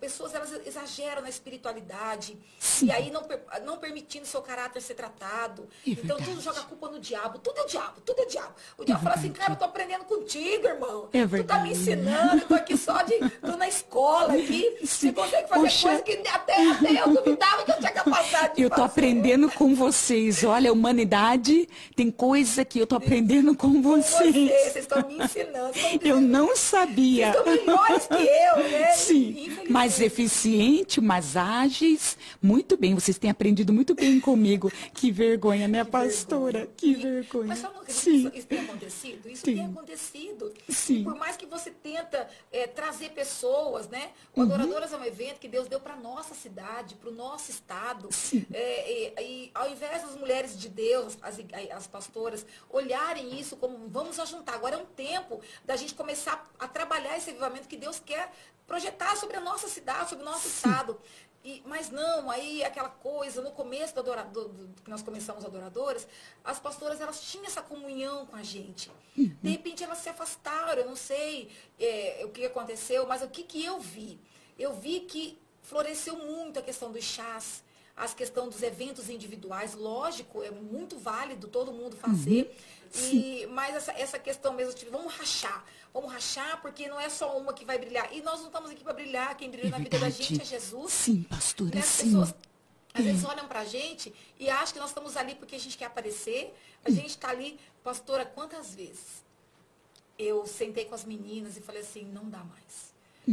pessoas 0.00 0.34
elas 0.34 0.50
exageram 0.66 1.22
na 1.22 1.28
espiritualidade 1.28 2.36
Sim. 2.58 2.86
e 2.86 2.90
aí 2.90 3.10
não, 3.10 3.22
não 3.64 3.78
permitindo 3.78 4.26
seu 4.26 4.42
caráter 4.42 4.80
ser 4.80 4.94
tratado. 4.94 5.68
É 5.86 5.90
então 5.90 6.16
tudo 6.16 6.40
joga 6.40 6.60
a 6.60 6.64
culpa 6.64 6.88
no 6.88 6.98
diabo. 6.98 7.38
Tudo 7.38 7.60
é 7.60 7.66
diabo, 7.66 8.00
tudo 8.00 8.22
é 8.22 8.26
diabo. 8.26 8.54
O 8.76 8.84
diabo 8.84 9.00
é 9.00 9.04
fala 9.04 9.14
assim, 9.14 9.32
cara, 9.32 9.52
eu 9.52 9.56
tô 9.56 9.66
aprendendo 9.66 10.04
contigo, 10.04 10.66
irmão. 10.66 11.08
É 11.12 11.24
tu 11.24 11.44
tá 11.44 11.60
me 11.60 11.70
ensinando, 11.70 12.42
eu 12.42 12.48
tô 12.48 12.54
aqui 12.54 12.76
só 12.76 13.00
de. 13.02 13.16
tô 13.40 13.56
na 13.56 13.68
escola 13.68 14.34
aqui. 14.34 14.78
Sim. 14.80 14.86
Você 14.86 15.12
consegue 15.12 15.48
fazer 15.48 15.62
Poxa. 15.62 15.88
coisa 15.88 16.02
que 16.02 16.28
até, 16.28 16.70
até 16.70 17.00
eu 17.00 17.14
duvidava 17.14 17.62
que 17.64 17.70
eu 17.70 17.78
tinha 17.78 17.92
capacidade 17.92 18.56
de 18.56 18.62
Eu 18.62 18.70
tô 18.70 18.76
fazer. 18.76 18.86
aprendendo 18.88 19.50
com 19.52 19.74
vocês. 19.74 20.42
Olha, 20.42 20.72
humanidade, 20.80 21.68
tem 21.94 22.10
coisa 22.10 22.64
que 22.64 22.78
eu 22.78 22.84
estou 22.84 22.96
aprendendo 22.96 23.54
com 23.54 23.82
vocês. 23.82 24.34
Com 24.34 24.46
vocês, 24.46 24.72
vocês 24.72 24.76
estão 24.76 25.06
me 25.06 25.18
ensinando. 25.22 25.72
Eu 26.02 26.20
não 26.20 26.56
sabia. 26.56 27.32
Vocês 27.32 27.58
estão 27.58 27.66
melhores 27.66 28.06
que 28.06 28.14
eu, 28.14 28.70
né? 28.70 28.92
Sim, 28.96 29.58
mais 29.68 30.00
eficiente, 30.00 31.00
mais 31.00 31.36
ágeis. 31.36 32.16
Muito 32.42 32.76
bem, 32.76 32.94
vocês 32.94 33.18
têm 33.18 33.30
aprendido 33.30 33.72
muito 33.72 33.94
bem 33.94 34.18
comigo. 34.18 34.72
Que 34.94 35.12
vergonha, 35.12 35.68
né, 35.68 35.84
que 35.84 35.90
pastora? 35.90 36.60
Vergonha. 36.60 36.74
Que 36.76 36.94
vergonha. 36.94 37.46
Mas 37.48 37.58
sabe 37.58 37.74
que 37.84 37.92
Sim. 37.92 38.30
isso 38.34 38.46
tem 38.46 38.60
acontecido? 38.60 39.28
Isso 39.28 39.44
Sim. 39.44 39.54
tem 39.54 39.66
acontecido. 39.66 40.52
Sim. 40.68 41.00
E 41.00 41.04
por 41.04 41.14
mais 41.14 41.36
que 41.36 41.46
você 41.46 41.70
tenta 41.70 42.28
é, 42.50 42.66
trazer 42.66 43.10
pessoas, 43.10 43.88
né? 43.88 44.10
O 44.34 44.40
uhum. 44.40 44.46
Adoradoras 44.46 44.92
é 44.92 44.96
um 44.96 45.04
evento 45.04 45.38
que 45.38 45.48
Deus 45.48 45.68
deu 45.68 45.80
para 45.80 45.96
nossa 45.96 46.34
cidade, 46.34 46.94
para 46.94 47.10
o 47.10 47.12
nosso 47.12 47.50
estado. 47.50 48.08
É, 48.52 48.92
e, 49.20 49.22
e 49.22 49.50
ao 49.54 49.70
invés 49.70 50.02
das 50.02 50.16
mulheres 50.16 50.58
de 50.58 50.68
Deus, 50.70 51.18
as, 51.20 51.38
as 51.76 51.86
pastoras, 51.86 52.46
olharem 52.68 53.38
isso 53.38 53.56
como 53.56 53.88
vamos 53.88 54.18
ajuntar. 54.18 54.54
Agora 54.54 54.76
é 54.76 54.78
um 54.78 54.86
tempo 54.86 55.40
da 55.64 55.76
gente 55.76 55.94
começar 55.94 56.50
a 56.58 56.66
trabalhar 56.66 57.16
esse 57.16 57.30
avivamento 57.30 57.68
que 57.68 57.76
Deus 57.76 58.00
quer 58.00 58.32
projetar 58.66 59.16
sobre 59.16 59.36
a 59.36 59.40
nossa 59.40 59.68
cidade, 59.68 60.10
sobre 60.10 60.24
o 60.24 60.28
nosso 60.28 60.48
Sim. 60.48 60.54
estado. 60.54 61.00
E, 61.42 61.62
mas 61.64 61.88
não, 61.88 62.30
aí 62.30 62.62
aquela 62.62 62.90
coisa, 62.90 63.40
no 63.40 63.50
começo 63.52 63.94
do 63.94 64.00
adorador, 64.00 64.48
do, 64.48 64.82
que 64.82 64.90
nós 64.90 65.00
começamos 65.00 65.42
adoradoras, 65.44 66.06
as 66.44 66.60
pastoras 66.60 67.00
elas 67.00 67.20
tinham 67.22 67.46
essa 67.46 67.62
comunhão 67.62 68.26
com 68.26 68.36
a 68.36 68.42
gente. 68.42 68.90
Uhum. 69.16 69.34
De 69.42 69.50
repente 69.50 69.82
elas 69.82 69.98
se 69.98 70.08
afastaram, 70.10 70.82
eu 70.82 70.86
não 70.86 70.96
sei 70.96 71.50
é, 71.78 72.20
o 72.24 72.28
que 72.28 72.44
aconteceu, 72.44 73.06
mas 73.06 73.22
o 73.22 73.28
que, 73.28 73.42
que 73.42 73.64
eu 73.64 73.80
vi? 73.80 74.20
Eu 74.58 74.74
vi 74.74 75.00
que 75.00 75.38
floresceu 75.62 76.16
muito 76.16 76.58
a 76.58 76.62
questão 76.62 76.92
dos 76.92 77.04
chás, 77.04 77.64
as 78.00 78.14
questão 78.14 78.48
dos 78.48 78.62
eventos 78.62 79.10
individuais, 79.10 79.74
lógico, 79.74 80.42
é 80.42 80.50
muito 80.50 80.98
válido 80.98 81.46
todo 81.46 81.70
mundo 81.70 81.94
fazer. 81.96 82.56
Uhum. 82.94 83.10
E, 83.12 83.46
mas 83.46 83.76
essa, 83.76 83.92
essa 83.92 84.18
questão 84.18 84.54
mesmo, 84.54 84.72
tipo, 84.72 84.90
vamos 84.90 85.12
rachar. 85.14 85.64
Vamos 85.92 86.10
rachar, 86.10 86.62
porque 86.62 86.88
não 86.88 86.98
é 86.98 87.10
só 87.10 87.36
uma 87.38 87.52
que 87.52 87.62
vai 87.62 87.78
brilhar. 87.78 88.10
E 88.14 88.22
nós 88.22 88.40
não 88.40 88.46
estamos 88.46 88.70
aqui 88.70 88.82
para 88.82 88.94
brilhar, 88.94 89.36
quem 89.36 89.50
brilha 89.50 89.68
é 89.68 89.70
na 89.70 89.78
vida 89.78 89.98
da 89.98 90.08
gente 90.08 90.40
é 90.40 90.44
Jesus. 90.44 90.92
Sim, 90.92 91.22
pastora, 91.24 91.74
né? 91.74 91.80
As 91.80 91.86
sim. 91.86 92.04
pessoas 92.06 92.34
às 92.94 93.04
vezes 93.04 93.24
olham 93.24 93.46
para 93.46 93.60
a 93.60 93.64
gente 93.64 94.12
e 94.38 94.48
acham 94.48 94.72
que 94.72 94.80
nós 94.80 94.90
estamos 94.90 95.16
ali 95.16 95.34
porque 95.34 95.54
a 95.54 95.60
gente 95.60 95.76
quer 95.76 95.84
aparecer. 95.84 96.54
A 96.82 96.90
gente 96.90 97.10
está 97.10 97.28
ali, 97.28 97.60
pastora, 97.84 98.24
quantas 98.24 98.74
vezes 98.74 99.22
eu 100.18 100.46
sentei 100.46 100.86
com 100.86 100.94
as 100.94 101.04
meninas 101.04 101.56
e 101.58 101.60
falei 101.60 101.82
assim, 101.82 102.04
não 102.04 102.28
dá 102.28 102.38
mais 102.38 102.89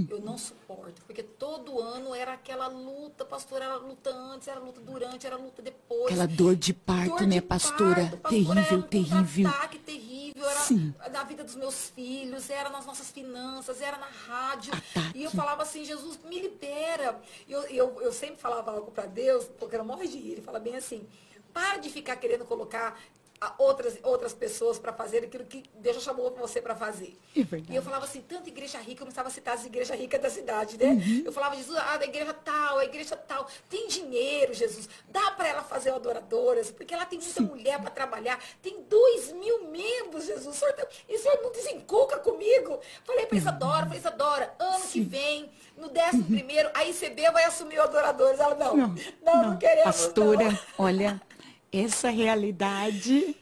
eu 0.10 0.20
não 0.22 0.38
suporto, 0.38 1.02
porque 1.06 1.24
todo 1.24 1.80
ano 1.80 2.14
era 2.14 2.34
aquela 2.34 2.68
luta, 2.68 3.26
pastora, 3.26 3.66
era 3.66 3.76
luta 3.78 4.10
antes, 4.10 4.48
era 4.48 4.60
luta 4.60 4.80
durante, 4.82 5.26
era 5.26 5.38
luta 5.38 5.62
depois. 5.62 6.06
Aquela 6.06 6.28
dor 6.28 6.56
de 6.56 6.74
parto, 6.74 7.18
dor 7.18 7.22
né, 7.22 7.36
de 7.36 7.42
pastora? 7.42 7.96
Parto, 7.96 8.18
pastora? 8.18 8.30
Terrível, 8.30 8.52
era 8.58 8.82
terrível. 8.84 9.46
Um 9.46 9.50
ataque 9.50 9.80
terrível, 9.80 10.50
era 10.50 10.60
Sim. 10.60 10.94
na 11.12 11.24
vida 11.24 11.44
dos 11.44 11.56
meus 11.56 11.90
filhos, 11.90 12.50
era 12.50 12.70
nas 12.70 12.86
nossas 12.86 13.10
finanças, 13.12 13.82
era 13.82 13.98
na 13.98 14.08
rádio. 14.08 14.74
Ataque. 14.74 15.18
E 15.18 15.24
eu 15.24 15.32
falava 15.32 15.64
assim, 15.64 15.84
Jesus, 15.84 16.20
me 16.26 16.40
libera. 16.42 17.20
Eu, 17.48 17.62
eu, 17.64 18.02
eu 18.02 18.12
sempre 18.12 18.38
falava 18.38 18.72
algo 18.72 18.92
para 18.92 19.06
Deus, 19.06 19.46
porque 19.58 19.76
eu 19.76 19.86
morro 19.86 20.06
de 20.06 20.18
rir, 20.18 20.34
ele 20.34 20.42
fala 20.42 20.60
bem 20.60 20.76
assim, 20.76 21.08
para 21.54 21.78
de 21.78 21.90
ficar 21.90 22.18
querendo 22.18 22.46
colocar 22.46 23.00
outras, 23.58 23.98
outras 24.04 24.34
pessoas 24.34 24.80
para 24.80 24.92
fazer 24.92 25.24
aquilo 25.24 25.46
que 25.46 25.64
Deus 25.76 25.98
já 25.98 26.02
chamou 26.02 26.34
você 26.36 26.62
para 26.62 26.76
fazer. 26.76 27.18
É. 27.36 27.42
E 27.70 27.76
eu 27.76 27.82
falava 27.82 28.06
assim, 28.06 28.22
tanta 28.22 28.50
igreja 28.50 28.80
rica, 28.80 29.02
eu 29.02 29.06
começava 29.06 29.28
a 29.28 29.32
citar 29.32 29.54
as 29.56 29.66
igrejas 29.66 29.98
ricas 29.98 30.22
da 30.22 30.30
cidade, 30.30 30.78
né? 30.78 30.86
Uhum. 30.86 31.24
Eu 31.26 31.32
falava, 31.32 31.56
Jesus, 31.56 31.78
ah, 31.78 31.98
da 31.98 32.06
igreja 32.06 32.34
tal, 32.34 32.80
a 32.80 32.86
igreja 32.86 33.16
tal, 33.16 33.48
tem 33.70 33.88
dinheiro, 33.88 34.54
Jesus, 34.54 34.90
dá 35.10 35.32
para 35.32 35.48
ela 35.48 35.64
fazer 35.64 35.92
adoradoras, 35.92 36.72
porque 36.72 36.94
ela 36.94 37.06
tem 37.06 37.20
muita 37.20 37.34
Sim. 37.34 37.46
mulher 37.46 37.80
para 37.80 37.92
trabalhar, 37.92 38.40
tem 38.62 38.82
dois 38.90 39.32
mil 39.34 39.70
membros, 39.70 40.26
Jesus, 40.26 40.48
o 40.48 40.60
senhor, 40.60 40.74
tá, 40.74 40.88
e 41.08 41.16
o 41.16 41.20
senhor 41.20 41.40
não 41.44 41.52
desencuca 41.52 42.18
comigo? 42.18 42.80
Falei 43.06 43.26
para 43.28 43.38
Isadora, 43.38 43.86
falei, 43.86 44.00
Isadora, 44.00 44.56
ano 44.60 44.80
Sim. 44.80 44.90
que 44.92 45.02
vem, 45.02 45.52
no 45.78 45.90
décimo 45.90 46.24
uhum. 46.24 46.36
primeiro, 46.38 46.72
a 46.74 46.86
ICB 46.86 47.30
vai 47.32 47.46
assumir 47.46 47.78
o 47.78 47.84
adoradores. 47.84 48.40
Ela, 48.40 48.56
não, 48.56 48.76
não, 48.76 48.88
não, 48.88 48.96
não, 49.22 49.50
não 49.52 49.58
queremos. 49.58 49.84
Pastora, 49.84 50.60
olha, 50.78 51.22
essa 51.72 52.10
realidade. 52.10 53.36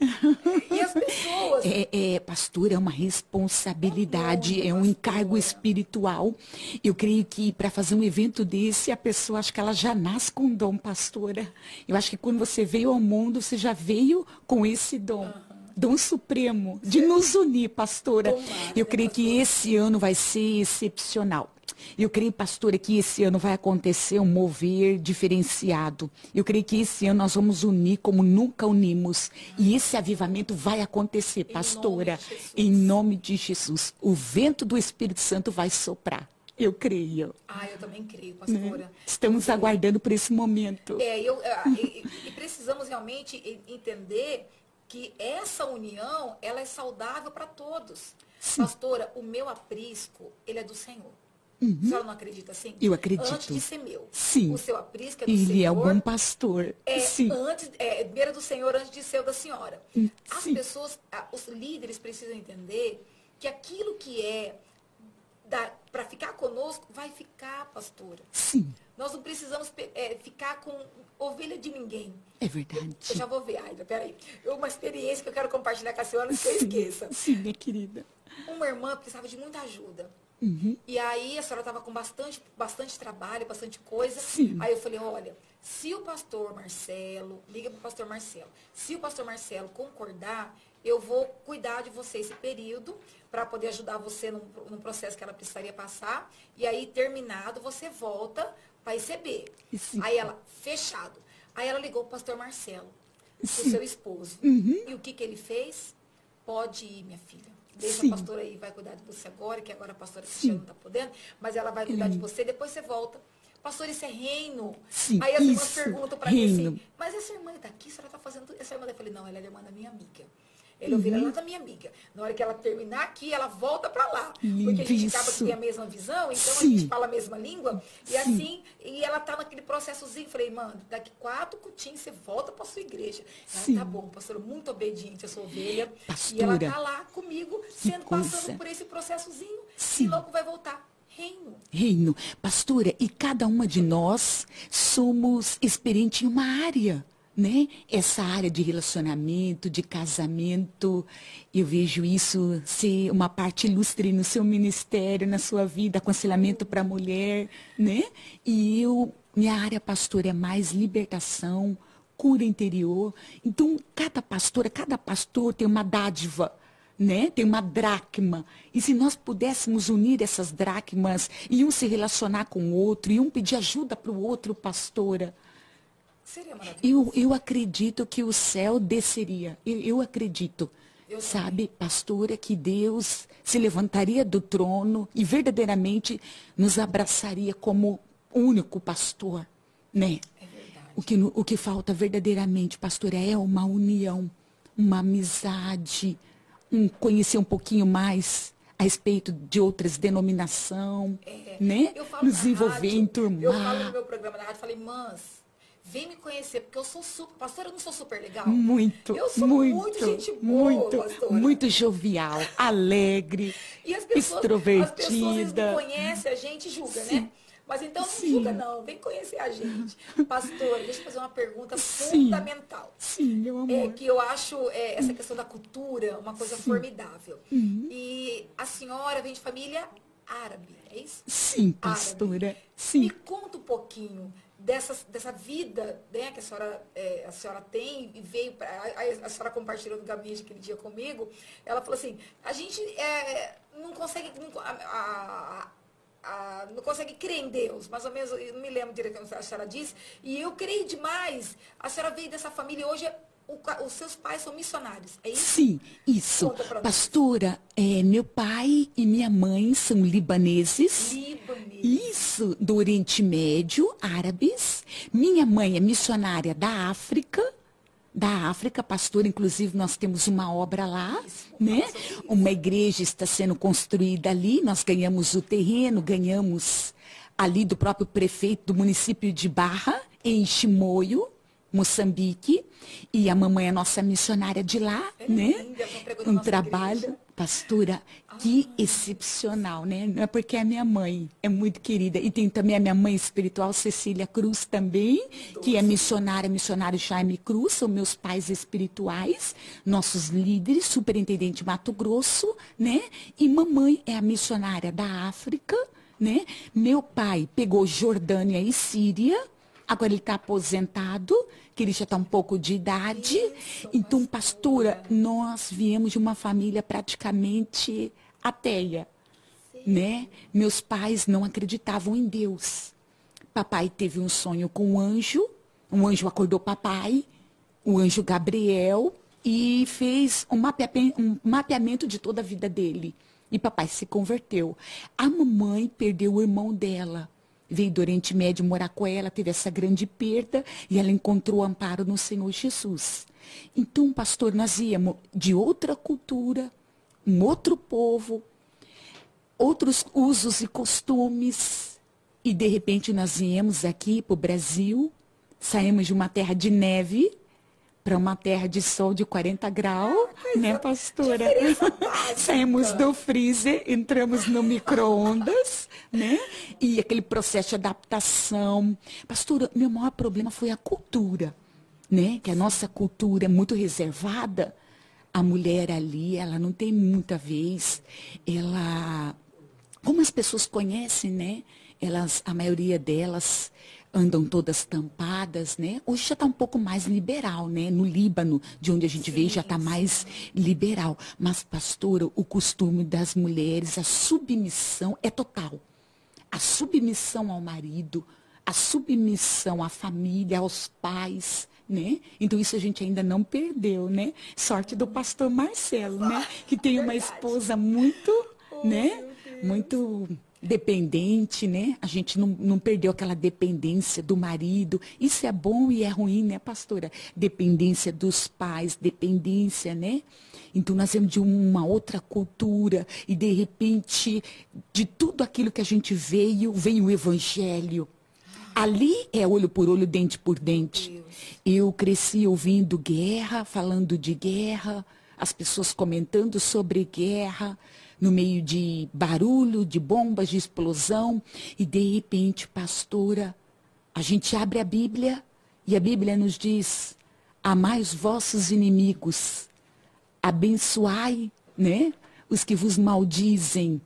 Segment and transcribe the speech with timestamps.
[0.72, 1.66] E as pessoas?
[1.66, 6.34] É, é, pastor, é uma responsabilidade, é um encargo espiritual.
[6.84, 10.32] Eu creio que para fazer um evento desse, a pessoa acho que ela já nasce
[10.32, 11.52] com um dom, pastora.
[11.88, 15.26] Eu acho que quando você veio ao mundo, você já veio com esse dom.
[15.26, 15.56] Uhum.
[15.78, 18.36] Dom supremo de nos unir, pastora.
[18.76, 21.55] Eu creio que esse ano vai ser excepcional.
[21.98, 26.10] Eu creio, pastora, que esse ano vai acontecer um mover diferenciado.
[26.34, 29.32] Eu creio que esse ano nós vamos unir como nunca unimos.
[29.58, 32.20] E esse avivamento vai acontecer, pastora.
[32.56, 33.94] Em nome, de Jesus.
[34.02, 36.30] O vento do Espírito Santo vai soprar.
[36.58, 37.36] Eu creio.
[37.48, 38.78] Ah, eu também creio, pastora.
[38.78, 38.90] Né?
[39.06, 40.98] Estamos aguardando por esse momento.
[41.02, 44.50] É, eu, ah, e, e precisamos realmente entender
[44.88, 48.16] que essa união, ela é saudável para todos.
[48.40, 48.62] Sim.
[48.62, 51.12] Pastora, o meu aprisco, ele é do Senhor.
[51.62, 51.80] Uhum.
[51.82, 52.76] A senhora não acredita assim?
[52.82, 53.34] Eu acredito.
[53.34, 54.08] Antes de ser meu.
[54.12, 54.54] Sim.
[54.54, 55.52] O seu aprisco é do Ele Senhor.
[55.52, 56.76] Ele é o bom pastor.
[56.86, 57.32] É, Sim.
[57.32, 59.82] Antes, é, beira do Senhor antes de ser o da senhora.
[59.96, 60.54] Hum, As Sim.
[60.54, 61.00] pessoas,
[61.32, 63.06] os líderes precisam entender
[63.40, 64.56] que aquilo que é
[65.92, 68.22] para ficar conosco, vai ficar, pastora.
[68.32, 68.74] Sim.
[68.98, 70.86] Nós não precisamos é, ficar com
[71.20, 72.14] ovelha de ninguém.
[72.40, 72.96] É verdade.
[73.10, 74.16] Eu já vou ver, Aida, peraí.
[74.46, 77.10] Uma experiência que eu quero compartilhar com a senhora, não eu esqueça.
[77.12, 78.06] Sim, minha querida.
[78.48, 80.10] Uma irmã precisava de muita ajuda.
[80.42, 80.78] Uhum.
[80.86, 84.20] E aí a senhora estava com bastante, bastante trabalho, bastante coisa.
[84.20, 84.58] Sim.
[84.60, 89.00] Aí eu falei, olha, se o pastor Marcelo, liga para o pastor Marcelo, se o
[89.00, 92.96] pastor Marcelo concordar, eu vou cuidar de você esse período
[93.32, 96.32] para poder ajudar você num, num, processo que ela precisaria passar.
[96.56, 99.46] E aí, terminado, você volta para receber.
[99.76, 100.00] Sim.
[100.04, 101.20] Aí ela, fechado.
[101.56, 102.88] Aí ela ligou para o pastor Marcelo,
[103.42, 104.38] o seu esposo.
[104.44, 104.84] Uhum.
[104.88, 105.96] E o que, que ele fez?
[106.46, 107.55] Pode ir, minha filha.
[107.76, 108.08] Deixa Sim.
[108.08, 110.74] a pastora aí, vai cuidar de você agora, que agora a pastora Cristiana não está
[110.74, 111.12] podendo,
[111.42, 113.20] mas ela vai cuidar de você, depois você volta.
[113.62, 114.76] Pastor, isso é reino.
[114.90, 117.92] Sim, aí as isso, irmãs perguntam para mim assim, mas essa irmã está aqui, a
[117.92, 118.62] senhora está fazendo tudo.
[118.62, 120.24] Essa irmã, eu falei, não, ela é irmã da minha amiga.
[120.86, 121.16] Ele uhum.
[121.16, 121.92] ela da minha amiga.
[122.14, 124.34] Na hora que ela terminar aqui, ela volta para lá.
[124.40, 126.68] Porque a gente acaba que tem a mesma visão, então Sim.
[126.76, 127.82] a gente fala a mesma língua.
[128.06, 128.18] E Sim.
[128.18, 130.30] assim, e ela tá naquele processozinho.
[130.30, 133.24] Falei, mano, daqui quatro cutinhos você volta para sua igreja.
[133.54, 133.76] Ela Sim.
[133.76, 135.92] tá bom, pastora, muito obediente a sua ovelha.
[136.08, 139.62] Pastora, e ela tá lá comigo, sendo passando por esse processozinho.
[139.76, 140.06] Sim.
[140.06, 140.88] E logo vai voltar.
[141.08, 141.56] Reino.
[141.72, 142.16] Reino.
[142.42, 147.06] Pastora, e cada uma de nós somos experiente em uma área
[147.36, 147.68] né?
[147.92, 151.06] Essa área de relacionamento, de casamento,
[151.54, 156.82] eu vejo isso ser uma parte ilustre no seu ministério, na sua vida, aconselhamento para
[156.82, 158.04] a mulher, né?
[158.46, 161.78] E eu, minha área pastora é mais libertação,
[162.16, 163.14] cura interior.
[163.44, 166.54] Então, cada pastora, cada pastor tem uma dádiva,
[166.98, 167.30] né?
[167.30, 168.46] Tem uma dracma.
[168.74, 173.20] E se nós pudéssemos unir essas dracmas e um se relacionar com o outro e
[173.20, 175.36] um pedir ajuda para o outro, pastora.
[176.84, 179.58] Eu, eu acredito que o céu desceria.
[179.66, 180.70] Eu, eu acredito.
[181.08, 186.20] Eu sabe, pastora, que Deus se levantaria do trono e verdadeiramente
[186.58, 188.00] nos abraçaria como
[188.34, 189.48] único pastor,
[189.94, 190.20] né?
[190.42, 190.46] É.
[190.96, 194.30] O que, o que falta verdadeiramente, pastora, é uma união,
[194.76, 196.18] uma amizade,
[196.72, 201.94] um conhecer um pouquinho mais a respeito de outras denominação, é, né?
[202.22, 203.44] Nos envolver, rádio, enturmar.
[203.44, 205.45] Eu falo no meu programa na rádio, falei, mãs,
[205.86, 207.36] vem me conhecer, porque eu sou super.
[207.38, 208.48] Pastora, eu não sou super legal?
[208.48, 209.16] Muito.
[209.16, 211.34] Eu sou muito, muito gente boa, muito, pastora.
[211.34, 213.56] Muito jovial, alegre,
[213.86, 214.84] e as pessoas, extrovertida.
[214.84, 217.22] As pessoas não conhecem a gente e julga, Sim.
[217.22, 217.32] né?
[217.68, 218.32] Mas então não Sim.
[218.32, 218.84] julga, não.
[218.84, 219.98] Vem conhecer a gente.
[220.28, 222.26] Pastora, deixa eu fazer uma pergunta Sim.
[222.26, 222.94] fundamental.
[222.98, 223.72] Sim, meu amor.
[223.72, 226.64] É, que eu acho é, essa questão da cultura uma coisa Sim.
[226.64, 227.40] formidável.
[227.52, 227.88] Uhum.
[227.90, 229.88] E a senhora vem de família
[230.28, 231.24] árabe, é isso?
[231.26, 232.50] Sim, pastora.
[232.50, 232.58] Árabe.
[232.76, 233.00] Sim.
[233.02, 238.12] Me conta um pouquinho dessa, dessa vida né, que a senhora, é, a senhora tem
[238.14, 241.30] e veio para a, a, senhora compartilhou no gabinete aquele dia comigo,
[241.66, 245.72] ela falou assim, a gente é, não consegue não, a,
[246.24, 249.28] a, não consegue crer em Deus, mais ou menos, eu não me lembro direito o
[249.28, 249.94] que a senhora disse,
[250.24, 251.58] e eu creio demais.
[251.80, 253.06] A senhora veio dessa família hoje
[253.48, 255.46] o, os seus pais são missionários, é isso?
[255.46, 256.50] Sim, isso.
[256.82, 261.12] Pastora, é, meu pai e minha mãe são libaneses.
[261.12, 261.76] Libaneses.
[261.84, 264.84] Isso, do Oriente Médio, árabes.
[265.14, 267.42] Minha mãe é missionária da África,
[268.14, 269.26] da África, pastor.
[269.26, 271.24] Inclusive, nós temos uma obra lá,
[271.60, 271.84] né?
[272.28, 274.62] Uma igreja está sendo construída ali.
[274.64, 276.96] Nós ganhamos o terreno, ganhamos
[277.38, 281.28] ali do próprio prefeito do município de Barra, em Chimoio,
[281.76, 282.66] Moçambique.
[283.12, 285.66] E a mamãe é nossa missionária de lá, é né?
[286.26, 287.00] um trabalho.
[287.00, 287.26] Igreja.
[287.36, 288.02] Pastora,
[288.40, 290.08] que excepcional, né?
[290.08, 292.18] Não é porque é minha mãe, é muito querida.
[292.18, 295.28] E tem também a minha mãe espiritual, Cecília Cruz, também,
[295.62, 299.54] que é missionária, missionário Jaime Cruz, são meus pais espirituais,
[299.86, 303.02] nossos líderes, superintendente Mato Grosso, né?
[303.38, 305.76] E mamãe é a missionária da África,
[306.18, 306.46] né?
[306.74, 309.38] Meu pai pegou Jordânia e Síria,
[309.88, 311.36] agora ele está aposentado,
[311.76, 313.40] que ele já está um pouco de idade.
[313.94, 318.12] Então, pastora, nós viemos de uma família praticamente
[318.44, 319.08] ateia,
[319.86, 320.28] né?
[320.54, 322.94] Meus pais não acreditavam em Deus.
[323.54, 325.48] Papai teve um sonho com um anjo,
[325.92, 327.24] um anjo acordou papai,
[327.84, 329.14] o anjo Gabriel,
[329.44, 333.14] e fez um mapeamento, um mapeamento de toda a vida dele.
[333.52, 334.76] E papai se converteu.
[335.18, 337.30] A mamãe perdeu o irmão dela
[337.76, 342.04] veio do Oriente Médio morar com ela, teve essa grande perda e ela encontrou amparo
[342.04, 343.28] no Senhor Jesus.
[343.76, 346.72] Então, pastor, nós íamos de outra cultura,
[347.28, 348.42] um outro povo,
[349.58, 352.00] outros usos e costumes,
[352.44, 355.12] e de repente nós viemos aqui para o Brasil,
[355.60, 357.32] saímos de uma terra de neve
[358.06, 361.44] para uma terra de sol de 40 graus, ah, né, pastora?
[362.38, 366.38] Saímos do freezer, entramos no micro-ondas, né?
[366.80, 368.96] E aquele processo de adaptação.
[369.28, 371.56] Pastora, meu maior problema foi a cultura,
[372.08, 372.40] né?
[372.44, 374.76] Que a nossa cultura é muito reservada.
[375.34, 378.04] A mulher ali, ela não tem muita vez.
[378.46, 379.36] Ela,
[380.04, 381.64] como as pessoas conhecem, né?
[382.00, 383.72] Elas, a maioria delas
[384.16, 386.02] andam todas tampadas, né?
[386.06, 387.92] Hoje já está um pouco mais liberal, né?
[387.92, 391.18] No Líbano, de onde a gente sim, veio, já está mais liberal.
[391.38, 395.80] Mas, pastora, o costume das mulheres, a submissão é total.
[396.50, 398.26] A submissão ao marido,
[398.66, 402.20] a submissão à família, aos pais, né?
[402.40, 404.34] Então isso a gente ainda não perdeu, né?
[404.56, 406.48] Sorte do pastor Marcelo, né?
[406.66, 408.32] Que tem uma esposa muito,
[408.84, 409.26] né?
[409.62, 410.30] Muito
[410.62, 411.98] dependente, né?
[412.02, 415.00] A gente não, não perdeu aquela dependência do marido.
[415.20, 417.12] Isso é bom e é ruim, né, pastora?
[417.36, 420.22] Dependência dos pais, dependência, né?
[420.74, 424.44] Então nós temos de uma outra cultura e de repente
[424.92, 428.08] de tudo aquilo que a gente veio, vem o evangelho.
[428.74, 431.24] Ali é olho por olho, dente por dente.
[431.66, 435.06] Eu cresci ouvindo guerra, falando de guerra,
[435.38, 437.78] as pessoas comentando sobre guerra
[438.20, 441.42] no meio de barulho, de bombas, de explosão,
[441.78, 443.56] e de repente, pastora,
[444.14, 445.44] a gente abre a Bíblia
[445.86, 447.18] e a Bíblia nos diz:
[447.64, 449.68] amai os vossos inimigos,
[450.42, 452.14] abençoai, né?
[452.50, 454.02] Os que vos maldizem.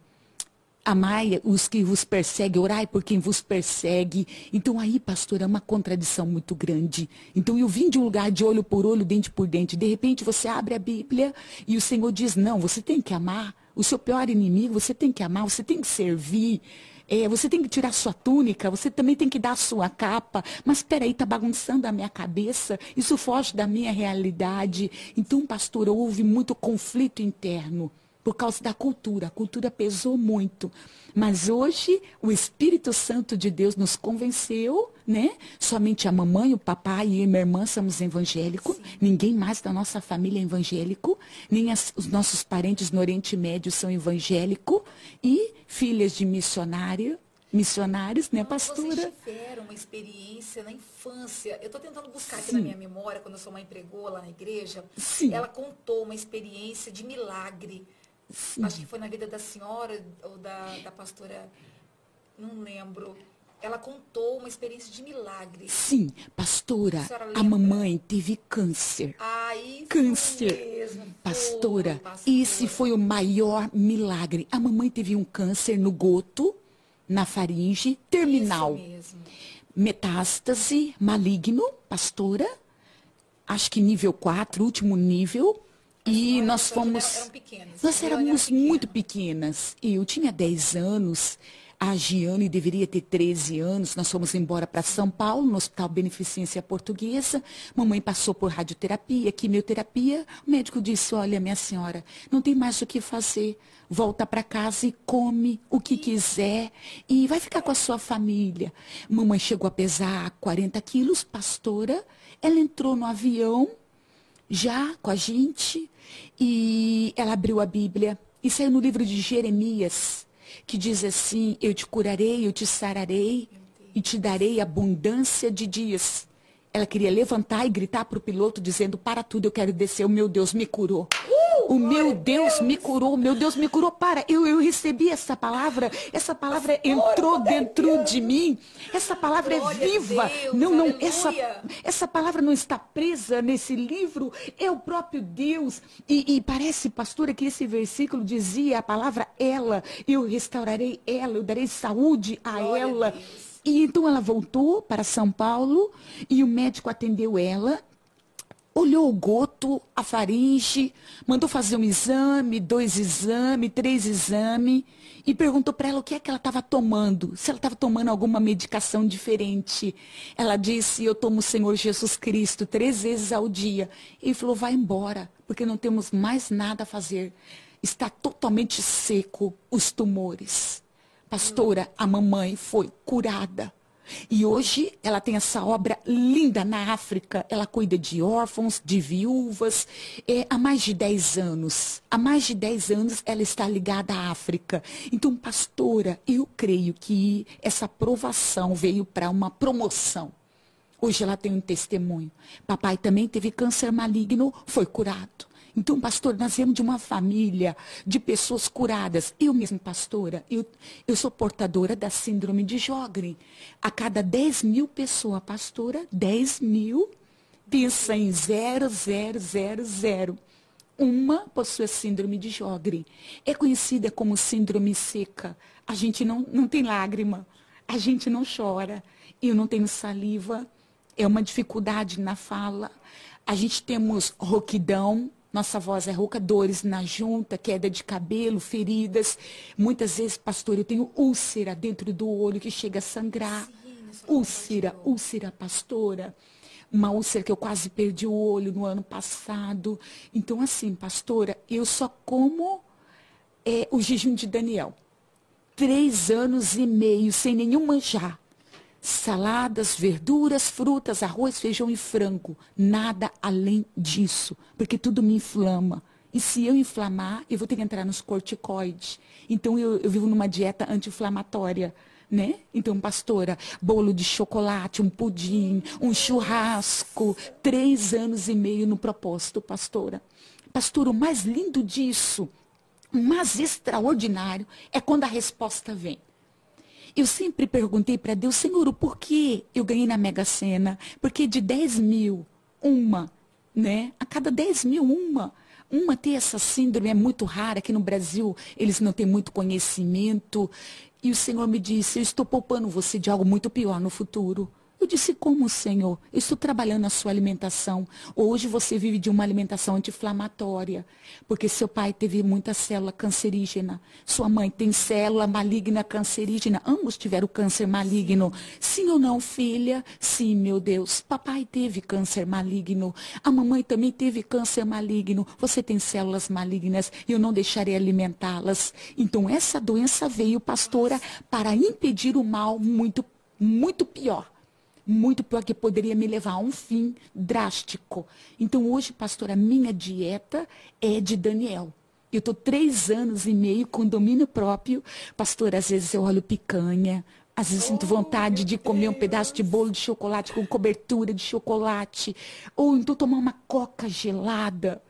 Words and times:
Amai 0.83 1.39
os 1.43 1.67
que 1.67 1.83
vos 1.83 2.03
perseguem, 2.03 2.59
orai 2.59 2.87
por 2.87 3.03
quem 3.03 3.19
vos 3.19 3.41
persegue. 3.41 4.25
Então 4.51 4.79
aí, 4.79 4.99
pastor, 4.99 5.41
é 5.41 5.45
uma 5.45 5.59
contradição 5.61 6.25
muito 6.25 6.55
grande. 6.55 7.07
Então 7.35 7.59
eu 7.59 7.67
vim 7.67 7.89
de 7.89 7.99
um 7.99 8.03
lugar 8.05 8.31
de 8.31 8.43
olho 8.43 8.63
por 8.63 8.85
olho, 8.85 9.05
dente 9.05 9.29
por 9.29 9.45
dente. 9.45 9.75
De 9.75 9.87
repente 9.87 10.23
você 10.23 10.47
abre 10.47 10.73
a 10.73 10.79
Bíblia 10.79 11.35
e 11.67 11.77
o 11.77 11.81
Senhor 11.81 12.11
diz: 12.11 12.35
não, 12.35 12.59
você 12.59 12.81
tem 12.81 13.01
que 13.01 13.13
amar 13.13 13.53
o 13.79 13.83
seu 13.83 13.97
pior 13.97 14.29
inimigo, 14.29 14.73
você 14.73 14.93
tem 14.93 15.09
que 15.09 15.23
amar, 15.23 15.45
você 15.49 15.63
tem 15.63 15.79
que 15.79 15.87
servir. 15.87 16.61
É, 17.07 17.29
você 17.29 17.47
tem 17.47 17.63
que 17.63 17.69
tirar 17.69 17.93
sua 17.93 18.13
túnica, 18.13 18.69
você 18.69 18.91
também 18.91 19.15
tem 19.15 19.29
que 19.29 19.39
dar 19.39 19.55
sua 19.55 19.89
capa. 19.89 20.43
Mas 20.65 20.79
espera 20.79 21.05
aí, 21.05 21.11
está 21.11 21.25
bagunçando 21.25 21.87
a 21.87 21.91
minha 21.91 22.09
cabeça, 22.09 22.77
isso 22.95 23.15
foge 23.15 23.55
da 23.55 23.65
minha 23.65 23.93
realidade. 23.93 24.91
Então, 25.15 25.47
pastor, 25.47 25.87
houve 25.87 26.23
muito 26.23 26.53
conflito 26.53 27.21
interno 27.21 27.89
por 28.29 28.35
causa 28.35 28.63
da 28.63 28.75
cultura. 28.75 29.25
A 29.25 29.31
cultura 29.31 29.71
pesou 29.71 30.15
muito. 30.15 30.71
Mas 31.15 31.49
hoje 31.49 31.99
o 32.21 32.31
Espírito 32.31 32.93
Santo 32.93 33.35
de 33.35 33.49
Deus 33.49 33.75
nos 33.75 33.95
convenceu, 33.95 34.93
né? 35.07 35.31
Somente 35.59 36.07
a 36.07 36.11
mamãe, 36.11 36.53
o 36.53 36.57
papai 36.59 37.07
e 37.07 37.23
a 37.23 37.25
minha 37.25 37.39
irmã 37.39 37.65
somos 37.65 37.99
evangélicos. 37.99 38.75
Sim. 38.75 38.83
Ninguém 39.01 39.33
mais 39.33 39.61
da 39.61 39.73
nossa 39.73 39.99
família 39.99 40.39
é 40.39 40.43
evangélico. 40.43 41.17
Nem 41.49 41.71
as, 41.71 41.91
os 41.95 42.05
nossos 42.05 42.43
parentes 42.43 42.91
no 42.91 42.99
Oriente 42.99 43.35
Médio 43.35 43.71
são 43.71 43.89
evangélicos. 43.89 44.81
E 45.23 45.55
filhas 45.65 46.15
de 46.15 46.23
missionário, 46.23 47.17
missionários, 47.51 48.29
né, 48.29 48.43
pastora? 48.43 48.95
Vocês 48.95 49.13
tiveram 49.25 49.63
uma 49.63 49.73
experiência 49.73 50.61
na 50.61 50.71
infância. 50.71 51.57
Eu 51.63 51.65
estou 51.65 51.81
tentando 51.81 52.09
buscar 52.09 52.37
aqui 52.37 52.51
Sim. 52.51 52.57
na 52.57 52.61
minha 52.61 52.77
memória, 52.77 53.21
quando 53.21 53.33
eu 53.33 53.39
sou 53.39 53.51
mãe 53.51 53.65
pregou 53.65 54.07
lá 54.07 54.21
na 54.21 54.29
igreja. 54.29 54.85
Sim. 54.95 55.33
Ela 55.33 55.47
contou 55.47 56.03
uma 56.03 56.13
experiência 56.13 56.91
de 56.91 57.03
milagre 57.03 57.87
Sim. 58.29 58.63
Acho 58.63 58.79
que 58.79 58.85
foi 58.85 58.99
na 58.99 59.07
vida 59.07 59.25
da 59.25 59.39
senhora 59.39 60.03
ou 60.23 60.37
da, 60.37 60.77
da 60.83 60.91
pastora, 60.91 61.49
não 62.37 62.61
lembro. 62.61 63.15
Ela 63.61 63.77
contou 63.77 64.37
uma 64.37 64.47
experiência 64.47 64.89
de 64.91 65.03
milagre. 65.03 65.67
Sim, 65.67 66.09
pastora, 66.33 67.05
a, 67.35 67.39
a 67.39 67.43
mamãe 67.43 67.97
teve 67.97 68.37
câncer. 68.47 69.15
Ah, 69.19 69.51
câncer. 69.89 70.55
Mesmo. 70.55 71.13
Pastora, 71.21 71.99
pastora, 72.01 72.39
esse 72.39 72.67
foi 72.67 72.93
o 72.93 72.97
maior 72.97 73.69
milagre. 73.73 74.47
A 74.49 74.59
mamãe 74.59 74.89
teve 74.89 75.13
um 75.13 75.25
câncer 75.25 75.77
no 75.77 75.91
goto, 75.91 76.55
na 77.07 77.25
faringe, 77.25 77.99
terminal. 78.09 78.75
Isso 78.75 78.87
mesmo. 78.87 79.19
Metástase, 79.75 80.95
maligno, 80.99 81.69
pastora. 81.89 82.47
Acho 83.45 83.71
que 83.71 83.81
nível 83.81 84.13
4, 84.13 84.63
último 84.63 84.95
nível. 84.95 85.61
E 86.09 86.41
nós 86.41 86.69
fomos. 86.69 87.29
Nós 87.83 88.03
éramos 88.03 88.49
muito 88.49 88.87
pequenas. 88.87 89.75
Eu 89.81 90.03
tinha 90.03 90.31
10 90.31 90.75
anos. 90.75 91.37
A 91.79 91.95
Giane 91.95 92.49
deveria 92.49 92.85
ter 92.85 93.01
13 93.01 93.59
anos. 93.59 93.95
Nós 93.95 94.11
fomos 94.11 94.35
embora 94.35 94.67
para 94.67 94.81
São 94.81 95.09
Paulo, 95.09 95.47
no 95.47 95.55
Hospital 95.55 95.87
Beneficência 95.87 96.61
Portuguesa. 96.61 97.41
Mamãe 97.75 98.01
passou 98.01 98.33
por 98.33 98.51
radioterapia, 98.51 99.31
quimioterapia. 99.31 100.25
O 100.45 100.51
médico 100.51 100.81
disse: 100.81 101.13
Olha, 101.13 101.39
minha 101.39 101.55
senhora, 101.55 102.03
não 102.29 102.41
tem 102.41 102.55
mais 102.55 102.81
o 102.81 102.85
que 102.85 102.99
fazer. 102.99 103.57
Volta 103.87 104.25
para 104.25 104.43
casa 104.43 104.87
e 104.87 104.95
come 105.05 105.61
o 105.69 105.79
que 105.79 105.95
quiser. 105.95 106.71
E 107.07 107.27
vai 107.27 107.39
ficar 107.39 107.61
com 107.61 107.71
a 107.71 107.75
sua 107.75 107.99
família. 107.99 108.73
Mamãe 109.07 109.39
chegou 109.39 109.67
a 109.67 109.71
pesar 109.71 110.31
40 110.41 110.81
quilos, 110.81 111.23
pastora. 111.23 112.03
Ela 112.41 112.59
entrou 112.59 112.95
no 112.95 113.05
avião 113.05 113.69
já 114.49 114.95
com 115.01 115.11
a 115.11 115.15
gente, 115.15 115.89
e 116.39 117.13
ela 117.15 117.33
abriu 117.33 117.59
a 117.59 117.65
Bíblia 117.65 118.17
e 118.43 118.49
saiu 118.49 118.71
no 118.71 118.79
livro 118.79 119.05
de 119.05 119.19
Jeremias, 119.19 120.25
que 120.65 120.77
diz 120.77 121.03
assim: 121.03 121.57
Eu 121.61 121.73
te 121.73 121.85
curarei, 121.85 122.45
eu 122.45 122.51
te 122.51 122.65
sararei 122.65 123.49
e 123.93 124.01
te 124.01 124.17
darei 124.17 124.61
abundância 124.61 125.51
de 125.51 125.67
dias. 125.67 126.27
Ela 126.73 126.85
queria 126.85 127.11
levantar 127.11 127.65
e 127.65 127.69
gritar 127.69 128.05
para 128.05 128.17
o 128.17 128.21
piloto, 128.21 128.61
dizendo: 128.61 128.97
Para 128.97 129.23
tudo, 129.23 129.45
eu 129.45 129.51
quero 129.51 129.73
descer. 129.73 130.05
O 130.05 130.09
meu 130.09 130.27
Deus 130.27 130.53
me 130.53 130.65
curou. 130.65 131.07
Uh, 131.27 131.38
o 131.69 131.77
meu 131.77 132.15
Deus, 132.15 132.59
me 132.61 132.75
curou. 132.75 133.15
Meu 133.15 133.35
Deus 133.35 133.55
me 133.55 133.69
curou. 133.69 133.91
Para, 133.91 134.25
eu, 134.27 134.47
eu 134.47 134.57
recebi 134.59 135.09
essa 135.09 135.37
palavra. 135.37 135.91
Essa 136.11 136.33
palavra 136.33 136.81
entrou 136.83 137.39
dentro 137.39 138.03
de 138.03 138.19
mim. 138.19 138.57
Essa 138.91 139.15
palavra 139.15 139.53
é 139.53 139.73
viva. 139.75 140.31
Não, 140.51 140.71
não. 140.71 140.95
Essa, 140.99 141.31
essa 141.83 142.07
palavra 142.07 142.41
não 142.41 142.51
está 142.51 142.79
presa 142.79 143.39
nesse 143.39 143.75
livro. 143.75 144.33
É 144.57 144.71
o 144.71 144.77
próprio 144.77 145.21
Deus. 145.21 145.79
E, 146.07 146.35
e 146.35 146.41
parece, 146.41 146.89
pastora, 146.89 147.35
que 147.35 147.45
esse 147.45 147.67
versículo 147.67 148.23
dizia 148.23 148.79
a 148.79 148.83
palavra 148.83 149.27
ela. 149.37 149.83
Eu 150.07 150.25
restaurarei 150.25 150.99
ela. 151.05 151.37
Eu 151.37 151.43
darei 151.43 151.67
saúde 151.67 152.39
a 152.43 152.59
ela. 152.59 153.13
E 153.63 153.83
então 153.83 154.07
ela 154.07 154.21
voltou 154.21 154.81
para 154.81 155.03
São 155.03 155.31
Paulo 155.31 155.91
e 156.29 156.43
o 156.43 156.47
médico 156.47 156.89
atendeu 156.89 157.37
ela, 157.37 157.79
olhou 158.79 159.09
o 159.09 159.13
goto, 159.13 159.81
a 159.95 160.03
faringe, 160.03 160.93
mandou 161.25 161.47
fazer 161.47 161.75
um 161.75 161.83
exame, 161.83 162.59
dois 162.59 162.97
exames, 162.97 163.71
três 163.73 164.05
exames 164.05 164.83
e 165.25 165.35
perguntou 165.35 165.73
para 165.73 165.89
ela 165.89 165.99
o 165.99 166.03
que 166.03 166.15
é 166.15 166.19
que 166.19 166.29
ela 166.29 166.37
estava 166.37 166.61
tomando, 166.61 167.35
se 167.35 167.51
ela 167.51 167.57
estava 167.57 167.75
tomando 167.75 168.09
alguma 168.09 168.39
medicação 168.39 169.05
diferente. 169.05 169.93
Ela 170.35 170.55
disse: 170.55 171.03
Eu 171.03 171.13
tomo 171.13 171.39
o 171.39 171.43
Senhor 171.43 171.75
Jesus 171.75 172.17
Cristo 172.17 172.65
três 172.65 173.03
vezes 173.03 173.31
ao 173.31 173.47
dia. 173.47 173.89
Ele 174.21 174.33
falou: 174.33 174.55
Vai 174.55 174.73
embora, 174.73 175.29
porque 175.45 175.65
não 175.65 175.77
temos 175.77 176.11
mais 176.11 176.49
nada 176.49 176.83
a 176.83 176.85
fazer. 176.85 177.33
Está 177.81 178.09
totalmente 178.09 178.81
seco 178.81 179.53
os 179.69 179.91
tumores. 179.91 180.81
Pastora, 181.29 181.91
a 181.97 182.07
mamãe 182.07 182.55
foi 182.55 182.91
curada. 183.05 183.71
E 184.29 184.45
hoje 184.45 184.91
ela 185.03 185.19
tem 185.19 185.35
essa 185.35 185.63
obra 185.63 185.97
linda 186.05 186.63
na 186.63 186.93
África. 186.93 187.45
Ela 187.49 187.65
cuida 187.65 187.97
de 187.97 188.21
órfãos, 188.21 188.81
de 188.83 188.99
viúvas. 188.99 189.87
É, 190.27 190.45
há 190.49 190.57
mais 190.57 190.81
de 190.81 190.93
10 190.93 191.37
anos. 191.37 192.01
Há 192.09 192.17
mais 192.17 192.43
de 192.43 192.55
10 192.55 192.91
anos 192.91 193.23
ela 193.25 193.41
está 193.41 193.67
ligada 193.67 194.13
à 194.13 194.31
África. 194.31 194.83
Então, 195.11 195.35
pastora, 195.35 196.19
eu 196.27 196.47
creio 196.57 196.93
que 196.93 197.45
essa 197.61 197.85
aprovação 197.85 198.73
veio 198.73 199.05
para 199.05 199.29
uma 199.29 199.49
promoção. 199.49 200.31
Hoje 201.01 201.23
ela 201.23 201.37
tem 201.37 201.53
um 201.53 201.61
testemunho. 201.61 202.29
Papai 202.67 202.97
também 202.97 203.27
teve 203.27 203.51
câncer 203.51 203.91
maligno, 203.91 204.53
foi 204.65 204.85
curado. 204.85 205.48
Então, 205.79 205.97
pastor, 205.97 206.37
nós 206.37 206.57
viemos 206.57 206.75
de 206.75 206.81
uma 206.81 206.99
família 206.99 207.73
de 208.05 208.19
pessoas 208.19 208.67
curadas. 208.67 209.33
Eu 209.39 209.53
mesma, 209.53 209.79
pastora, 209.79 210.43
eu, 210.51 210.65
eu 211.07 211.15
sou 211.15 211.31
portadora 211.31 211.95
da 211.95 212.09
síndrome 212.09 212.65
de 212.65 212.77
Jogren. 212.77 213.37
A 213.81 213.89
cada 213.89 214.21
10 214.21 214.63
mil 214.63 214.89
pessoas, 214.89 215.41
pastora, 215.41 216.05
10 216.11 216.59
mil, 216.59 217.09
pensa 217.69 218.13
em 218.13 218.29
0000. 218.29 220.37
Uma 220.97 221.47
possui 221.47 221.85
a 221.85 221.87
síndrome 221.87 222.37
de 222.37 222.49
Jogren. 222.49 223.05
É 223.45 223.53
conhecida 223.53 224.11
como 224.11 224.35
síndrome 224.35 224.93
seca. 224.93 225.57
A 225.87 225.95
gente 225.95 226.25
não, 226.25 226.45
não 226.51 226.67
tem 226.67 226.83
lágrima, 226.83 227.47
a 227.87 227.97
gente 227.97 228.29
não 228.29 228.43
chora. 228.43 229.01
Eu 229.41 229.55
não 229.55 229.65
tenho 229.65 229.87
saliva, 229.87 230.67
é 231.15 231.25
uma 231.25 231.41
dificuldade 231.41 232.19
na 232.19 232.35
fala. 232.35 232.91
A 233.47 233.55
gente 233.55 233.81
temos 233.81 234.33
roquidão, 234.37 235.31
nossa 235.51 235.79
voz 235.79 236.07
é 236.07 236.11
rouca, 236.11 236.39
dores 236.39 236.83
na 236.83 237.03
junta, 237.03 237.57
queda 237.57 237.89
de 237.89 238.03
cabelo, 238.03 238.59
feridas. 238.59 239.37
Muitas 239.75 240.17
vezes, 240.17 240.37
pastor, 240.37 240.77
eu 240.77 240.85
tenho 240.85 241.09
úlcera 241.15 241.75
dentro 241.75 242.13
do 242.13 242.29
olho 242.29 242.59
que 242.59 242.69
chega 242.69 242.99
a 242.99 243.01
sangrar. 243.01 243.65
Sim, 243.65 244.25
úlcera, 244.27 244.95
úlcera, 245.03 245.51
pastora. 245.51 246.35
Uma 246.91 247.09
úlcera 247.09 247.43
que 247.43 247.51
eu 247.51 247.57
quase 247.57 247.89
perdi 247.89 248.27
o 248.27 248.33
olho 248.33 248.71
no 248.71 248.85
ano 248.85 249.01
passado. 249.01 249.99
Então, 250.33 250.61
assim, 250.61 250.93
pastora, 250.93 251.57
eu 251.67 251.83
só 251.83 252.07
como 252.25 252.81
é, 253.65 253.87
o 253.91 253.99
jejum 253.99 254.35
de 254.35 254.45
Daniel. 254.45 254.93
Três 255.75 256.29
anos 256.29 256.75
e 256.75 256.85
meio 256.85 257.33
sem 257.33 257.55
nenhum 257.55 257.85
manjar 257.85 258.39
saladas, 259.01 259.95
verduras, 259.95 260.69
frutas, 260.69 261.23
arroz, 261.23 261.59
feijão 261.59 261.89
e 261.89 261.95
frango. 261.95 262.57
Nada 262.77 263.31
além 263.41 263.85
disso, 263.95 264.55
porque 264.77 264.97
tudo 264.97 265.23
me 265.23 265.35
inflama. 265.35 266.03
E 266.33 266.39
se 266.39 266.65
eu 266.65 266.75
inflamar, 266.75 267.43
eu 267.49 267.57
vou 267.57 267.67
ter 267.67 267.75
que 267.75 267.81
entrar 267.81 268.05
nos 268.05 268.21
corticoides. 268.21 269.19
Então 269.49 269.79
eu, 269.79 269.97
eu 269.97 270.09
vivo 270.09 270.27
numa 270.27 270.47
dieta 270.47 270.85
anti-inflamatória. 270.89 271.93
Né? 272.29 272.59
Então, 272.71 272.99
pastora, 272.99 273.57
bolo 273.81 274.13
de 274.13 274.23
chocolate, 274.23 275.01
um 275.01 275.09
pudim, 275.09 275.81
um 275.99 276.13
churrasco, 276.13 277.35
três 277.63 278.13
anos 278.13 278.47
e 278.47 278.53
meio 278.53 278.85
no 278.85 278.95
propósito, 278.95 279.59
pastora. 279.59 280.21
Pastora, 280.71 281.09
o 281.09 281.13
mais 281.13 281.43
lindo 281.43 281.81
disso, 281.81 282.47
o 283.11 283.17
mais 283.17 283.59
extraordinário, 283.59 284.67
é 284.91 285.01
quando 285.01 285.23
a 285.23 285.27
resposta 285.27 285.95
vem. 285.95 286.19
Eu 287.15 287.25
sempre 287.25 287.67
perguntei 287.67 288.17
para 288.17 288.33
Deus, 288.33 288.55
Senhor, 288.55 288.87
o 288.87 288.93
porquê 288.93 289.63
eu 289.73 289.83
ganhei 289.83 290.07
na 290.07 290.17
Mega 290.17 290.45
Sena? 290.45 290.97
Porque 291.21 291.47
de 291.47 291.61
10 291.61 291.99
mil, 291.99 292.45
uma, 292.81 293.31
né? 293.75 294.11
A 294.19 294.25
cada 294.25 294.51
10 294.51 294.85
mil, 294.85 295.03
uma. 295.03 295.53
Uma 295.91 296.15
ter 296.15 296.33
essa 296.33 296.59
síndrome 296.59 297.09
é 297.09 297.13
muito 297.13 297.45
rara, 297.45 297.79
aqui 297.79 297.91
no 297.91 297.99
Brasil 297.99 298.55
eles 298.77 298.99
não 298.99 299.11
têm 299.11 299.25
muito 299.25 299.51
conhecimento. 299.51 300.69
E 301.21 301.31
o 301.31 301.35
Senhor 301.35 301.67
me 301.67 301.79
disse, 301.79 302.19
eu 302.19 302.23
estou 302.23 302.45
poupando 302.45 302.87
você 302.87 303.17
de 303.17 303.29
algo 303.29 303.43
muito 303.43 303.69
pior 303.69 303.99
no 303.99 304.09
futuro. 304.09 304.71
Eu 304.99 305.07
disse, 305.07 305.33
como, 305.33 305.69
Senhor? 305.69 306.19
Eu 306.31 306.39
estou 306.39 306.57
trabalhando 306.57 307.05
a 307.05 307.09
sua 307.09 307.31
alimentação. 307.31 308.05
Hoje 308.35 308.67
você 308.67 308.97
vive 308.97 309.17
de 309.17 309.29
uma 309.29 309.45
alimentação 309.45 309.95
anti-inflamatória, 309.95 311.05
porque 311.47 311.69
seu 311.69 311.87
pai 311.87 312.11
teve 312.11 312.43
muita 312.43 312.73
célula 312.73 313.13
cancerígena, 313.13 314.01
sua 314.25 314.49
mãe 314.49 314.69
tem 314.69 314.91
célula 314.91 315.47
maligna 315.47 316.03
cancerígena, 316.03 316.81
ambos 316.85 317.17
tiveram 317.17 317.47
câncer 317.47 317.87
maligno. 317.87 318.51
Sim 318.77 319.09
ou 319.09 319.17
não, 319.17 319.39
filha? 319.39 320.03
Sim, 320.19 320.57
meu 320.57 320.81
Deus. 320.81 321.21
Papai 321.21 321.65
teve 321.65 322.01
câncer 322.01 322.45
maligno, 322.45 323.15
a 323.41 323.49
mamãe 323.49 323.81
também 323.81 324.11
teve 324.11 324.43
câncer 324.43 324.83
maligno. 324.83 325.47
Você 325.57 325.81
tem 325.81 325.97
células 325.97 326.49
malignas, 326.49 327.09
eu 327.25 327.39
não 327.39 327.53
deixarei 327.53 327.95
alimentá-las. 327.95 328.93
Então 329.17 329.49
essa 329.49 329.79
doença 329.79 330.27
veio, 330.27 330.59
pastora, 330.59 331.21
para 331.49 331.73
impedir 331.73 332.35
o 332.35 332.43
mal 332.43 332.77
muito, 332.77 333.23
muito 333.57 334.05
pior 334.05 334.58
muito 335.09 335.43
pior 335.43 335.63
que 335.63 335.73
poderia 335.73 336.13
me 336.13 336.27
levar 336.27 336.51
a 336.51 336.57
um 336.59 336.71
fim 336.71 337.15
drástico. 337.33 338.27
Então, 338.59 338.89
hoje, 338.91 339.11
pastor, 339.11 339.49
a 339.49 339.55
minha 339.55 339.91
dieta 339.91 340.67
é 341.01 341.19
de 341.19 341.35
Daniel. 341.35 341.91
Eu 342.31 342.39
estou 342.39 342.53
três 342.53 343.09
anos 343.09 343.47
e 343.47 343.53
meio 343.53 343.87
com 343.87 344.05
domínio 344.05 344.45
próprio. 344.45 345.03
Pastor, 345.35 345.73
às 345.73 345.89
vezes 345.89 346.13
eu 346.13 346.21
olho 346.21 346.43
picanha, 346.43 347.25
às 347.55 347.71
vezes 347.71 347.85
sinto 347.85 348.05
vontade 348.05 348.63
de 348.63 348.77
comer 348.77 349.09
um 349.09 349.13
pedaço 349.13 349.53
de 349.53 349.63
bolo 349.63 349.89
de 349.89 349.97
chocolate 349.97 350.53
com 350.53 350.65
cobertura 350.65 351.33
de 351.33 351.41
chocolate. 351.41 352.35
Ou 352.75 352.95
então 352.95 353.15
tomar 353.15 353.37
uma 353.37 353.55
coca 353.67 354.07
gelada. 354.07 355.01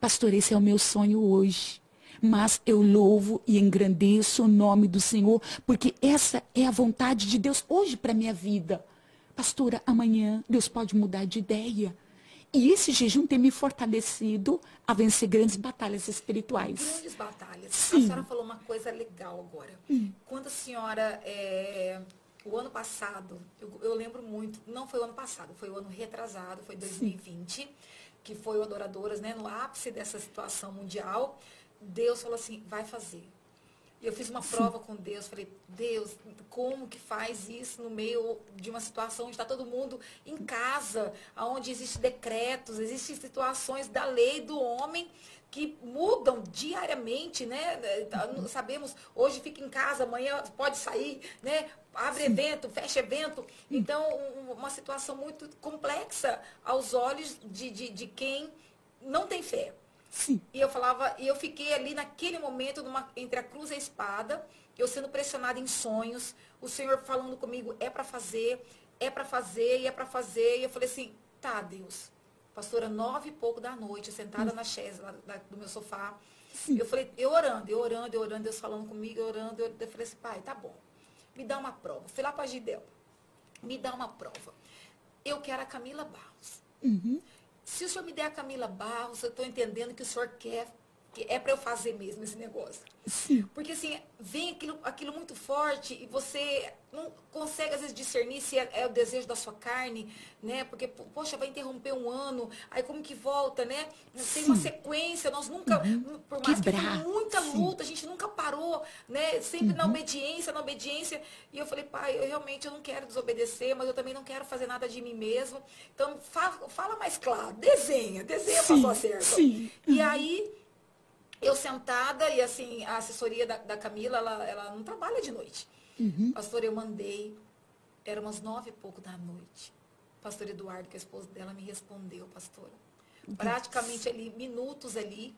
Pastor, 0.00 0.32
esse 0.32 0.54
é 0.54 0.56
o 0.56 0.60
meu 0.60 0.78
sonho 0.78 1.20
hoje. 1.20 1.82
Mas 2.22 2.60
eu 2.64 2.80
louvo 2.80 3.40
e 3.46 3.58
engrandeço 3.58 4.44
o 4.44 4.48
nome 4.48 4.86
do 4.88 5.00
Senhor, 5.00 5.40
porque 5.66 5.94
essa 6.00 6.42
é 6.54 6.66
a 6.66 6.70
vontade 6.70 7.26
de 7.26 7.38
Deus 7.38 7.64
hoje 7.68 7.96
para 7.96 8.12
a 8.12 8.14
minha 8.14 8.34
vida. 8.34 8.84
Pastora, 9.38 9.80
amanhã 9.86 10.42
Deus 10.48 10.66
pode 10.66 10.96
mudar 10.96 11.24
de 11.24 11.38
ideia. 11.38 11.96
E 12.52 12.72
esse 12.72 12.90
jejum 12.90 13.24
tem 13.24 13.38
me 13.38 13.52
fortalecido 13.52 14.60
a 14.84 14.92
vencer 14.92 15.28
grandes 15.28 15.54
batalhas 15.54 16.08
espirituais. 16.08 16.80
Grandes 16.80 17.14
batalhas. 17.14 17.72
Sim. 17.72 17.98
A 17.98 18.00
senhora 18.00 18.24
falou 18.24 18.42
uma 18.42 18.56
coisa 18.56 18.90
legal 18.90 19.38
agora. 19.48 19.70
Hum. 19.88 20.10
Quando 20.26 20.48
a 20.48 20.50
senhora, 20.50 21.20
é, 21.24 22.02
o 22.44 22.56
ano 22.56 22.68
passado, 22.68 23.40
eu, 23.60 23.70
eu, 23.80 23.94
lembro 23.94 24.24
muito, 24.24 24.58
não 24.66 24.88
foi 24.88 24.98
o 24.98 25.04
ano 25.04 25.14
passado, 25.14 25.54
foi 25.54 25.70
o 25.70 25.76
ano 25.76 25.88
retrasado, 25.88 26.60
foi 26.64 26.74
2020, 26.74 27.48
Sim. 27.48 27.68
que 28.24 28.34
foi 28.34 28.58
o 28.58 28.62
Adoradoras, 28.64 29.20
né, 29.20 29.36
no 29.38 29.46
ápice 29.46 29.92
dessa 29.92 30.18
situação 30.18 30.72
mundial. 30.72 31.38
Deus 31.80 32.20
falou 32.20 32.34
assim, 32.34 32.60
vai 32.66 32.84
fazer. 32.84 33.22
E 34.00 34.06
eu 34.06 34.12
fiz 34.12 34.30
uma 34.30 34.40
prova 34.40 34.78
com 34.78 34.94
Deus, 34.94 35.26
falei, 35.26 35.48
Deus, 35.68 36.16
como 36.48 36.86
que 36.86 36.98
faz 36.98 37.48
isso 37.48 37.82
no 37.82 37.90
meio 37.90 38.38
de 38.54 38.70
uma 38.70 38.80
situação 38.80 39.26
onde 39.26 39.34
está 39.34 39.44
todo 39.44 39.66
mundo 39.66 39.98
em 40.24 40.36
casa, 40.36 41.12
onde 41.36 41.70
existem 41.70 42.02
decretos, 42.02 42.78
existem 42.78 43.16
situações 43.16 43.88
da 43.88 44.04
lei 44.04 44.40
do 44.40 44.60
homem 44.60 45.10
que 45.50 45.76
mudam 45.82 46.42
diariamente, 46.52 47.46
né? 47.46 47.80
Sabemos, 48.48 48.94
hoje 49.14 49.40
fica 49.40 49.62
em 49.62 49.68
casa, 49.68 50.04
amanhã 50.04 50.42
pode 50.56 50.76
sair, 50.76 51.20
né? 51.42 51.68
Abre 51.94 52.24
Sim. 52.24 52.32
evento, 52.32 52.68
fecha 52.68 53.00
evento. 53.00 53.44
Então, 53.70 54.04
uma 54.50 54.70
situação 54.70 55.16
muito 55.16 55.48
complexa 55.56 56.40
aos 56.64 56.94
olhos 56.94 57.36
de, 57.44 57.70
de, 57.70 57.88
de 57.88 58.06
quem 58.06 58.52
não 59.00 59.26
tem 59.26 59.42
fé. 59.42 59.72
Sim. 60.10 60.40
E 60.52 60.60
eu 60.60 60.68
falava, 60.68 61.14
e 61.18 61.26
eu 61.26 61.36
fiquei 61.36 61.72
ali 61.74 61.94
naquele 61.94 62.38
momento 62.38 62.82
numa, 62.82 63.08
entre 63.16 63.38
a 63.38 63.42
cruz 63.42 63.70
e 63.70 63.74
a 63.74 63.76
espada, 63.76 64.46
eu 64.76 64.88
sendo 64.88 65.08
pressionada 65.08 65.58
em 65.58 65.66
sonhos, 65.66 66.34
o 66.60 66.68
Senhor 66.68 66.98
falando 66.98 67.36
comigo, 67.36 67.76
é 67.78 67.90
para 67.90 68.04
fazer, 68.04 68.64
é 68.98 69.10
para 69.10 69.24
fazer, 69.24 69.80
e 69.80 69.86
é 69.86 69.90
para 69.92 70.06
fazer. 70.06 70.58
E 70.58 70.62
eu 70.64 70.70
falei 70.70 70.88
assim, 70.88 71.14
tá, 71.40 71.60
Deus. 71.60 72.10
Pastora, 72.54 72.88
nove 72.88 73.28
e 73.28 73.32
pouco 73.32 73.60
da 73.60 73.76
noite, 73.76 74.10
sentada 74.10 74.52
na 74.52 74.64
chaise 74.64 75.00
lá 75.00 75.14
da- 75.26 75.36
do 75.50 75.56
meu 75.56 75.68
sofá. 75.68 76.18
Eu 76.76 76.86
falei, 76.86 77.12
eu 77.16 77.30
orando, 77.30 77.70
eu 77.70 77.78
orando, 77.78 78.16
eu 78.16 78.20
orando, 78.20 78.42
Deus 78.44 78.58
falando 78.58 78.88
comigo, 78.88 79.20
eu 79.20 79.26
orando, 79.26 79.62
eu, 79.62 79.72
eu 79.78 79.88
falei 79.88 80.06
assim, 80.06 80.16
pai, 80.16 80.40
tá 80.40 80.54
bom. 80.54 80.74
Me 81.36 81.44
dá 81.44 81.56
uma 81.58 81.70
prova. 81.72 82.08
Fui 82.08 82.22
lá 82.22 82.32
para 82.32 82.46
Gidel. 82.46 82.82
Me 83.62 83.78
dá 83.78 83.92
uma 83.94 84.08
prova. 84.08 84.52
Eu 85.24 85.40
quero 85.40 85.62
a 85.62 85.66
Camila 85.66 86.04
Barros. 86.04 86.62
Se 87.68 87.84
o 87.84 87.88
senhor 87.88 88.04
me 88.04 88.12
der 88.14 88.24
a 88.24 88.30
Camila 88.30 88.66
Barros, 88.66 89.22
eu 89.22 89.28
estou 89.28 89.44
entendendo 89.44 89.94
que 89.94 90.02
o 90.02 90.06
senhor 90.06 90.30
quer, 90.38 90.66
que 91.18 91.32
é 91.32 91.38
para 91.38 91.52
eu 91.52 91.56
fazer 91.56 91.94
mesmo 91.94 92.22
esse 92.24 92.36
negócio. 92.36 92.82
Sim. 93.06 93.42
Porque 93.54 93.72
assim, 93.72 93.98
vem 94.20 94.50
aquilo, 94.50 94.78
aquilo 94.82 95.12
muito 95.12 95.34
forte 95.34 95.94
e 95.94 96.06
você 96.06 96.72
não 96.92 97.10
consegue 97.32 97.74
às 97.74 97.80
vezes 97.80 97.94
discernir 97.94 98.40
se 98.40 98.58
é, 98.58 98.68
é 98.72 98.86
o 98.86 98.90
desejo 98.90 99.26
da 99.26 99.36
sua 99.36 99.52
carne, 99.52 100.12
né? 100.42 100.64
Porque, 100.64 100.86
po- 100.88 101.04
poxa, 101.14 101.36
vai 101.36 101.48
interromper 101.48 101.92
um 101.92 102.08
ano, 102.10 102.50
aí 102.70 102.82
como 102.82 103.02
que 103.02 103.14
volta, 103.14 103.64
né? 103.64 103.88
Tem 104.32 104.44
uma 104.44 104.56
sequência, 104.56 105.30
nós 105.30 105.48
nunca, 105.48 105.82
por 106.28 106.40
mais 106.40 106.60
que 106.60 106.70
Quebrar, 106.70 107.02
foi 107.04 107.12
muita 107.12 107.40
sim. 107.42 107.52
luta, 107.58 107.82
a 107.82 107.86
gente 107.86 108.06
nunca 108.06 108.28
parou, 108.28 108.82
né? 109.08 109.40
Sempre 109.40 109.74
na 109.74 109.84
obediência, 109.86 110.52
na 110.52 110.60
obediência. 110.60 111.22
E 111.52 111.58
eu 111.58 111.66
falei, 111.66 111.84
pai, 111.84 112.18
eu 112.18 112.26
realmente 112.26 112.66
eu 112.66 112.72
não 112.72 112.80
quero 112.82 113.06
desobedecer, 113.06 113.74
mas 113.76 113.86
eu 113.86 113.94
também 113.94 114.14
não 114.14 114.24
quero 114.24 114.44
fazer 114.44 114.66
nada 114.66 114.88
de 114.88 115.00
mim 115.00 115.14
mesmo. 115.14 115.62
Então, 115.94 116.18
fa- 116.20 116.58
fala 116.68 116.96
mais 116.96 117.18
claro, 117.18 117.52
desenha, 117.54 118.24
desenha 118.24 118.62
Sim, 118.62 118.66
para 118.66 118.76
sua 118.76 118.94
certa. 118.94 119.24
sim. 119.24 119.70
E 119.86 120.00
aí, 120.00 120.50
eu 121.40 121.54
sentada, 121.54 122.28
e 122.30 122.40
assim, 122.40 122.84
a 122.84 122.96
assessoria 122.96 123.46
da, 123.46 123.56
da 123.58 123.76
Camila, 123.76 124.18
ela, 124.18 124.44
ela 124.44 124.70
não 124.74 124.82
trabalha 124.82 125.20
de 125.22 125.30
noite. 125.30 125.68
Pastor, 126.34 126.62
eu 126.64 126.72
mandei, 126.72 127.36
era 128.04 128.20
umas 128.20 128.40
nove 128.40 128.70
e 128.70 128.72
pouco 128.72 129.00
da 129.00 129.16
noite. 129.18 129.72
Pastor 130.22 130.48
Eduardo, 130.48 130.88
que 130.88 130.96
é 130.96 130.98
esposo 130.98 131.28
dela, 131.28 131.52
me 131.52 131.62
respondeu, 131.62 132.26
pastora. 132.34 132.70
Praticamente 133.36 134.08
ali, 134.08 134.32
minutos 134.36 134.96
ali, 134.96 135.34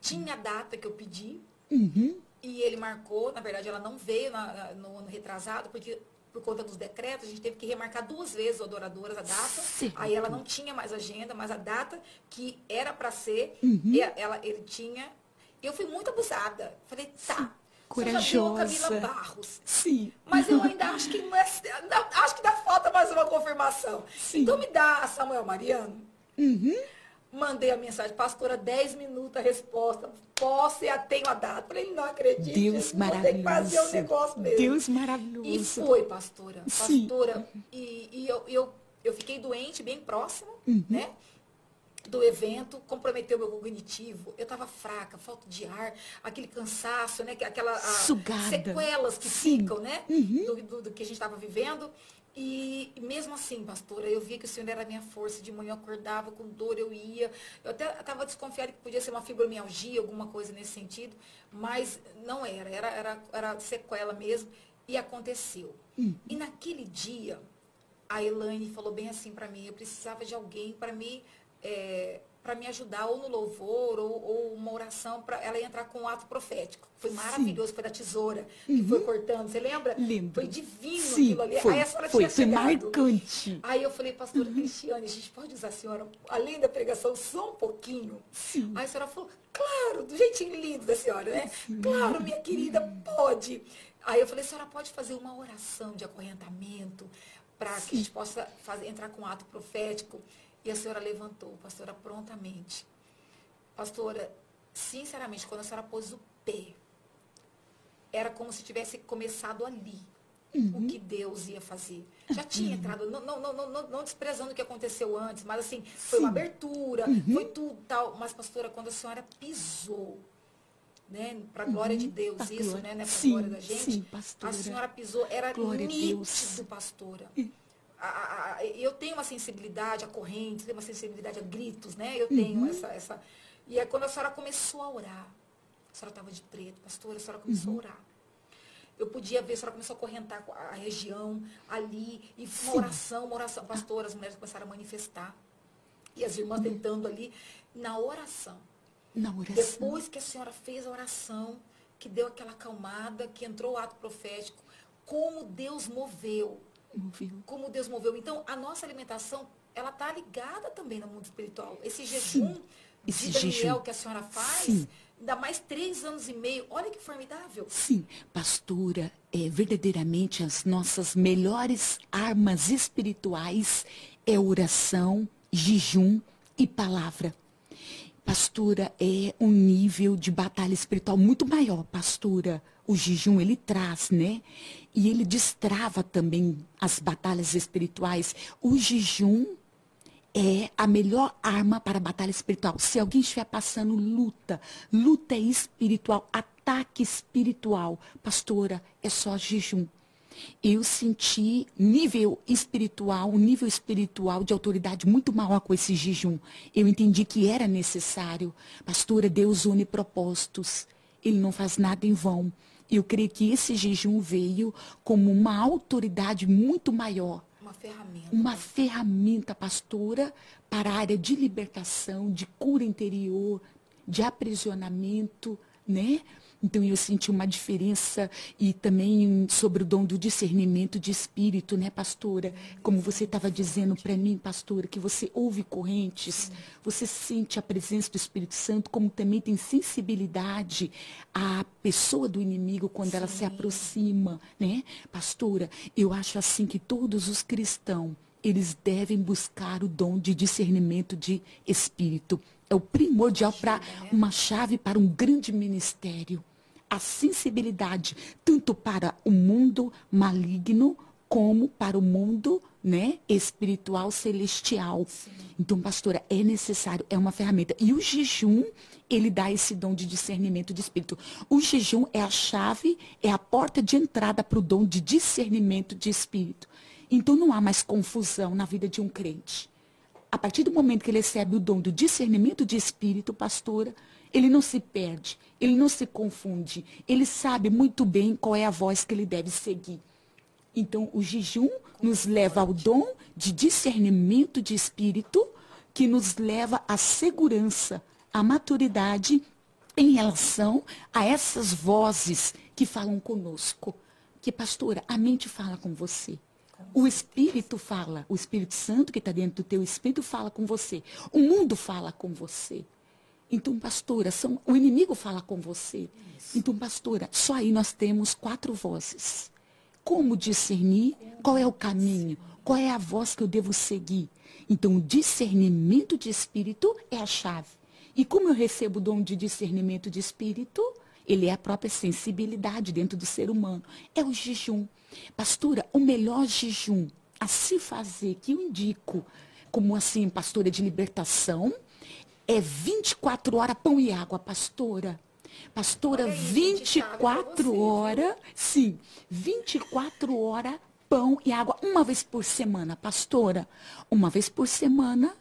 tinha 0.00 0.34
a 0.34 0.36
data 0.36 0.76
que 0.76 0.86
eu 0.86 0.92
pedi, 0.92 1.40
Uhum. 1.70 2.18
e 2.42 2.60
ele 2.62 2.76
marcou, 2.76 3.32
na 3.32 3.40
verdade 3.40 3.68
ela 3.68 3.78
não 3.78 3.98
veio 3.98 4.30
na- 4.30 4.72
no 4.74 4.98
ano 4.98 5.08
retrasado, 5.08 5.68
porque 5.70 6.00
por 6.32 6.42
conta 6.42 6.62
dos 6.62 6.76
decretos, 6.76 7.26
a 7.26 7.30
gente 7.30 7.40
teve 7.40 7.56
que 7.56 7.66
remarcar 7.66 8.06
duas 8.06 8.34
vezes 8.34 8.60
o 8.60 8.64
adoradoras 8.64 9.16
a 9.16 9.22
data. 9.22 9.62
Sim. 9.62 9.90
Aí 9.96 10.14
ela 10.14 10.28
não 10.28 10.42
tinha 10.44 10.74
mais 10.74 10.92
agenda, 10.92 11.32
mas 11.34 11.50
a 11.50 11.56
data 11.56 11.98
que 12.28 12.58
era 12.68 12.92
para 12.92 13.10
ser, 13.10 13.58
Uhum. 13.62 13.80
e- 13.86 14.00
ela, 14.00 14.38
ele 14.46 14.62
tinha. 14.62 15.10
Eu 15.62 15.72
fui 15.72 15.86
muito 15.86 16.10
abusada. 16.10 16.74
Falei, 16.86 17.12
tá. 17.26 17.52
você 17.88 18.04
já 18.10 18.18
viu 18.20 18.46
a 18.46 18.50
Corajosa. 18.50 18.88
Camila 18.88 19.08
Barros. 19.08 19.60
Sim. 19.64 20.12
Mas 20.24 20.48
eu 20.48 20.62
ainda 20.62 20.86
acho 20.90 21.08
que 21.08 21.18
não 21.22 21.36
é, 21.36 21.46
ainda 21.82 21.96
acho 22.14 22.34
que 22.36 22.42
dá 22.42 22.52
falta 22.52 22.90
mais 22.90 23.10
uma 23.10 23.24
confirmação. 23.26 24.04
Sim. 24.18 24.40
Então 24.42 24.58
me 24.58 24.66
dá 24.68 25.06
Samuel 25.08 25.44
Mariano. 25.44 26.00
Uhum. 26.38 26.76
Mandei 27.32 27.70
a 27.70 27.76
mensagem, 27.76 28.14
pastora, 28.16 28.56
10 28.56 28.94
minutos 28.94 29.36
a 29.36 29.40
resposta. 29.40 30.10
Posso 30.34 30.84
e 30.84 30.98
tenho 31.08 31.28
a 31.28 31.34
data. 31.34 31.64
Falei, 31.66 31.92
não 31.92 32.04
acredito. 32.04 32.54
Deus 32.54 32.92
Vou 32.92 33.10
ter 33.22 33.34
que 33.36 33.42
fazer 33.42 33.78
o 33.78 33.82
maravilhoso. 33.82 33.92
negócio 33.92 34.40
mesmo. 34.40 34.58
Deus 34.58 34.88
E 34.88 34.90
maravilhoso. 34.90 35.84
foi, 35.86 36.02
pastora. 36.04 36.62
Sim. 36.68 37.08
Pastora, 37.08 37.48
e, 37.72 38.08
e 38.12 38.28
eu, 38.28 38.42
eu, 38.46 38.74
eu 39.02 39.14
fiquei 39.14 39.38
doente, 39.38 39.82
bem 39.82 39.98
próxima, 40.00 40.50
Uhum. 40.66 40.84
né? 40.90 41.10
Do 42.08 42.22
evento, 42.22 42.78
comprometeu 42.86 43.38
meu 43.38 43.48
cognitivo. 43.48 44.32
Eu 44.38 44.44
estava 44.44 44.66
fraca, 44.66 45.18
falta 45.18 45.48
de 45.48 45.64
ar, 45.66 45.94
aquele 46.22 46.46
cansaço, 46.46 47.24
né? 47.24 47.34
que- 47.34 47.44
Aquela 47.44 47.78
Sugada. 47.78 48.48
sequelas 48.48 49.18
que 49.18 49.28
Sim. 49.28 49.60
ficam, 49.60 49.80
né? 49.80 50.04
Uhum. 50.08 50.44
Do, 50.46 50.62
do- 50.62 50.82
do 50.82 50.90
que 50.90 51.02
a 51.02 51.06
gente 51.06 51.14
estava 51.14 51.36
vivendo. 51.36 51.90
E 52.38 52.92
mesmo 53.00 53.32
assim, 53.34 53.64
pastora, 53.64 54.06
eu 54.10 54.20
via 54.20 54.38
que 54.38 54.44
o 54.44 54.48
Senhor 54.48 54.68
era 54.68 54.82
a 54.82 54.84
minha 54.84 55.00
força. 55.00 55.40
De 55.42 55.50
manhã 55.50 55.70
eu 55.70 55.74
acordava 55.74 56.30
com 56.30 56.46
dor, 56.46 56.78
eu 56.78 56.92
ia. 56.92 57.30
Eu 57.64 57.70
até 57.70 57.98
estava 57.98 58.26
desconfiada 58.26 58.72
que 58.72 58.78
podia 58.78 59.00
ser 59.00 59.10
uma 59.10 59.22
fibromialgia, 59.22 60.00
alguma 60.00 60.26
coisa 60.26 60.52
nesse 60.52 60.72
sentido, 60.72 61.16
mas 61.50 61.98
não 62.26 62.44
era, 62.44 62.68
era, 62.68 62.88
era, 62.88 63.22
era 63.32 63.58
sequela 63.60 64.12
mesmo. 64.12 64.50
E 64.86 64.96
aconteceu. 64.98 65.74
E 66.28 66.36
naquele 66.36 66.84
dia, 66.84 67.40
a 68.08 68.22
Elaine 68.22 68.68
falou 68.70 68.92
bem 68.92 69.08
assim 69.08 69.32
para 69.32 69.48
mim, 69.48 69.66
eu 69.66 69.72
precisava 69.72 70.22
de 70.24 70.34
alguém 70.34 70.72
para 70.74 70.92
me, 70.92 71.24
é, 71.62 72.20
para 72.42 72.54
me 72.54 72.66
ajudar, 72.68 73.06
ou 73.06 73.18
no 73.18 73.28
louvor, 73.28 73.98
ou, 73.98 74.22
ou 74.22 74.54
uma 74.54 74.72
oração, 74.72 75.20
para 75.20 75.42
ela 75.42 75.60
entrar 75.60 75.84
com 75.86 76.02
um 76.02 76.08
ato 76.08 76.26
profético. 76.26 76.86
Foi 76.96 77.10
maravilhoso, 77.10 77.74
foi 77.74 77.82
da 77.82 77.90
tesoura, 77.90 78.46
que 78.64 78.84
foi 78.84 79.00
cortando. 79.00 79.48
Você 79.48 79.58
lembra? 79.58 79.96
Lembro. 79.98 80.34
Foi 80.34 80.46
divino 80.46 81.02
Sim, 81.02 81.24
aquilo 81.32 81.42
ali. 81.42 81.60
foi, 81.60 81.74
Aí 81.74 81.82
a 81.82 81.86
senhora 81.86 82.08
foi, 82.08 82.20
tinha 82.20 82.30
foi 82.30 82.44
chegado. 82.44 82.62
marcante. 82.84 83.60
Aí 83.64 83.82
eu 83.82 83.90
falei, 83.90 84.12
pastora 84.12 84.48
Cristiane, 84.48 85.04
a 85.04 85.08
gente 85.08 85.28
pode 85.30 85.54
usar 85.54 85.68
a 85.68 85.72
senhora, 85.72 86.06
além 86.28 86.60
da 86.60 86.68
pregação, 86.68 87.16
só 87.16 87.50
um 87.50 87.54
pouquinho? 87.56 88.22
Sim. 88.30 88.72
Aí 88.76 88.84
a 88.84 88.88
senhora 88.88 89.10
falou, 89.10 89.28
claro, 89.52 90.04
do 90.04 90.16
jeitinho 90.16 90.54
lindo 90.54 90.86
da 90.86 90.94
senhora, 90.94 91.28
né? 91.28 91.50
Claro, 91.82 92.22
minha 92.22 92.40
querida, 92.40 92.80
pode. 93.04 93.60
Aí 94.04 94.20
eu 94.20 94.26
falei, 94.26 94.44
a 94.44 94.46
senhora 94.46 94.66
pode 94.66 94.90
fazer 94.90 95.14
uma 95.14 95.36
oração 95.36 95.96
de 95.96 96.04
acorrentamento 96.04 97.10
para 97.58 97.72
que 97.80 97.96
a 97.96 97.98
gente 97.98 98.10
possa 98.10 98.46
fazer, 98.62 98.86
entrar 98.86 99.08
com 99.08 99.22
um 99.22 99.26
ato 99.26 99.44
profético. 99.46 100.20
E 100.66 100.70
a 100.70 100.74
senhora 100.74 100.98
levantou, 100.98 101.56
pastora, 101.62 101.94
prontamente. 101.94 102.84
Pastora, 103.76 104.32
sinceramente, 104.74 105.46
quando 105.46 105.60
a 105.60 105.64
senhora 105.64 105.86
pôs 105.86 106.12
o 106.12 106.18
pé, 106.44 106.74
era 108.12 108.30
como 108.30 108.52
se 108.52 108.64
tivesse 108.64 108.98
começado 108.98 109.64
ali 109.64 109.96
o 110.74 110.86
que 110.88 110.98
Deus 110.98 111.46
ia 111.48 111.60
fazer. 111.60 112.04
Já 112.30 112.42
tinha 112.42 112.74
entrado, 112.74 113.08
não, 113.10 113.20
não, 113.20 113.40
não, 113.40 113.52
não, 113.68 113.88
não- 113.88 114.02
desprezando 114.02 114.50
o 114.50 114.54
que 114.54 114.62
aconteceu 114.62 115.16
antes, 115.16 115.44
mas 115.44 115.60
assim, 115.60 115.82
foi 115.84 116.18
uma 116.18 116.28
abertura, 116.30 117.04
foi 117.32 117.44
tudo 117.44 117.76
tal. 117.86 118.16
Mas, 118.16 118.32
pastora, 118.32 118.68
quando 118.68 118.88
a 118.88 118.90
senhora 118.90 119.24
pisou, 119.38 120.18
né, 121.08 121.40
para 121.52 121.62
a 121.62 121.66
glória 121.66 121.96
de 121.96 122.08
Deus, 122.08 122.36
Pra 122.38 122.46
isso, 122.46 122.64
glória. 122.70 122.82
né, 122.82 122.94
né 122.94 123.04
para 123.04 123.14
a 123.14 123.18
Sim, 123.18 123.30
glória 123.30 123.48
da 123.50 123.60
gente, 123.60 123.82
sim, 123.92 124.02
pastora. 124.10 124.50
a 124.50 124.52
senhora 124.52 124.88
pisou, 124.88 125.26
era 125.30 125.52
Glória 125.52 125.86
nítido, 125.86 126.64
pastora. 126.64 127.30
A- 127.98 128.56
a- 128.58 128.64
eu 128.66 128.92
tenho 128.92 129.14
uma 129.14 129.24
sensibilidade 129.24 130.04
a 130.04 130.08
correntes, 130.08 130.64
tenho 130.64 130.76
uma 130.76 130.82
sensibilidade 130.82 131.38
a 131.38 131.42
gritos, 131.42 131.96
né? 131.96 132.16
Eu 132.16 132.28
tenho 132.28 132.60
Uhum. 132.60 132.68
essa, 132.68 132.88
essa. 132.88 133.22
E 133.66 133.78
é 133.78 133.86
quando 133.86 134.04
a 134.04 134.08
senhora 134.08 134.30
começou 134.30 134.82
a 134.82 134.90
orar, 134.90 135.26
a 135.90 135.94
senhora 135.94 136.10
estava 136.10 136.30
de 136.30 136.42
preto, 136.42 136.80
pastora, 136.82 137.16
a 137.16 137.20
senhora 137.20 137.38
começou 137.42 137.72
Uhum. 137.72 137.78
a 137.78 137.82
orar. 137.82 138.00
Eu 138.98 139.06
podia 139.08 139.42
ver, 139.42 139.54
a 139.54 139.56
senhora 139.56 139.72
começou 139.72 139.96
a 139.96 139.98
correntar 139.98 140.44
a 140.70 140.72
região 140.74 141.42
ali, 141.68 142.32
e 142.38 142.48
uma 142.64 142.76
oração, 142.76 143.26
uma 143.26 143.34
oração. 143.34 143.64
Pastora, 143.66 144.06
as 144.06 144.14
mulheres 144.14 144.36
começaram 144.36 144.64
a 144.66 144.68
manifestar. 144.68 145.34
E 146.14 146.24
as 146.24 146.38
irmãs 146.38 146.62
tentando 146.62 147.06
ali, 147.06 147.32
na 147.74 147.98
oração. 147.98 148.58
Na 149.14 149.30
oração. 149.34 149.54
Depois 149.54 150.08
que 150.08 150.16
a 150.18 150.20
senhora 150.22 150.50
fez 150.50 150.86
a 150.86 150.90
oração, 150.90 151.58
que 151.98 152.08
deu 152.08 152.26
aquela 152.26 152.52
acalmada, 152.52 153.28
que 153.28 153.44
entrou 153.44 153.74
o 153.74 153.76
ato 153.76 153.94
profético, 153.96 154.62
como 155.04 155.44
Deus 155.44 155.88
moveu 155.88 156.58
Ouviu? 157.04 157.42
como 157.46 157.68
Deus 157.70 157.88
moveu. 157.88 158.16
Então, 158.16 158.42
a 158.46 158.56
nossa 158.56 158.86
alimentação, 158.86 159.46
ela 159.74 159.90
está 159.90 160.12
ligada 160.12 160.70
também 160.70 160.98
no 160.98 161.06
mundo 161.06 161.24
espiritual. 161.24 161.78
Esse 161.82 162.04
jejum 162.06 162.56
esse 163.06 163.26
de 163.28 163.32
Daniel 163.32 163.52
jejum. 163.52 163.80
que 163.80 163.90
a 163.90 163.94
senhora 163.94 164.22
faz, 164.22 164.64
Sim. 164.64 164.88
ainda 165.20 165.36
mais 165.36 165.58
três 165.60 166.04
anos 166.04 166.28
e 166.28 166.32
meio, 166.34 166.66
olha 166.70 166.90
que 166.90 166.98
formidável. 167.00 167.66
Sim, 167.68 168.04
pastora, 168.32 169.12
é 169.32 169.48
verdadeiramente 169.48 170.42
as 170.42 170.64
nossas 170.64 171.14
melhores 171.14 171.98
armas 172.10 172.68
espirituais 172.68 173.86
é 174.26 174.38
oração, 174.38 175.28
jejum 175.52 176.20
e 176.58 176.66
palavra. 176.66 177.34
Pastora, 178.24 178.92
é 178.98 179.32
um 179.38 179.52
nível 179.52 180.16
de 180.16 180.32
batalha 180.32 180.74
espiritual 180.74 181.16
muito 181.16 181.46
maior, 181.46 181.84
pastora. 181.84 182.60
O 182.86 182.94
jejum 182.94 183.40
ele 183.40 183.56
traz, 183.56 184.10
né? 184.10 184.40
E 184.94 185.08
ele 185.08 185.24
destrava 185.24 186.02
também 186.02 186.56
as 186.80 186.98
batalhas 186.98 187.54
espirituais. 187.54 188.34
O 188.62 188.78
jejum 188.78 189.46
é 190.34 190.70
a 190.76 190.86
melhor 190.86 191.34
arma 191.42 191.80
para 191.80 191.96
a 191.96 192.00
batalha 192.00 192.30
espiritual. 192.30 192.78
Se 192.78 193.00
alguém 193.00 193.22
estiver 193.22 193.44
passando 193.44 193.94
luta, 193.94 194.60
luta 194.92 195.34
espiritual, 195.34 196.28
ataque 196.30 197.02
espiritual, 197.02 197.98
pastora, 198.22 198.82
é 199.02 199.08
só 199.08 199.38
jejum. 199.38 199.86
Eu 200.62 200.84
senti 200.84 201.66
nível 201.78 202.38
espiritual, 202.46 203.30
um 203.30 203.38
nível 203.38 203.66
espiritual 203.66 204.44
de 204.44 204.52
autoridade 204.52 205.06
muito 205.06 205.32
maior 205.32 205.60
com 205.60 205.72
esse 205.72 205.94
jejum. 205.94 206.38
Eu 206.74 206.86
entendi 206.86 207.24
que 207.24 207.48
era 207.48 207.66
necessário. 207.66 208.54
Pastora, 208.84 209.30
Deus 209.30 209.64
une 209.64 209.86
propósitos. 209.86 210.86
Ele 211.24 211.38
não 211.38 211.50
faz 211.50 211.78
nada 211.78 212.06
em 212.06 212.12
vão. 212.12 212.52
Eu 212.90 213.02
creio 213.02 213.28
que 213.28 213.50
esse 213.50 213.74
jejum 213.74 214.20
veio 214.20 214.72
como 215.02 215.30
uma 215.30 215.56
autoridade 215.58 216.46
muito 216.46 216.92
maior 216.92 217.44
Uma 217.60 217.72
ferramenta. 217.72 218.28
Uma 218.32 218.56
ferramenta, 218.56 219.54
pastora, 219.54 220.32
para 220.70 220.90
a 220.90 220.94
área 220.94 221.18
de 221.18 221.34
libertação, 221.34 222.30
de 222.30 222.46
cura 222.58 222.84
interior, 222.84 223.60
de 224.06 224.22
aprisionamento, 224.22 225.58
né? 225.86 226.20
Então 226.66 226.82
eu 226.82 226.96
senti 226.96 227.30
uma 227.30 227.46
diferença 227.46 228.28
e 228.58 228.72
também 228.72 229.46
sobre 229.48 229.84
o 229.84 229.86
dom 229.86 230.04
do 230.04 230.18
discernimento 230.18 230.98
de 230.98 231.12
espírito, 231.12 231.76
né, 231.76 231.90
pastora? 231.90 232.52
Como 232.82 233.00
você 233.00 233.22
estava 233.22 233.48
dizendo 233.48 233.94
para 233.94 234.16
mim, 234.16 234.36
pastora, 234.36 234.88
que 234.88 234.98
você 234.98 235.30
ouve 235.32 235.62
correntes, 235.62 236.50
você 236.82 237.06
sente 237.06 237.56
a 237.56 237.62
presença 237.62 238.10
do 238.10 238.16
Espírito 238.16 238.56
Santo, 238.56 238.90
como 238.90 239.08
também 239.08 239.40
tem 239.40 239.56
sensibilidade 239.56 240.90
à 241.32 241.64
pessoa 241.80 242.28
do 242.28 242.42
inimigo 242.42 242.88
quando 242.88 243.12
Sim. 243.12 243.16
ela 243.18 243.28
se 243.28 243.44
aproxima, 243.44 244.40
né? 244.58 244.82
Pastora, 245.12 245.70
eu 245.96 246.12
acho 246.12 246.36
assim 246.36 246.66
que 246.66 246.80
todos 246.80 247.28
os 247.28 247.44
cristãos 247.44 248.10
eles 248.42 248.76
devem 248.82 249.18
buscar 249.18 249.84
o 249.84 249.88
dom 249.88 250.18
de 250.18 250.34
discernimento 250.34 251.16
de 251.16 251.40
espírito. 251.64 252.40
É 252.68 252.74
o 252.74 252.80
primordial 252.80 253.52
para 253.52 253.78
né? 253.78 254.08
uma 254.10 254.30
chave 254.30 254.76
para 254.76 254.98
um 254.98 255.06
grande 255.06 255.52
ministério. 255.52 256.42
A 256.88 256.98
sensibilidade, 256.98 258.16
tanto 258.44 258.74
para 258.74 259.14
o 259.24 259.30
mundo 259.30 259.92
maligno, 260.10 260.96
como 261.28 261.68
para 261.68 261.98
o 261.98 262.02
mundo 262.02 262.62
né, 262.82 263.18
espiritual 263.28 264.10
celestial. 264.12 265.04
Sim. 265.08 265.30
Então, 265.58 265.80
pastora, 265.80 266.22
é 266.30 266.42
necessário, 266.44 267.04
é 267.10 267.18
uma 267.18 267.32
ferramenta. 267.32 267.74
E 267.80 267.92
o 267.92 268.00
jejum, 268.00 268.64
ele 269.10 269.28
dá 269.28 269.50
esse 269.50 269.74
dom 269.74 269.94
de 269.94 270.06
discernimento 270.06 270.72
de 270.72 270.80
espírito. 270.80 271.18
O 271.50 271.60
jejum 271.60 272.06
é 272.12 272.22
a 272.22 272.30
chave, 272.30 272.96
é 273.20 273.30
a 273.30 273.38
porta 273.38 273.82
de 273.82 273.96
entrada 273.96 274.44
para 274.44 274.58
o 274.58 274.62
dom 274.62 274.84
de 274.84 275.00
discernimento 275.00 275.94
de 275.96 276.08
espírito. 276.08 276.68
Então, 277.10 277.34
não 277.34 277.52
há 277.52 277.60
mais 277.60 277.82
confusão 277.82 278.54
na 278.54 278.64
vida 278.64 278.88
de 278.88 279.00
um 279.00 279.08
crente 279.08 279.68
a 280.30 280.38
partir 280.38 280.64
do 280.64 280.70
momento 280.70 281.02
que 281.02 281.10
ele 281.10 281.18
recebe 281.18 281.56
o 281.56 281.60
dom 281.60 281.80
do 281.80 281.90
discernimento 281.90 282.66
de 282.66 282.76
espírito, 282.76 283.32
pastora, 283.32 283.94
ele 284.32 284.48
não 284.48 284.60
se 284.60 284.80
perde, 284.80 285.38
ele 285.60 285.74
não 285.74 285.88
se 285.88 286.06
confunde, 286.06 286.84
ele 287.08 287.24
sabe 287.24 287.70
muito 287.70 288.04
bem 288.04 288.36
qual 288.36 288.54
é 288.54 288.64
a 288.64 288.70
voz 288.70 289.04
que 289.04 289.14
ele 289.14 289.26
deve 289.26 289.50
seguir. 289.50 290.00
Então, 290.74 291.08
o 291.12 291.22
jejum 291.22 291.70
nos 292.02 292.26
leva 292.26 292.60
ao 292.60 292.72
dom 292.72 293.14
de 293.36 293.52
discernimento 293.52 294.60
de 294.60 294.74
espírito, 294.74 295.46
que 295.94 296.06
nos 296.06 296.36
leva 296.36 296.82
à 296.86 296.98
segurança, 296.98 298.02
à 298.32 298.42
maturidade 298.42 299.42
em 299.96 300.12
relação 300.12 300.82
a 301.12 301.24
essas 301.24 301.72
vozes 301.72 302.52
que 302.74 302.84
falam 302.84 303.18
conosco. 303.18 303.94
Que, 304.42 304.52
pastora, 304.52 305.02
a 305.08 305.16
mente 305.16 305.48
fala 305.48 305.78
com 305.78 305.94
você. 305.94 306.38
O 306.92 307.06
Espírito 307.06 307.78
fala, 307.78 308.26
o 308.28 308.34
Espírito 308.34 308.74
Santo 308.74 309.12
que 309.12 309.18
está 309.18 309.32
dentro 309.32 309.62
do 309.62 309.66
teu 309.66 309.82
Espírito 309.82 310.22
fala 310.22 310.50
com 310.50 310.66
você. 310.66 311.02
O 311.32 311.38
mundo 311.38 311.74
fala 311.74 312.12
com 312.12 312.28
você. 312.28 312.84
Então, 313.50 313.78
pastora, 313.78 314.30
são, 314.30 314.60
o 314.66 314.76
inimigo 314.76 315.14
fala 315.14 315.40
com 315.40 315.56
você. 315.60 316.08
Isso. 316.36 316.58
Então, 316.58 316.76
pastora, 316.76 317.28
só 317.30 317.54
aí 317.54 317.70
nós 317.70 317.92
temos 317.92 318.34
quatro 318.34 318.74
vozes. 318.74 319.50
Como 320.02 320.36
discernir 320.36 321.16
qual 321.42 321.56
é 321.56 321.66
o 321.66 321.72
caminho? 321.72 322.36
Qual 322.64 322.76
é 322.76 322.90
a 322.90 322.98
voz 322.98 323.34
que 323.34 323.42
eu 323.42 323.48
devo 323.48 323.72
seguir? 323.72 324.28
Então, 324.68 324.96
o 324.96 325.00
discernimento 325.00 326.18
de 326.18 326.28
espírito 326.28 326.94
é 327.10 327.18
a 327.18 327.26
chave. 327.26 327.68
E 328.16 328.24
como 328.24 328.48
eu 328.48 328.54
recebo 328.54 328.98
o 328.98 329.02
dom 329.02 329.22
de 329.22 329.36
discernimento 329.36 330.10
de 330.10 330.18
espírito? 330.18 330.82
Ele 331.26 331.46
é 331.46 331.52
a 331.52 331.58
própria 331.58 331.90
sensibilidade 331.90 332.92
dentro 332.92 333.16
do 333.16 333.26
ser 333.26 333.50
humano. 333.50 333.82
É 334.14 334.24
o 334.24 334.32
jejum. 334.32 334.86
Pastora, 335.36 335.84
o 335.92 335.98
melhor 335.98 336.46
jejum 336.46 337.08
a 337.38 337.46
se 337.46 337.78
fazer, 337.78 338.36
que 338.40 338.52
eu 338.52 338.62
indico, 338.62 339.24
como 339.70 339.94
assim, 339.94 340.28
pastora 340.28 340.70
de 340.70 340.82
libertação, 340.82 341.74
é 342.46 342.60
24 342.60 343.56
horas 343.56 343.76
pão 343.82 343.98
e 343.98 344.12
água, 344.12 344.38
pastora. 344.38 345.18
Pastora, 345.74 346.24
Olha 346.24 346.32
24 346.32 347.78
horas, 347.78 348.36
sim, 348.54 348.98
24 349.28 350.38
horas 350.38 350.74
pão 351.08 351.38
e 351.44 351.52
água, 351.52 351.76
uma 351.82 352.04
vez 352.04 352.22
por 352.22 352.44
semana, 352.44 352.96
pastora. 352.96 353.68
Uma 354.10 354.28
vez 354.28 354.48
por 354.48 354.68
semana, 354.68 355.34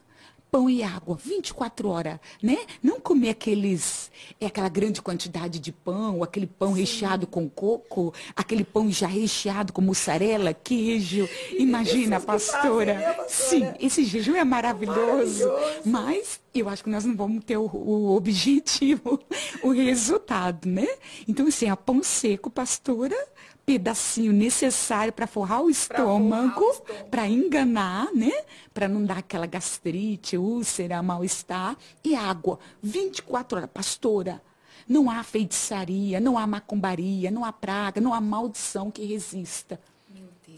pão 0.56 0.70
e 0.70 0.82
água, 0.82 1.20
24 1.22 1.90
horas, 1.90 2.18
né? 2.42 2.60
Não 2.82 2.98
comer 2.98 3.32
aqueles, 3.32 4.10
é 4.40 4.46
aquela 4.46 4.70
grande 4.70 5.02
quantidade 5.02 5.60
de 5.60 5.74
pão, 5.74 6.24
aquele 6.24 6.48
pão 6.48 6.74
Sim. 6.74 6.80
recheado 6.80 7.28
com 7.28 7.50
coco, 7.50 8.14
aquele 8.34 8.64
pão 8.64 8.90
já 8.90 9.06
recheado 9.06 9.74
com 9.74 9.82
mussarela, 9.82 10.54
queijo. 10.54 11.28
Imagina, 11.60 12.22
pastora. 12.22 12.94
Fazem, 12.94 13.08
né, 13.08 13.14
pastora. 13.16 13.28
Sim, 13.28 13.74
esse 13.82 14.06
jejum 14.06 14.38
é 14.38 14.46
maravilhoso, 14.46 15.46
maravilhoso, 15.50 15.82
mas 15.84 16.40
eu 16.54 16.70
acho 16.70 16.86
que 16.86 16.90
nós 16.90 17.04
não 17.04 17.18
vamos 17.18 17.44
ter 17.44 17.58
o, 17.58 17.66
o 17.66 18.16
objetivo, 18.16 19.20
o 19.62 19.72
resultado, 19.72 20.70
né? 20.70 20.88
Então, 21.28 21.48
assim, 21.48 21.70
a 21.70 21.76
pão 21.76 22.02
seco, 22.02 22.50
pastora, 22.50 23.18
pedacinho 23.66 24.32
necessário 24.32 25.12
para 25.12 25.26
forrar 25.26 25.62
o 25.62 25.70
estômago, 25.70 26.66
para 27.10 27.28
enganar, 27.28 28.14
né? 28.14 28.32
Para 28.74 28.88
não 28.88 29.04
dar 29.04 29.18
aquela 29.18 29.48
gastrite, 29.48 30.38
úlcera, 30.38 31.02
mal-estar. 31.02 31.76
E 32.04 32.16
água, 32.16 32.60
24 32.82 33.58
horas. 33.58 33.70
Pastora, 33.74 34.42
não 34.88 35.10
há 35.10 35.24
feitiçaria, 35.24 36.20
não 36.20 36.38
há 36.38 36.46
macumbaria, 36.46 37.32
não 37.32 37.44
há 37.44 37.52
praga, 37.52 38.00
não 38.00 38.14
há 38.14 38.22
maldição 38.22 38.92
que 38.92 39.04
resista. 39.04 39.80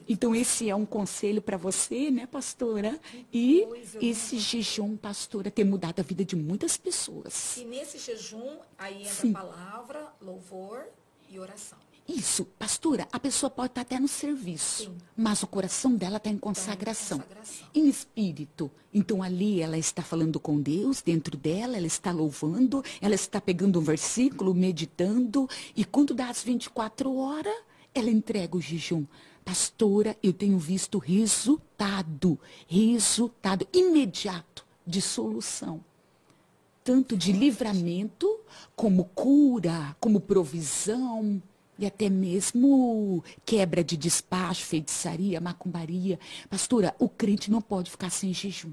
Então, 0.09 0.33
esse 0.33 0.69
é 0.69 0.75
um 0.75 0.85
conselho 0.85 1.41
para 1.41 1.57
você, 1.57 2.09
né, 2.09 2.25
pastora? 2.25 2.97
E 3.31 3.65
coisa, 3.67 3.99
esse 4.01 4.35
né? 4.35 4.41
jejum, 4.41 4.95
pastora, 4.95 5.51
tem 5.51 5.65
mudado 5.65 5.99
a 5.99 6.03
vida 6.03 6.23
de 6.23 6.35
muitas 6.35 6.77
pessoas. 6.77 7.57
E 7.57 7.65
nesse 7.65 7.97
jejum, 7.97 8.57
aí 8.77 9.01
entra 9.01 9.13
Sim. 9.13 9.31
a 9.31 9.39
palavra, 9.39 10.07
louvor 10.21 10.85
e 11.29 11.37
oração. 11.37 11.77
Isso, 12.07 12.45
pastora, 12.57 13.05
a 13.11 13.19
pessoa 13.19 13.49
pode 13.49 13.71
estar 13.71 13.81
até 13.81 13.99
no 13.99 14.07
serviço, 14.07 14.83
Sim. 14.85 14.97
mas 15.15 15.43
o 15.43 15.47
coração 15.47 15.93
dela 15.93 16.15
está 16.15 16.29
em 16.29 16.37
consagração, 16.37 17.17
tá 17.17 17.25
em 17.25 17.27
consagração, 17.27 17.67
em 17.75 17.89
espírito. 17.89 18.71
Então 18.93 19.21
ali 19.21 19.61
ela 19.61 19.77
está 19.77 20.01
falando 20.01 20.39
com 20.39 20.61
Deus, 20.61 21.01
dentro 21.01 21.35
dela, 21.35 21.75
ela 21.75 21.85
está 21.85 22.11
louvando, 22.11 22.81
ela 23.01 23.13
está 23.13 23.41
pegando 23.41 23.79
um 23.79 23.83
versículo, 23.83 24.53
meditando, 24.53 25.49
e 25.75 25.83
quando 25.83 26.13
dá 26.13 26.29
as 26.29 26.41
24 26.41 27.13
horas, 27.17 27.55
ela 27.93 28.09
entrega 28.09 28.55
o 28.55 28.61
jejum. 28.61 29.05
Pastora, 29.43 30.15
eu 30.23 30.31
tenho 30.31 30.57
visto 30.57 30.99
resultado, 30.99 32.39
resultado 32.67 33.67
imediato 33.73 34.65
de 34.85 35.01
solução 35.01 35.83
tanto 36.87 37.17
de 37.17 37.33
livramento, 37.33 38.39
como 38.73 39.03
cura, 39.13 39.93
como 39.99 40.21
provisão, 40.21 41.43
e 41.79 41.85
até 41.85 42.09
mesmo 42.09 43.23
quebra 43.45 43.83
de 43.83 43.95
despacho, 43.95 44.65
feitiçaria, 44.65 45.39
macumbaria. 45.39 46.19
Pastora, 46.49 46.95
o 46.99 47.07
crente 47.07 47.51
não 47.51 47.61
pode 47.61 47.91
ficar 47.91 48.09
sem 48.09 48.33
jejum. 48.33 48.71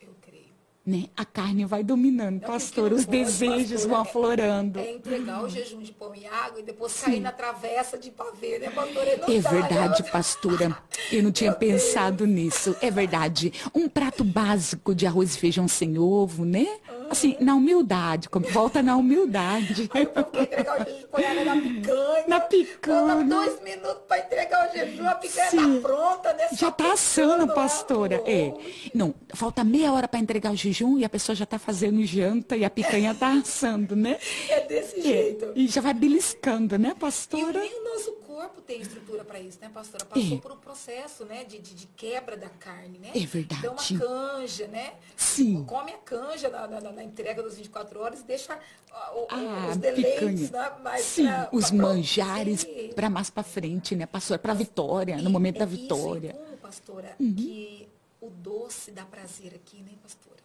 Eu 0.00 0.14
creio. 0.20 0.46
Né? 0.84 1.04
A 1.16 1.24
carne 1.24 1.64
vai 1.64 1.84
dominando, 1.84 2.40
não, 2.40 2.48
pastor, 2.48 2.92
os 2.92 3.04
pode, 3.04 3.18
desejos 3.18 3.82
pastora, 3.82 3.88
vão 3.88 4.00
aflorando. 4.00 4.78
É, 4.78 4.86
é, 4.86 4.94
entregar 4.94 5.42
o 5.42 5.48
jejum 5.48 5.80
de 5.80 5.92
pão 5.92 6.14
e 6.14 6.26
água 6.26 6.60
e 6.60 6.62
depois 6.62 6.92
Sim. 6.92 7.06
cair 7.06 7.20
na 7.20 7.32
travessa 7.32 7.98
de 7.98 8.10
pavê, 8.10 8.58
né, 8.58 8.70
pastora? 8.70 9.10
é 9.10 9.16
dá, 9.16 9.26
né? 9.26 9.40
verdade, 9.40 10.10
pastora. 10.10 10.78
Eu 11.12 11.22
não 11.22 11.32
tinha 11.32 11.52
pensado 11.52 12.26
nisso. 12.26 12.74
É 12.80 12.90
verdade. 12.90 13.52
Um 13.74 13.88
prato 13.88 14.24
básico 14.24 14.94
de 14.94 15.06
arroz 15.06 15.34
e 15.34 15.38
feijão 15.38 15.68
sem 15.68 15.98
ovo, 15.98 16.44
né? 16.44 16.66
Assim, 17.10 17.36
na 17.40 17.54
humildade, 17.54 18.28
volta 18.50 18.82
na 18.82 18.96
humildade. 18.96 19.88
Aí 19.92 20.06
pra 20.06 20.22
entregar 20.42 20.80
o 20.80 20.84
jejum, 20.84 21.44
na 21.44 21.60
picanha. 21.60 22.24
Na 22.26 22.40
picanha. 22.40 23.24
Dois 23.24 23.62
minutos 23.62 24.02
para 24.08 24.18
entregar 24.18 24.68
o 24.68 24.72
jejum, 24.72 25.08
a 25.08 25.14
picanha 25.14 25.50
Sim. 25.50 25.80
tá 25.80 25.88
pronta, 25.88 26.32
né? 26.32 26.48
Já 26.52 26.70
tá 26.70 26.92
assando, 26.92 27.54
pastora. 27.54 28.22
É. 28.26 28.52
Não, 28.94 29.14
falta 29.34 29.62
meia 29.64 29.92
hora 29.92 30.08
para 30.08 30.20
entregar 30.20 30.52
o 30.52 30.56
jejum 30.56 30.98
e 30.98 31.04
a 31.04 31.08
pessoa 31.08 31.34
já 31.36 31.46
tá 31.46 31.58
fazendo 31.58 32.04
janta 32.04 32.56
e 32.56 32.64
a 32.64 32.70
picanha 32.70 33.14
tá 33.14 33.32
assando, 33.32 33.94
né? 33.94 34.18
É 34.48 34.60
desse 34.66 35.00
é. 35.00 35.02
jeito. 35.02 35.52
E 35.54 35.66
já 35.68 35.80
vai 35.80 35.94
beliscando, 35.94 36.78
né, 36.78 36.94
pastora? 36.98 37.64
E 37.64 37.80
o 37.80 37.84
nosso 37.84 38.12
corpo 38.46 38.60
tem 38.60 38.80
estrutura 38.80 39.24
para 39.24 39.40
isso, 39.40 39.58
né, 39.60 39.68
pastora? 39.72 40.04
Passou 40.04 40.36
é. 40.36 40.40
por 40.40 40.52
um 40.52 40.56
processo, 40.56 41.24
né, 41.24 41.44
de, 41.44 41.58
de, 41.58 41.74
de, 41.74 41.86
quebra 41.88 42.36
da 42.36 42.48
carne, 42.48 42.98
né? 42.98 43.10
É 43.14 43.26
verdade. 43.26 43.60
Então, 43.60 43.74
uma 43.74 43.98
canja, 43.98 44.66
né? 44.68 44.94
Sim. 45.16 45.64
Come 45.64 45.92
a 45.92 45.98
canja 45.98 46.48
na, 46.48 46.66
na, 46.66 46.92
na 46.92 47.04
entrega 47.04 47.42
das 47.42 47.56
24 47.56 48.00
horas 48.00 48.20
e 48.20 48.24
deixa 48.24 48.58
o, 49.14 49.26
ah, 49.30 49.68
os 49.70 49.76
deleites, 49.76 50.50
né? 50.50 50.72
Mais 50.82 51.02
Sim, 51.02 51.26
pra, 51.26 51.48
os 51.52 51.70
pra 51.70 51.76
manjares 51.76 52.66
para 52.94 53.10
mais 53.10 53.30
para 53.30 53.42
frente, 53.42 53.96
né, 53.96 54.06
pastora? 54.06 54.38
Para 54.38 54.54
vitória, 54.54 55.16
no 55.18 55.30
momento 55.30 55.56
é 55.56 55.60
da 55.60 55.66
vitória. 55.66 56.30
Isso, 56.30 56.38
como, 56.38 56.56
pastora, 56.58 57.16
uhum. 57.18 57.34
que 57.34 57.88
o 58.20 58.30
doce 58.30 58.90
dá 58.90 59.04
prazer 59.04 59.54
aqui, 59.54 59.78
né, 59.82 59.92
pastora? 60.02 60.36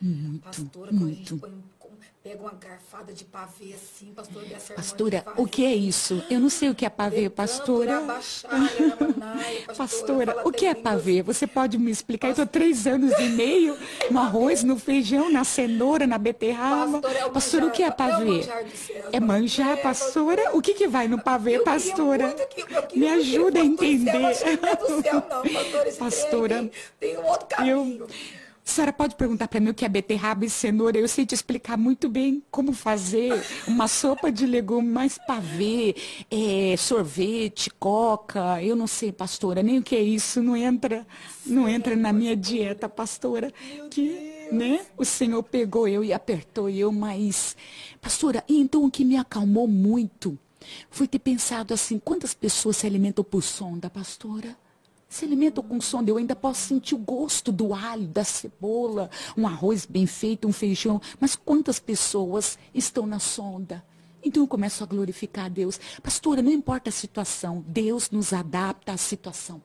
Muito, 0.00 0.42
pastora, 0.42 0.90
quando 0.90 1.00
muito. 1.00 1.12
a 1.12 1.16
gente 1.16 1.36
põe, 1.36 1.62
pega 2.22 2.40
uma 2.40 2.52
garfada 2.52 3.12
de 3.12 3.24
pavê 3.24 3.74
assim, 3.74 4.12
pastora, 4.14 4.46
dessa 4.46 4.74
Pastora, 4.74 5.24
o 5.36 5.46
que 5.46 5.64
é 5.64 5.74
isso? 5.74 6.22
Eu 6.30 6.38
não 6.38 6.48
sei 6.48 6.70
o 6.70 6.74
que 6.74 6.86
é 6.86 6.88
pavê, 6.88 7.28
pastora. 7.30 8.00
Pastora, 9.76 10.42
o 10.44 10.52
que 10.52 10.66
é 10.66 10.74
pavê? 10.74 11.22
Você 11.22 11.46
pode 11.46 11.78
me 11.78 11.90
explicar? 11.90 12.28
Eu 12.28 12.32
estou 12.32 12.46
três 12.46 12.86
anos 12.86 13.12
e 13.18 13.28
meio 13.30 13.76
no 14.10 14.20
arroz, 14.20 14.62
no 14.62 14.78
feijão, 14.78 15.30
na 15.30 15.42
cenoura, 15.42 16.06
na 16.06 16.18
beterraba. 16.18 17.00
Pastora, 17.30 17.66
o 17.66 17.70
que 17.70 17.82
é 17.82 17.90
pavê? 17.90 18.42
É 19.12 19.18
manjar, 19.18 19.80
pastora? 19.82 20.56
O 20.56 20.62
que 20.62 20.74
que 20.74 20.86
vai 20.86 21.08
no 21.08 21.20
pavê, 21.20 21.58
pastora? 21.60 22.34
Me 22.94 23.08
ajuda 23.08 23.60
a 23.60 23.64
entender. 23.64 24.12
Pastora, 25.98 26.70
tem 26.98 27.16
um 27.18 27.24
outro 27.24 27.46
caminho. 27.46 28.06
A 28.64 28.70
senhora 28.74 28.92
pode 28.92 29.16
perguntar 29.16 29.48
para 29.48 29.58
mim 29.60 29.70
o 29.70 29.74
que 29.74 29.84
é 29.84 29.88
beterraba 29.88 30.46
e 30.46 30.50
cenoura? 30.50 30.96
Eu 30.96 31.08
sei 31.08 31.26
te 31.26 31.34
explicar 31.34 31.76
muito 31.76 32.08
bem 32.08 32.42
como 32.50 32.72
fazer 32.72 33.32
uma 33.66 33.88
sopa 33.88 34.30
de 34.30 34.46
legumes 34.46 34.90
mais 34.90 35.18
pavê, 35.18 35.94
é, 36.30 36.76
sorvete, 36.78 37.70
coca. 37.70 38.62
Eu 38.62 38.76
não 38.76 38.86
sei, 38.86 39.10
pastora, 39.10 39.62
nem 39.64 39.78
o 39.78 39.82
que 39.82 39.96
é 39.96 40.00
isso. 40.00 40.40
Não 40.40 40.56
entra, 40.56 41.04
não 41.44 41.68
entra 41.68 41.96
na 41.96 42.12
minha 42.12 42.36
dieta, 42.36 42.88
pastora. 42.88 43.52
Que, 43.90 44.48
né? 44.52 44.86
O 44.96 45.04
Senhor 45.04 45.42
pegou 45.42 45.88
eu 45.88 46.04
e 46.04 46.12
apertou 46.12 46.70
eu, 46.70 46.92
mas, 46.92 47.56
pastora, 48.00 48.44
então 48.48 48.84
o 48.84 48.90
que 48.90 49.04
me 49.04 49.16
acalmou 49.16 49.66
muito 49.66 50.38
foi 50.88 51.08
ter 51.08 51.18
pensado 51.18 51.74
assim: 51.74 51.98
quantas 51.98 52.32
pessoas 52.32 52.76
se 52.76 52.86
alimentam 52.86 53.24
por 53.24 53.42
sonda, 53.42 53.90
pastora? 53.90 54.56
Se 55.12 55.26
alimentam 55.26 55.62
com 55.62 55.78
sonda, 55.78 56.10
eu 56.10 56.16
ainda 56.16 56.34
posso 56.34 56.62
sentir 56.62 56.94
o 56.94 56.98
gosto 56.98 57.52
do 57.52 57.74
alho, 57.74 58.08
da 58.08 58.24
cebola, 58.24 59.10
um 59.36 59.46
arroz 59.46 59.84
bem 59.84 60.06
feito, 60.06 60.48
um 60.48 60.52
feijão. 60.54 61.02
Mas 61.20 61.36
quantas 61.36 61.78
pessoas 61.78 62.58
estão 62.72 63.04
na 63.04 63.18
sonda? 63.18 63.84
Então 64.24 64.42
eu 64.42 64.48
começo 64.48 64.82
a 64.82 64.86
glorificar 64.86 65.44
a 65.44 65.48
Deus. 65.50 65.78
Pastora, 66.02 66.40
não 66.40 66.50
importa 66.50 66.88
a 66.88 66.92
situação, 66.92 67.62
Deus 67.68 68.10
nos 68.10 68.32
adapta 68.32 68.94
à 68.94 68.96
situação. 68.96 69.60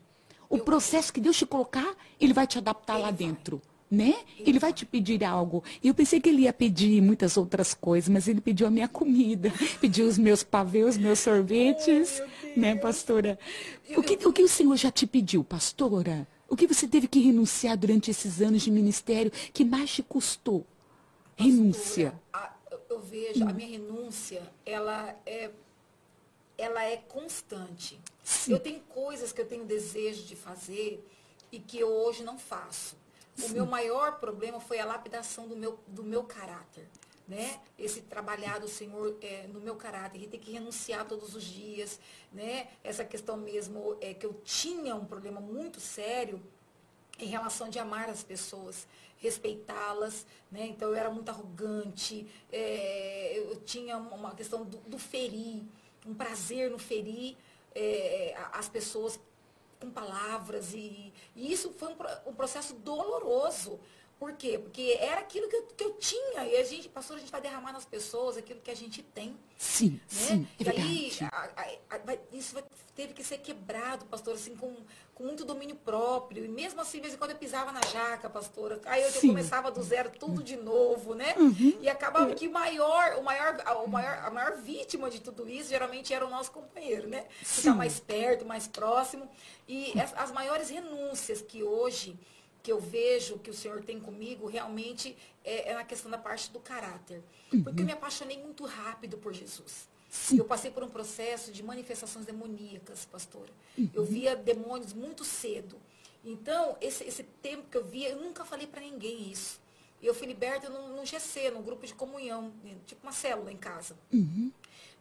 O 0.50 0.58
processo 0.58 1.10
que 1.10 1.20
Deus 1.20 1.38
te 1.38 1.46
colocar, 1.46 1.96
Ele 2.20 2.34
vai 2.34 2.46
te 2.46 2.58
adaptar 2.58 2.98
lá 2.98 3.10
dentro 3.10 3.62
né? 3.90 4.14
Ele 4.38 4.58
vai 4.58 4.72
te 4.72 4.84
pedir 4.84 5.24
algo. 5.24 5.64
Eu 5.82 5.94
pensei 5.94 6.20
que 6.20 6.28
ele 6.28 6.42
ia 6.42 6.52
pedir 6.52 7.00
muitas 7.00 7.36
outras 7.36 7.72
coisas, 7.72 8.08
mas 8.08 8.28
ele 8.28 8.40
pediu 8.40 8.66
a 8.66 8.70
minha 8.70 8.88
comida, 8.88 9.52
pediu 9.80 10.06
os 10.06 10.18
meus 10.18 10.42
pavês, 10.42 10.88
os 10.88 10.96
meus 10.98 11.18
sorvetes, 11.18 12.20
oh, 12.20 12.60
né, 12.60 12.74
pastora? 12.76 13.38
O 13.96 14.02
que, 14.02 14.26
o 14.26 14.32
que 14.32 14.42
o 14.42 14.48
Senhor 14.48 14.76
já 14.76 14.90
te 14.90 15.06
pediu, 15.06 15.42
pastora? 15.42 16.26
O 16.48 16.56
que 16.56 16.66
você 16.66 16.86
teve 16.86 17.06
que 17.06 17.20
renunciar 17.20 17.76
durante 17.76 18.10
esses 18.10 18.40
anos 18.40 18.62
de 18.62 18.70
ministério 18.70 19.30
que 19.52 19.64
mais 19.64 19.90
te 19.90 20.02
custou? 20.02 20.66
Pastora, 21.36 21.50
renúncia. 21.50 22.20
A, 22.32 22.52
eu 22.90 23.00
vejo, 23.00 23.44
hum. 23.44 23.48
a 23.48 23.52
minha 23.52 23.68
renúncia, 23.68 24.42
ela 24.64 25.14
é, 25.24 25.50
ela 26.56 26.84
é 26.84 26.96
constante. 26.96 27.98
Sim. 28.24 28.52
Eu 28.52 28.60
tenho 28.60 28.80
coisas 28.80 29.32
que 29.32 29.40
eu 29.40 29.46
tenho 29.46 29.64
desejo 29.64 30.24
de 30.24 30.36
fazer 30.36 31.06
e 31.50 31.58
que 31.58 31.78
eu 31.78 31.88
hoje 31.88 32.22
não 32.22 32.38
faço. 32.38 32.96
O 33.44 33.50
meu 33.50 33.66
maior 33.66 34.18
problema 34.18 34.58
foi 34.60 34.78
a 34.78 34.84
lapidação 34.84 35.46
do 35.46 35.56
meu, 35.56 35.78
do 35.86 36.02
meu 36.02 36.24
caráter. 36.24 36.88
Né? 37.26 37.60
Esse 37.78 38.00
trabalhar 38.00 38.58
do 38.58 38.68
Senhor 38.68 39.16
é, 39.20 39.46
no 39.48 39.60
meu 39.60 39.76
caráter, 39.76 40.22
e 40.22 40.26
ter 40.26 40.38
que 40.38 40.50
renunciar 40.50 41.06
todos 41.06 41.34
os 41.34 41.44
dias, 41.44 42.00
né? 42.32 42.68
Essa 42.82 43.04
questão 43.04 43.36
mesmo 43.36 43.98
é 44.00 44.14
que 44.14 44.24
eu 44.24 44.32
tinha 44.42 44.94
um 44.96 45.04
problema 45.04 45.38
muito 45.38 45.78
sério 45.78 46.42
em 47.18 47.26
relação 47.26 47.68
de 47.68 47.78
amar 47.78 48.08
as 48.08 48.22
pessoas, 48.22 48.86
respeitá-las, 49.18 50.24
né? 50.50 50.66
Então 50.68 50.88
eu 50.88 50.94
era 50.94 51.10
muito 51.10 51.28
arrogante, 51.28 52.26
é, 52.50 53.34
eu 53.36 53.56
tinha 53.60 53.98
uma 53.98 54.34
questão 54.34 54.64
do, 54.64 54.78
do, 54.78 54.98
ferir, 54.98 55.64
um 56.06 56.14
prazer 56.14 56.70
no 56.70 56.78
ferir 56.78 57.36
é, 57.74 58.34
as 58.52 58.70
pessoas 58.70 59.20
com 59.80 59.90
palavras 59.90 60.74
e, 60.74 61.12
e 61.34 61.52
isso 61.52 61.72
foi 61.72 61.88
um, 61.88 61.96
um, 62.30 62.34
processo 62.34 62.74
doloroso. 62.74 63.78
Por 64.18 64.32
quê? 64.32 64.58
Porque 64.58 64.96
era 65.00 65.20
aquilo 65.20 65.48
que 65.48 65.54
eu, 65.54 65.62
que 65.76 65.84
eu 65.84 65.92
tinha. 65.94 66.44
E 66.44 66.56
a 66.56 66.64
gente, 66.64 66.88
pastor, 66.88 67.16
a 67.16 67.20
gente 67.20 67.30
vai 67.30 67.40
derramar 67.40 67.72
nas 67.72 67.84
pessoas 67.84 68.36
aquilo 68.36 68.60
que 68.60 68.70
a 68.70 68.74
gente 68.74 69.00
tem. 69.00 69.36
Sim, 69.56 69.92
né? 69.92 70.00
sim. 70.08 70.48
É 70.58 70.62
e 70.64 70.68
aí, 70.68 71.12
a, 71.22 71.48
a, 71.56 71.96
a, 71.96 72.18
isso 72.32 72.56
teve 72.96 73.12
que 73.12 73.22
ser 73.22 73.38
quebrado, 73.38 74.06
pastor, 74.06 74.34
assim, 74.34 74.56
com, 74.56 74.74
com 75.14 75.22
muito 75.22 75.44
domínio 75.44 75.76
próprio. 75.76 76.44
E 76.44 76.48
mesmo 76.48 76.80
assim, 76.80 76.98
de 76.98 77.02
vez 77.02 77.14
em 77.14 77.16
quando 77.16 77.30
eu 77.30 77.36
pisava 77.36 77.70
na 77.70 77.80
jaca, 77.82 78.28
pastora. 78.28 78.80
Aí 78.86 79.02
eu, 79.02 79.08
eu 79.08 79.20
começava 79.20 79.70
do 79.70 79.80
zero 79.84 80.10
tudo 80.10 80.42
de 80.42 80.56
novo, 80.56 81.14
né? 81.14 81.34
Uhum. 81.36 81.78
E 81.80 81.88
acabava 81.88 82.34
que 82.34 82.48
o 82.48 82.52
maior, 82.52 83.18
o 83.18 83.22
maior, 83.22 83.56
o 83.84 83.88
maior, 83.88 84.18
a 84.24 84.30
maior 84.32 84.56
vítima 84.56 85.08
de 85.08 85.20
tudo 85.20 85.48
isso 85.48 85.70
geralmente 85.70 86.12
era 86.12 86.26
o 86.26 86.30
nosso 86.30 86.50
companheiro, 86.50 87.08
né? 87.08 87.26
Que 87.38 87.44
está 87.44 87.72
mais 87.72 88.00
perto, 88.00 88.44
mais 88.44 88.66
próximo. 88.66 89.30
E 89.68 89.92
as, 90.00 90.12
as 90.14 90.32
maiores 90.32 90.70
renúncias 90.70 91.40
que 91.40 91.62
hoje 91.62 92.18
que 92.62 92.72
eu 92.72 92.80
vejo 92.80 93.38
que 93.38 93.50
o 93.50 93.54
Senhor 93.54 93.82
tem 93.82 94.00
comigo 94.00 94.46
realmente 94.46 95.16
é, 95.44 95.70
é 95.70 95.74
na 95.74 95.84
questão 95.84 96.10
da 96.10 96.18
parte 96.18 96.50
do 96.50 96.60
caráter. 96.60 97.22
Uhum. 97.52 97.62
Porque 97.62 97.82
eu 97.82 97.86
me 97.86 97.92
apaixonei 97.92 98.38
muito 98.38 98.64
rápido 98.64 99.16
por 99.18 99.32
Jesus. 99.32 99.88
Sim. 100.08 100.38
Eu 100.38 100.44
passei 100.44 100.70
por 100.70 100.82
um 100.82 100.88
processo 100.88 101.52
de 101.52 101.62
manifestações 101.62 102.24
demoníacas, 102.24 103.04
pastora. 103.04 103.50
Uhum. 103.76 103.90
Eu 103.92 104.04
via 104.04 104.34
demônios 104.34 104.92
muito 104.92 105.24
cedo. 105.24 105.76
Então, 106.24 106.76
esse, 106.80 107.04
esse 107.04 107.22
tempo 107.42 107.64
que 107.70 107.76
eu 107.76 107.84
via, 107.84 108.10
eu 108.10 108.20
nunca 108.20 108.44
falei 108.44 108.66
para 108.66 108.80
ninguém 108.80 109.30
isso. 109.30 109.60
Eu 110.02 110.14
fui 110.14 110.26
liberta 110.26 110.68
no, 110.68 110.96
no 110.96 111.04
GC, 111.04 111.50
num 111.50 111.62
grupo 111.62 111.86
de 111.86 111.94
comunhão, 111.94 112.52
tipo 112.86 113.02
uma 113.02 113.12
célula 113.12 113.52
em 113.52 113.56
casa. 113.56 113.96
Uhum. 114.12 114.52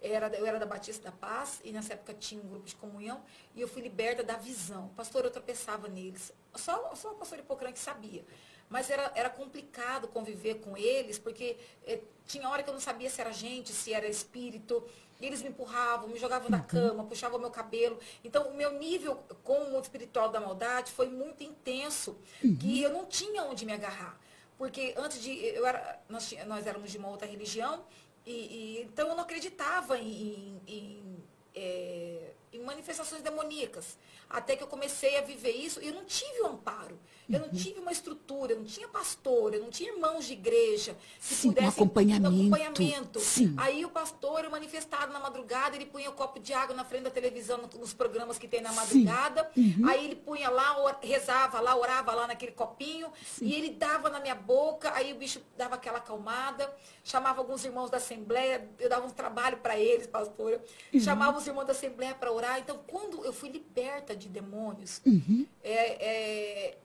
Era, 0.01 0.27
eu 0.35 0.45
era 0.45 0.59
da 0.59 0.65
Batista 0.65 1.05
da 1.05 1.11
Paz, 1.11 1.59
e 1.63 1.71
nessa 1.71 1.93
época 1.93 2.13
tinha 2.13 2.41
um 2.41 2.47
grupo 2.47 2.65
de 2.65 2.75
comunhão, 2.75 3.23
e 3.55 3.61
eu 3.61 3.67
fui 3.67 3.81
liberta 3.81 4.23
da 4.23 4.35
visão. 4.35 4.89
Pastor, 4.95 5.25
eu 5.25 5.31
tropeçava 5.31 5.87
neles. 5.87 6.31
Só, 6.55 6.93
só 6.95 7.11
o 7.11 7.15
pastor 7.15 7.39
Hipocrã 7.39 7.71
que 7.71 7.79
sabia. 7.79 8.23
Mas 8.69 8.89
era, 8.89 9.11
era 9.15 9.29
complicado 9.29 10.07
conviver 10.07 10.55
com 10.55 10.75
eles, 10.75 11.17
porque 11.17 11.57
eh, 11.85 12.01
tinha 12.25 12.49
hora 12.49 12.61
que 12.61 12.69
eu 12.69 12.73
não 12.73 12.81
sabia 12.81 13.09
se 13.09 13.21
era 13.21 13.31
gente, 13.31 13.71
se 13.71 13.93
era 13.93 14.07
espírito. 14.07 14.83
Eles 15.19 15.41
me 15.41 15.49
empurravam, 15.49 16.09
me 16.09 16.19
jogavam 16.19 16.49
da 16.49 16.57
uhum. 16.57 16.63
cama, 16.63 17.03
puxavam 17.05 17.37
o 17.37 17.41
meu 17.41 17.49
cabelo. 17.49 17.97
Então, 18.23 18.49
o 18.49 18.55
meu 18.55 18.73
nível 18.73 19.15
com 19.43 19.57
o 19.63 19.71
mundo 19.71 19.83
espiritual 19.83 20.29
da 20.29 20.39
maldade 20.39 20.91
foi 20.91 21.07
muito 21.07 21.43
intenso, 21.43 22.17
uhum. 22.43 22.55
que 22.55 22.81
eu 22.81 22.91
não 22.91 23.05
tinha 23.05 23.43
onde 23.43 23.65
me 23.65 23.73
agarrar. 23.73 24.19
Porque 24.57 24.93
antes 24.97 25.21
de. 25.21 25.31
Eu 25.31 25.65
era, 25.65 25.99
nós, 26.09 26.33
nós 26.45 26.67
éramos 26.67 26.91
de 26.91 26.97
uma 26.97 27.09
outra 27.09 27.27
religião, 27.27 27.83
e, 28.28 28.32
e, 28.32 28.82
então 28.84 29.07
eu 29.07 29.15
não 29.15 29.23
acreditava 29.23 29.97
em, 29.97 30.11
em, 30.11 30.61
em, 30.67 31.23
é, 31.55 32.26
em, 32.58 32.64
manifestações 32.64 33.22
demoníacas. 33.22 33.97
Até 34.30 34.55
que 34.55 34.64
eu 34.64 34.68
comecei 34.68 35.18
a 35.18 35.22
viver 35.22 35.51
isso 35.51 35.82
e 35.82 35.88
eu 35.88 35.93
não 35.93 36.03
tive 36.03 36.41
um 36.41 36.47
amparo. 36.47 36.99
Eu 37.30 37.39
não 37.39 37.47
uhum. 37.47 37.53
tive 37.53 37.80
uma 37.80 37.91
estrutura, 37.91 38.53
eu 38.53 38.60
não 38.60 38.66
tinha 38.66 38.88
pastor, 38.88 39.53
eu 39.53 39.62
não 39.62 39.70
tinha 39.70 39.91
irmãos 39.91 40.26
de 40.26 40.34
igreja 40.34 40.95
que 41.20 41.36
Sim, 41.36 41.49
pudessem 41.49 41.68
um 41.68 41.74
acompanhamento. 41.74 42.36
Um 42.36 42.39
acompanhamento. 42.39 43.20
Sim. 43.20 43.53
Aí 43.58 43.84
o 43.84 43.89
pastor, 43.89 44.45
eu 44.45 44.49
manifestado 44.49 45.12
na 45.12 45.20
madrugada, 45.20 45.76
ele 45.76 45.86
punha 45.86 46.10
um 46.10 46.14
copo 46.14 46.39
de 46.39 46.53
água 46.53 46.74
na 46.74 46.86
frente 46.86 47.03
da 47.03 47.10
televisão, 47.10 47.70
nos 47.78 47.93
programas 47.93 48.38
que 48.38 48.47
tem 48.47 48.62
na 48.62 48.72
madrugada. 48.72 49.49
Uhum. 49.58 49.89
Aí 49.89 50.05
ele 50.05 50.16
punha 50.16 50.49
lá, 50.49 50.97
rezava 51.01 51.60
lá, 51.60 51.76
orava 51.76 52.14
lá 52.14 52.28
naquele 52.28 52.53
copinho, 52.53 53.12
Sim. 53.26 53.45
e 53.45 53.53
ele 53.53 53.72
dava 53.72 54.10
na 54.10 54.22
minha 54.22 54.36
boca, 54.36 54.93
aí 54.93 55.12
o 55.12 55.18
bicho 55.18 55.41
dava 55.58 55.76
aquela 55.76 55.97
acalmada, 55.97 56.74
chamava 57.03 57.41
alguns 57.41 57.66
irmãos 57.66 57.89
da 57.89 57.97
Assembleia, 57.97 58.70
eu 58.80 58.89
dava 58.89 59.05
um 59.05 59.10
trabalho 59.10 59.58
para 59.58 59.78
eles, 59.78 60.08
pastor. 60.08 60.62
Uhum. 60.93 60.99
Chamava 60.99 61.38
os 61.38 61.45
irmãos 61.45 61.66
da 61.66 61.74
Assembleia 61.74 62.16
para 62.16 62.32
orar. 62.32 62.46
Então, 62.59 62.79
quando 62.87 63.23
eu 63.25 63.33
fui 63.33 63.49
liberta 63.49 64.15
de 64.15 64.29
demônios, 64.29 65.01
uhum. 65.05 65.45
é, 65.63 66.71
é 66.71 66.77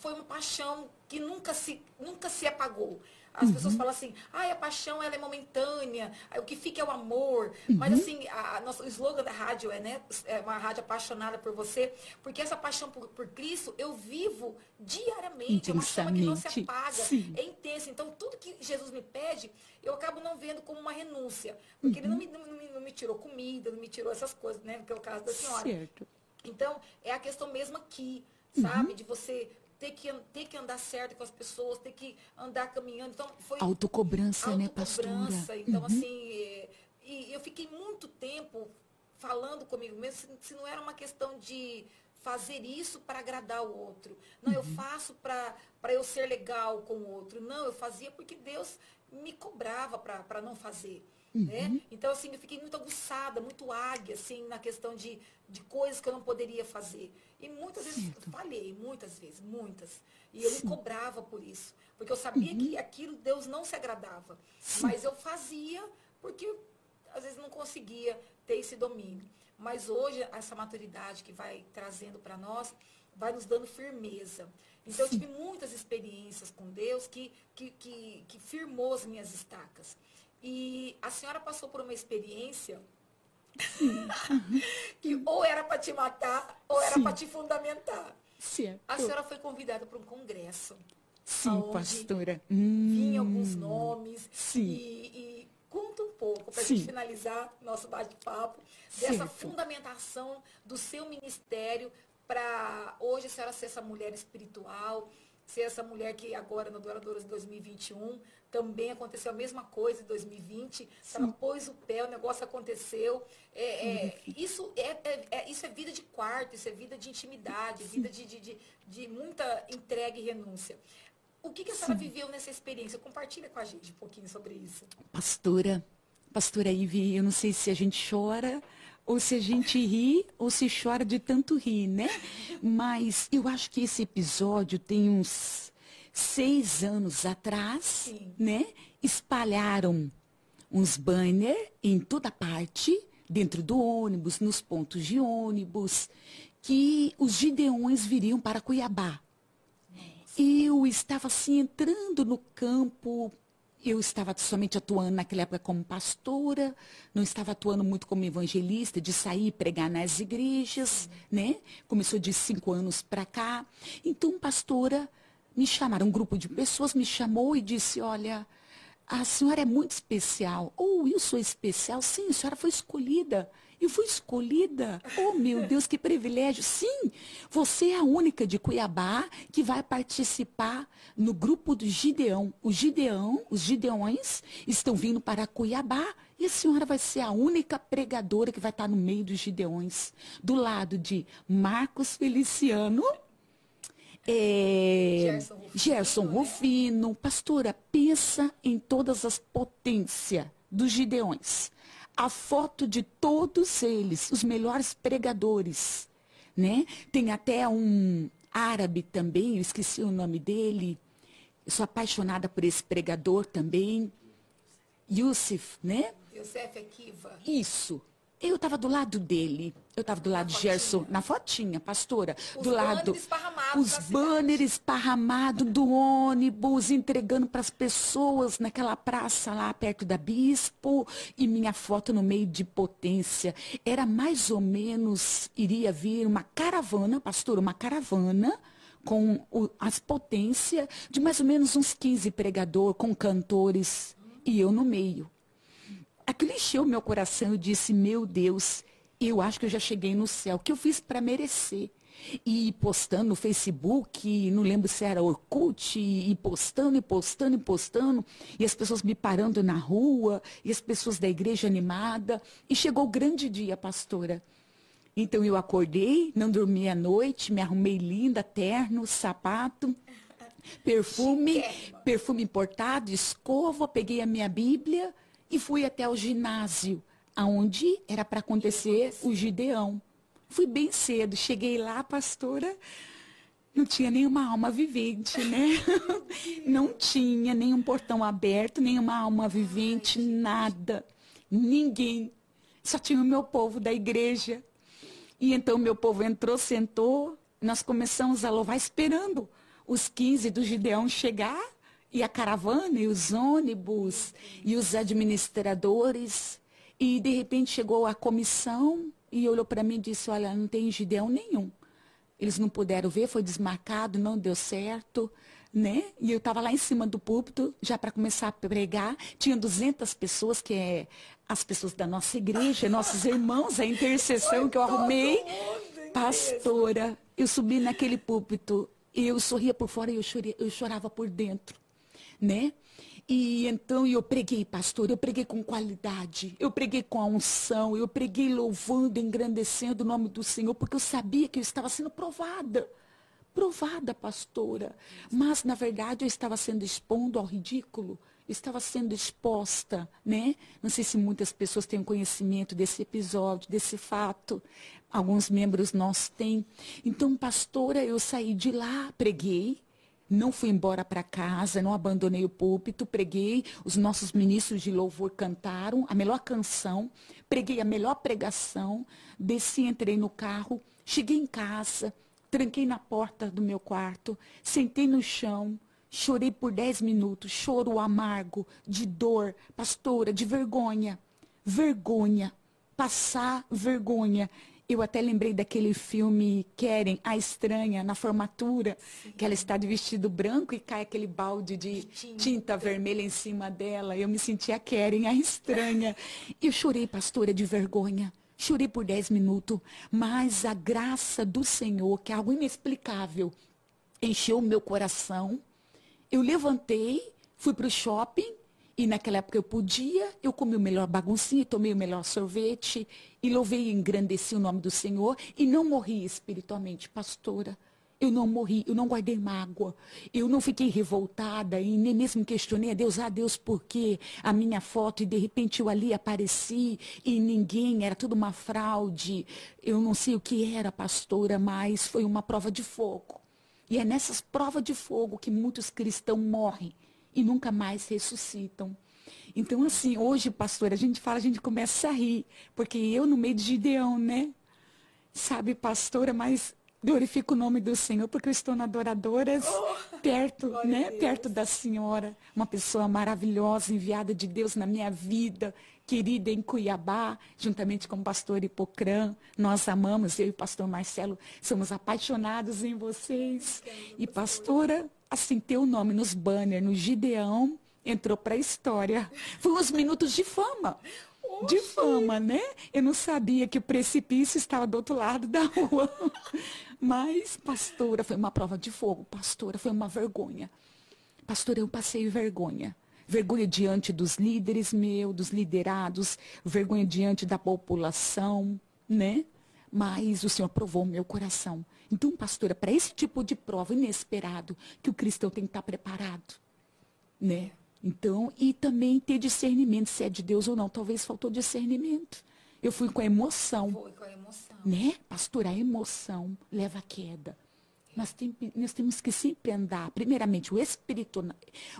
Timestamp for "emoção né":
504.32-505.14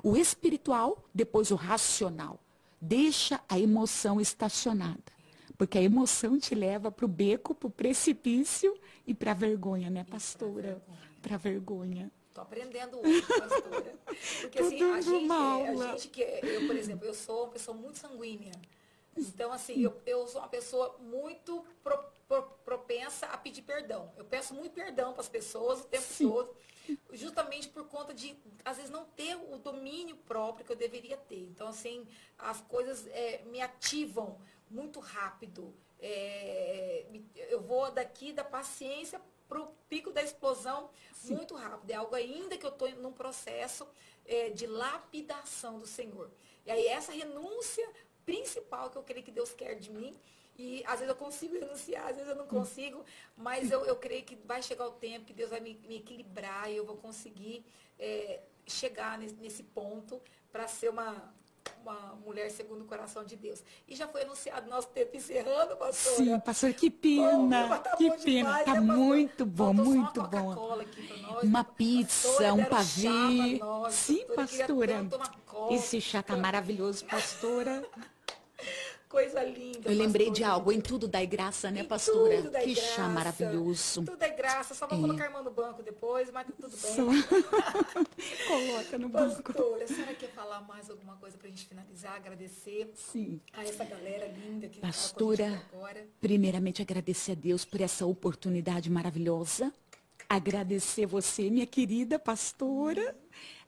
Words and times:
o 0.03 0.17
espiritual, 0.17 1.05
depois 1.15 1.51
o 1.51 1.55
racional. 1.55 2.41
Deixa 2.81 3.41
a 3.49 3.59
emoção 3.59 4.21
estacionada. 4.21 5.20
Porque 5.61 5.77
a 5.77 5.83
emoção 5.83 6.39
te 6.39 6.55
leva 6.55 6.91
para 6.91 7.05
o 7.05 7.09
beco, 7.09 7.55
para 7.55 7.67
o 7.67 7.71
precipício 7.71 8.75
e 9.07 9.13
para 9.13 9.33
a 9.33 9.35
vergonha, 9.35 9.91
né, 9.91 10.05
pastora? 10.05 10.83
Para 11.21 11.35
a 11.35 11.39
vergonha. 11.39 12.11
Estou 12.31 12.45
aprendendo 12.45 12.99
hoje, 12.99 13.21
pastora. 13.21 13.95
Porque 14.41 14.59
assim, 14.59 14.83
a 14.91 15.01
gente, 15.03 15.31
a 15.31 15.93
gente 15.93 16.09
que. 16.09 16.23
Eu, 16.23 16.67
por 16.67 16.75
exemplo, 16.75 17.07
eu 17.07 17.13
sou 17.13 17.45
uma 17.45 17.53
pessoa 17.53 17.77
muito 17.77 17.99
sanguínea. 17.99 18.53
Então, 19.15 19.53
assim, 19.53 19.83
eu, 19.83 20.01
eu 20.07 20.27
sou 20.27 20.41
uma 20.41 20.49
pessoa 20.49 20.97
muito 20.99 21.63
pro, 21.85 21.99
pro, 22.27 22.43
propensa 22.65 23.27
a 23.27 23.37
pedir 23.37 23.61
perdão. 23.61 24.11
Eu 24.17 24.25
peço 24.25 24.55
muito 24.55 24.73
perdão 24.73 25.13
para 25.13 25.21
as 25.21 25.29
pessoas 25.29 25.81
o 25.83 25.85
tempo 25.85 26.05
Sim. 26.05 26.27
todo, 26.27 26.57
justamente 27.13 27.69
por 27.69 27.85
conta 27.87 28.15
de, 28.15 28.35
às 28.65 28.79
vezes, 28.79 28.91
não 28.91 29.05
ter 29.05 29.37
o 29.37 29.59
domínio 29.59 30.17
próprio 30.27 30.65
que 30.65 30.73
eu 30.73 30.77
deveria 30.77 31.19
ter. 31.19 31.51
Então, 31.51 31.69
assim, 31.69 32.07
as 32.39 32.63
coisas 32.63 33.07
é, 33.09 33.43
me 33.45 33.61
ativam 33.61 34.39
muito 34.71 35.01
rápido. 35.01 35.75
É, 35.99 37.05
eu 37.35 37.61
vou 37.61 37.91
daqui 37.91 38.33
da 38.33 38.45
paciência 38.45 39.21
para 39.49 39.61
o 39.61 39.67
pico 39.89 40.13
da 40.13 40.23
explosão 40.23 40.91
Sim. 41.13 41.35
muito 41.35 41.55
rápido. 41.57 41.91
É 41.91 41.95
algo 41.95 42.15
ainda 42.15 42.57
que 42.57 42.65
eu 42.65 42.71
estou 42.71 42.89
num 42.93 43.13
processo 43.13 43.87
é, 44.25 44.51
de 44.51 44.67
lapidação 44.67 45.79
do 45.79 45.87
Senhor. 45.87 46.31
E 46.65 46.71
aí 46.71 46.87
essa 46.87 47.13
renúncia 47.13 47.87
principal 48.25 48.91
que 48.91 48.97
eu 48.97 49.03
creio 49.03 49.25
que 49.25 49.33
Deus 49.33 49.53
quer 49.53 49.75
de 49.75 49.91
mim. 49.91 50.17
E 50.57 50.85
às 50.85 51.01
vezes 51.01 51.09
eu 51.09 51.17
consigo 51.17 51.59
renunciar, 51.59 52.07
às 52.07 52.17
vezes 52.17 52.29
eu 52.29 52.37
não 52.37 52.47
consigo, 52.47 53.03
mas 53.37 53.71
eu, 53.71 53.85
eu 53.87 53.97
creio 53.97 54.23
que 54.23 54.37
vai 54.37 54.63
chegar 54.63 54.87
o 54.87 54.93
tempo 54.93 55.25
que 55.25 55.33
Deus 55.33 55.49
vai 55.49 55.59
me, 55.59 55.75
me 55.89 55.97
equilibrar 55.97 56.71
e 56.71 56.77
eu 56.77 56.85
vou 56.85 56.97
conseguir 56.97 57.65
é, 57.99 58.43
chegar 58.67 59.19
nesse, 59.19 59.35
nesse 59.37 59.63
ponto 59.63 60.21
para 60.53 60.69
ser 60.69 60.91
uma, 60.91 61.35
uma 61.83 62.19
mulher 62.25 62.51
segundo 62.51 62.83
o 62.83 62.85
coração 62.85 63.25
de 63.25 63.37
Deus. 63.37 63.63
E 63.89 63.95
já 63.95 64.07
foi 64.07 64.23
anunciado 64.23 64.69
nosso 64.69 64.89
tempo 64.89 65.17
encerrando, 65.17 65.77
pastor. 65.77 66.13
Sim, 66.15 66.39
pastor, 66.41 66.73
que 66.73 66.91
pena. 66.91 67.67
Oh, 67.67 67.79
tá 67.79 67.97
que 67.97 68.11
pena. 68.11 68.25
Demais, 68.25 68.65
tá 68.65 68.75
né, 68.75 68.81
muito 68.81 69.47
bom, 69.47 69.73
muito 69.73 70.23
bom. 70.23 70.55
Nós, 70.55 71.43
uma 71.43 71.65
pizza, 71.65 72.53
um 72.53 72.65
pavê. 72.65 73.61
Sim, 73.91 74.25
pastora. 74.35 75.07
Esse 75.71 76.01
chá 76.01 76.23
tá 76.23 76.37
maravilhoso, 76.37 77.05
pastora. 77.05 77.85
Coisa 79.11 79.43
linda. 79.43 79.91
Eu 79.91 79.99
lembrei 79.99 80.31
de 80.31 80.45
algo, 80.45 80.71
em 80.71 80.81
tudo 80.81 81.09
dai 81.09 81.27
graça, 81.27 81.69
né, 81.69 81.83
pastora? 81.83 82.43
Tudo 82.43 82.53
que 82.61 82.75
graça, 82.75 82.95
chá 82.95 83.09
maravilhoso. 83.09 84.05
Tudo 84.05 84.23
é 84.23 84.29
graça, 84.29 84.73
só 84.73 84.87
vou 84.87 84.99
é. 84.99 85.01
colocar 85.01 85.25
a 85.25 85.27
irmã 85.27 85.43
no 85.43 85.51
banco 85.51 85.83
depois, 85.83 86.31
mas 86.31 86.47
tá 86.47 86.53
tudo 86.61 86.77
bem. 86.77 86.95
Só... 86.95 87.03
Coloca 88.47 88.99
no 88.99 89.09
banco. 89.09 89.53
Pastora, 89.53 89.83
a 89.83 89.87
senhora 89.89 90.15
quer 90.15 90.31
falar 90.31 90.61
mais 90.61 90.89
alguma 90.89 91.17
coisa 91.17 91.37
pra 91.37 91.49
gente 91.49 91.67
finalizar, 91.67 92.15
agradecer 92.15 92.93
Sim. 92.95 93.41
a 93.53 93.65
essa 93.65 93.85
galera 93.85 94.29
linda 94.29 94.69
que 94.69 94.79
Pastora, 94.79 95.61
tá 95.71 95.77
agora. 95.77 96.07
primeiramente 96.21 96.81
agradecer 96.81 97.33
a 97.33 97.35
Deus 97.35 97.65
por 97.65 97.81
essa 97.81 98.07
oportunidade 98.07 98.89
maravilhosa. 98.89 99.75
Agradecer 100.29 101.07
você, 101.07 101.51
minha 101.51 101.67
querida 101.67 102.17
pastora. 102.17 103.17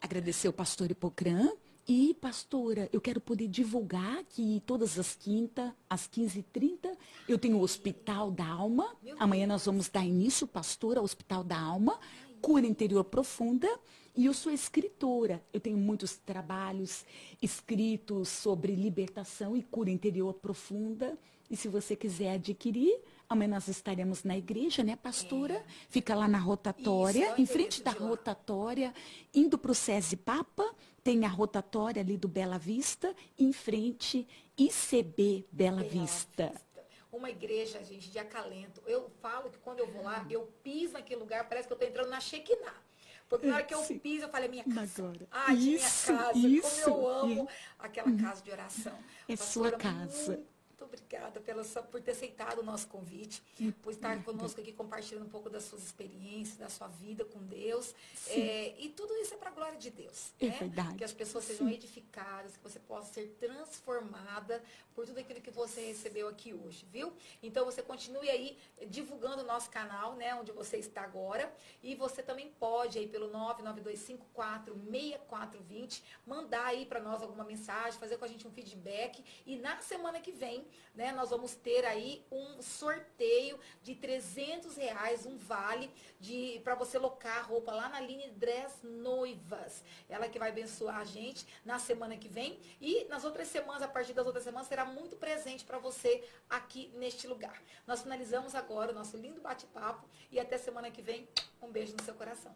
Agradecer 0.01 0.47
o 0.47 0.53
pastor 0.53 0.89
Hipocrã 0.93 1.51
e, 1.87 2.15
pastora, 2.15 2.89
eu 2.93 3.01
quero 3.01 3.21
poder 3.21 3.49
divulgar 3.49 4.23
que 4.25 4.63
todas 4.65 4.99
as 4.99 5.17
quintas, 5.17 5.73
às 5.91 6.09
15h30, 6.09 6.97
eu 7.29 7.39
tenho 7.39 7.57
o 7.57 7.63
Hospital 7.63 8.31
da 8.31 8.47
Alma. 8.47 8.95
Amanhã 9.19 9.47
nós 9.47 9.67
vamos 9.67 9.89
dar 9.89 10.05
início, 10.05 10.47
pastora, 10.47 11.01
ao 11.01 11.05
Hospital 11.05 11.43
da 11.43 11.59
Alma, 11.59 11.99
cura 12.41 12.67
interior 12.67 13.05
profunda. 13.05 13.69
E 14.15 14.27
eu 14.27 14.35
sou 14.35 14.53
escritora. 14.53 15.43
Eu 15.53 15.61
tenho 15.61 15.77
muitos 15.77 16.17
trabalhos 16.17 17.05
escritos 17.41 18.29
sobre 18.29 18.75
libertação 18.75 19.57
e 19.57 19.63
cura 19.63 19.91
interior 19.91 20.35
profunda. 20.35 21.19
E 21.51 21.57
se 21.57 21.67
você 21.67 21.97
quiser 21.97 22.35
adquirir, 22.35 22.99
amanhã 23.29 23.51
nós 23.51 23.69
estaremos 23.69 24.23
na 24.23 24.37
igreja, 24.37 24.85
né, 24.85 24.97
pastora? 24.97 25.55
É. 25.55 25.65
Fica 25.89 26.15
lá 26.15 26.29
na 26.29 26.39
rotatória, 26.39 27.33
Isso, 27.33 27.41
em 27.41 27.47
frente 27.47 27.83
da 27.83 27.91
rotatória, 27.91 28.95
indo 29.35 29.59
para 29.59 29.73
o 29.73 29.75
SESI 29.75 30.17
Papa, 30.17 30.65
tem 31.03 31.25
a 31.25 31.29
rotatória 31.29 32.01
ali 32.01 32.17
do 32.17 32.29
Bela 32.29 32.59
Vista, 32.59 33.15
em 33.39 33.53
frente 33.53 34.27
ICB 34.57 35.47
Bela, 35.51 35.79
Bela 35.79 35.89
Vista. 35.89 36.49
Vista 36.49 36.73
uma 37.13 37.31
igreja, 37.31 37.83
gente, 37.85 38.11
de 38.11 38.19
acalento. 38.19 38.83
Eu 38.87 39.11
falo 39.21 39.51
que 39.51 39.59
quando 39.59 39.81
eu 39.81 39.87
vou 39.87 40.03
lá, 40.03 40.27
eu 40.31 40.51
piso 40.63 40.95
naquele 40.95 41.21
lugar, 41.21 41.47
parece 41.49 41.69
que 41.69 41.73
eu 41.73 41.77
estou 41.77 41.89
entrando 41.89 42.09
na 42.09 42.21
Shekinah. 42.21 42.75
Porque 43.29 43.47
na 43.47 43.55
hora 43.57 43.65
que 43.65 43.75
eu 43.75 43.83
piso, 44.01 44.25
eu 44.25 44.29
falei, 44.29 44.49
minha 44.49 44.65
casa. 44.65 45.03
Agora. 45.03 45.27
Ai, 45.31 45.57
isso, 45.57 46.13
minha 46.13 46.23
casa, 46.25 46.39
isso, 46.39 46.85
como 46.85 46.97
eu 46.97 47.09
amo 47.09 47.45
isso. 47.45 47.49
aquela 47.79 48.17
casa 48.17 48.43
de 48.43 48.51
oração. 48.51 48.99
É 49.29 49.37
sua 49.37 49.73
casa. 49.73 50.43
Muito 50.83 50.85
obrigada 50.85 51.41
pela, 51.41 51.65
por 51.65 52.01
ter 52.01 52.11
aceitado 52.11 52.59
o 52.59 52.63
nosso 52.63 52.89
convite, 52.89 53.41
por 53.83 53.93
estar 53.93 54.21
conosco 54.25 54.61
aqui 54.61 54.73
compartilhando 54.73 55.27
um 55.27 55.29
pouco 55.29 55.49
das 55.49 55.63
suas 55.65 55.85
experiências, 55.85 56.59
da 56.59 56.69
sua 56.69 56.89
vida 56.89 57.25
com 57.25 57.39
Deus. 57.45 57.95
É, 58.27 58.75
e 58.79 58.89
tudo 58.89 59.15
isso 59.19 59.35
é 59.35 59.37
para 59.37 59.51
a 59.51 59.53
glória 59.53 59.79
de 59.79 59.91
Deus. 59.91 60.33
É 60.41 60.47
né? 60.47 60.57
verdade. 60.59 60.97
Que 60.97 61.05
as 61.05 61.13
pessoas 61.13 61.45
sejam 61.45 61.69
Sim. 61.69 61.75
edificadas, 61.75 62.57
que 62.57 62.63
você 62.63 62.81
possa 62.81 63.13
ser 63.13 63.29
transformada 63.39 64.61
por 64.93 65.07
tudo 65.07 65.21
aquilo 65.21 65.41
que 65.41 65.53
você 65.53 65.87
recebeu 65.87 66.27
aqui 66.29 66.53
hoje, 66.53 66.85
viu? 66.91 67.13
Então 67.43 67.65
você 67.65 67.81
continue 67.81 68.29
aí 68.29 68.59
divulgando 68.89 69.43
o 69.43 69.47
nosso 69.47 69.71
canal, 69.71 70.17
né, 70.17 70.35
onde 70.35 70.51
você 70.53 70.77
está 70.79 71.03
agora. 71.03 71.55
E 71.83 71.95
você 71.95 72.23
também 72.23 72.51
pode 72.59 72.99
aí 72.99 73.07
pelo 73.07 73.31
992546420 73.31 76.03
mandar 76.27 76.67
aí 76.67 76.85
para 76.87 76.99
nós 77.01 77.23
alguma 77.23 77.45
mensagem, 77.45 78.01
fazer 78.01 78.17
com 78.17 78.25
a 78.25 78.29
gente 78.29 78.49
um 78.49 78.51
feedback. 78.51 79.23
E 79.47 79.55
na 79.57 79.81
semana 79.81 80.21
que 80.21 80.33
vem 80.33 80.67
né, 80.95 81.13
nós 81.13 81.31
vamos 81.31 81.55
ter 81.55 81.85
aí 81.85 82.25
um 82.31 82.61
sorteio 82.61 83.59
de 83.83 83.95
300 83.95 84.77
reais, 84.77 85.25
um 85.25 85.37
vale 85.37 85.91
de 86.21 86.61
para 86.65 86.75
você 86.75 86.99
locar 86.99 87.49
roupa 87.49 87.73
lá 87.73 87.89
na 87.89 88.01
linha 88.01 88.31
Dress 88.33 88.85
Noivas. 88.85 89.83
Ela 90.09 90.29
que 90.29 90.39
vai 90.39 90.51
abençoar 90.51 90.99
a 90.99 91.05
gente 91.05 91.47
na 91.65 91.79
semana 91.79 92.17
que 92.17 92.29
vem 92.29 92.59
e 92.81 93.05
nas 93.05 93.25
outras 93.25 93.49
semanas, 93.49 93.83
a 93.83 93.89
partir 93.89 94.13
das 94.13 94.27
outras 94.27 94.45
semanas, 94.45 94.69
será 94.69 94.85
muito 94.85 95.17
presente 95.17 95.65
para 95.65 95.79
você 95.79 96.23
aqui 96.49 96.93
neste 96.95 97.27
lugar. 97.27 97.63
Nós 97.87 98.03
finalizamos 98.03 98.55
agora 98.55 98.93
o 98.93 98.95
nosso 98.95 99.17
lindo 99.17 99.41
bate-papo 99.41 100.07
e 100.31 100.39
até 100.39 100.59
semana 100.59 100.91
que 100.91 101.03
vem. 101.03 101.29
Um 101.61 101.71
beijo 101.71 101.95
no 101.97 102.03
seu 102.03 102.15
coração. 102.15 102.55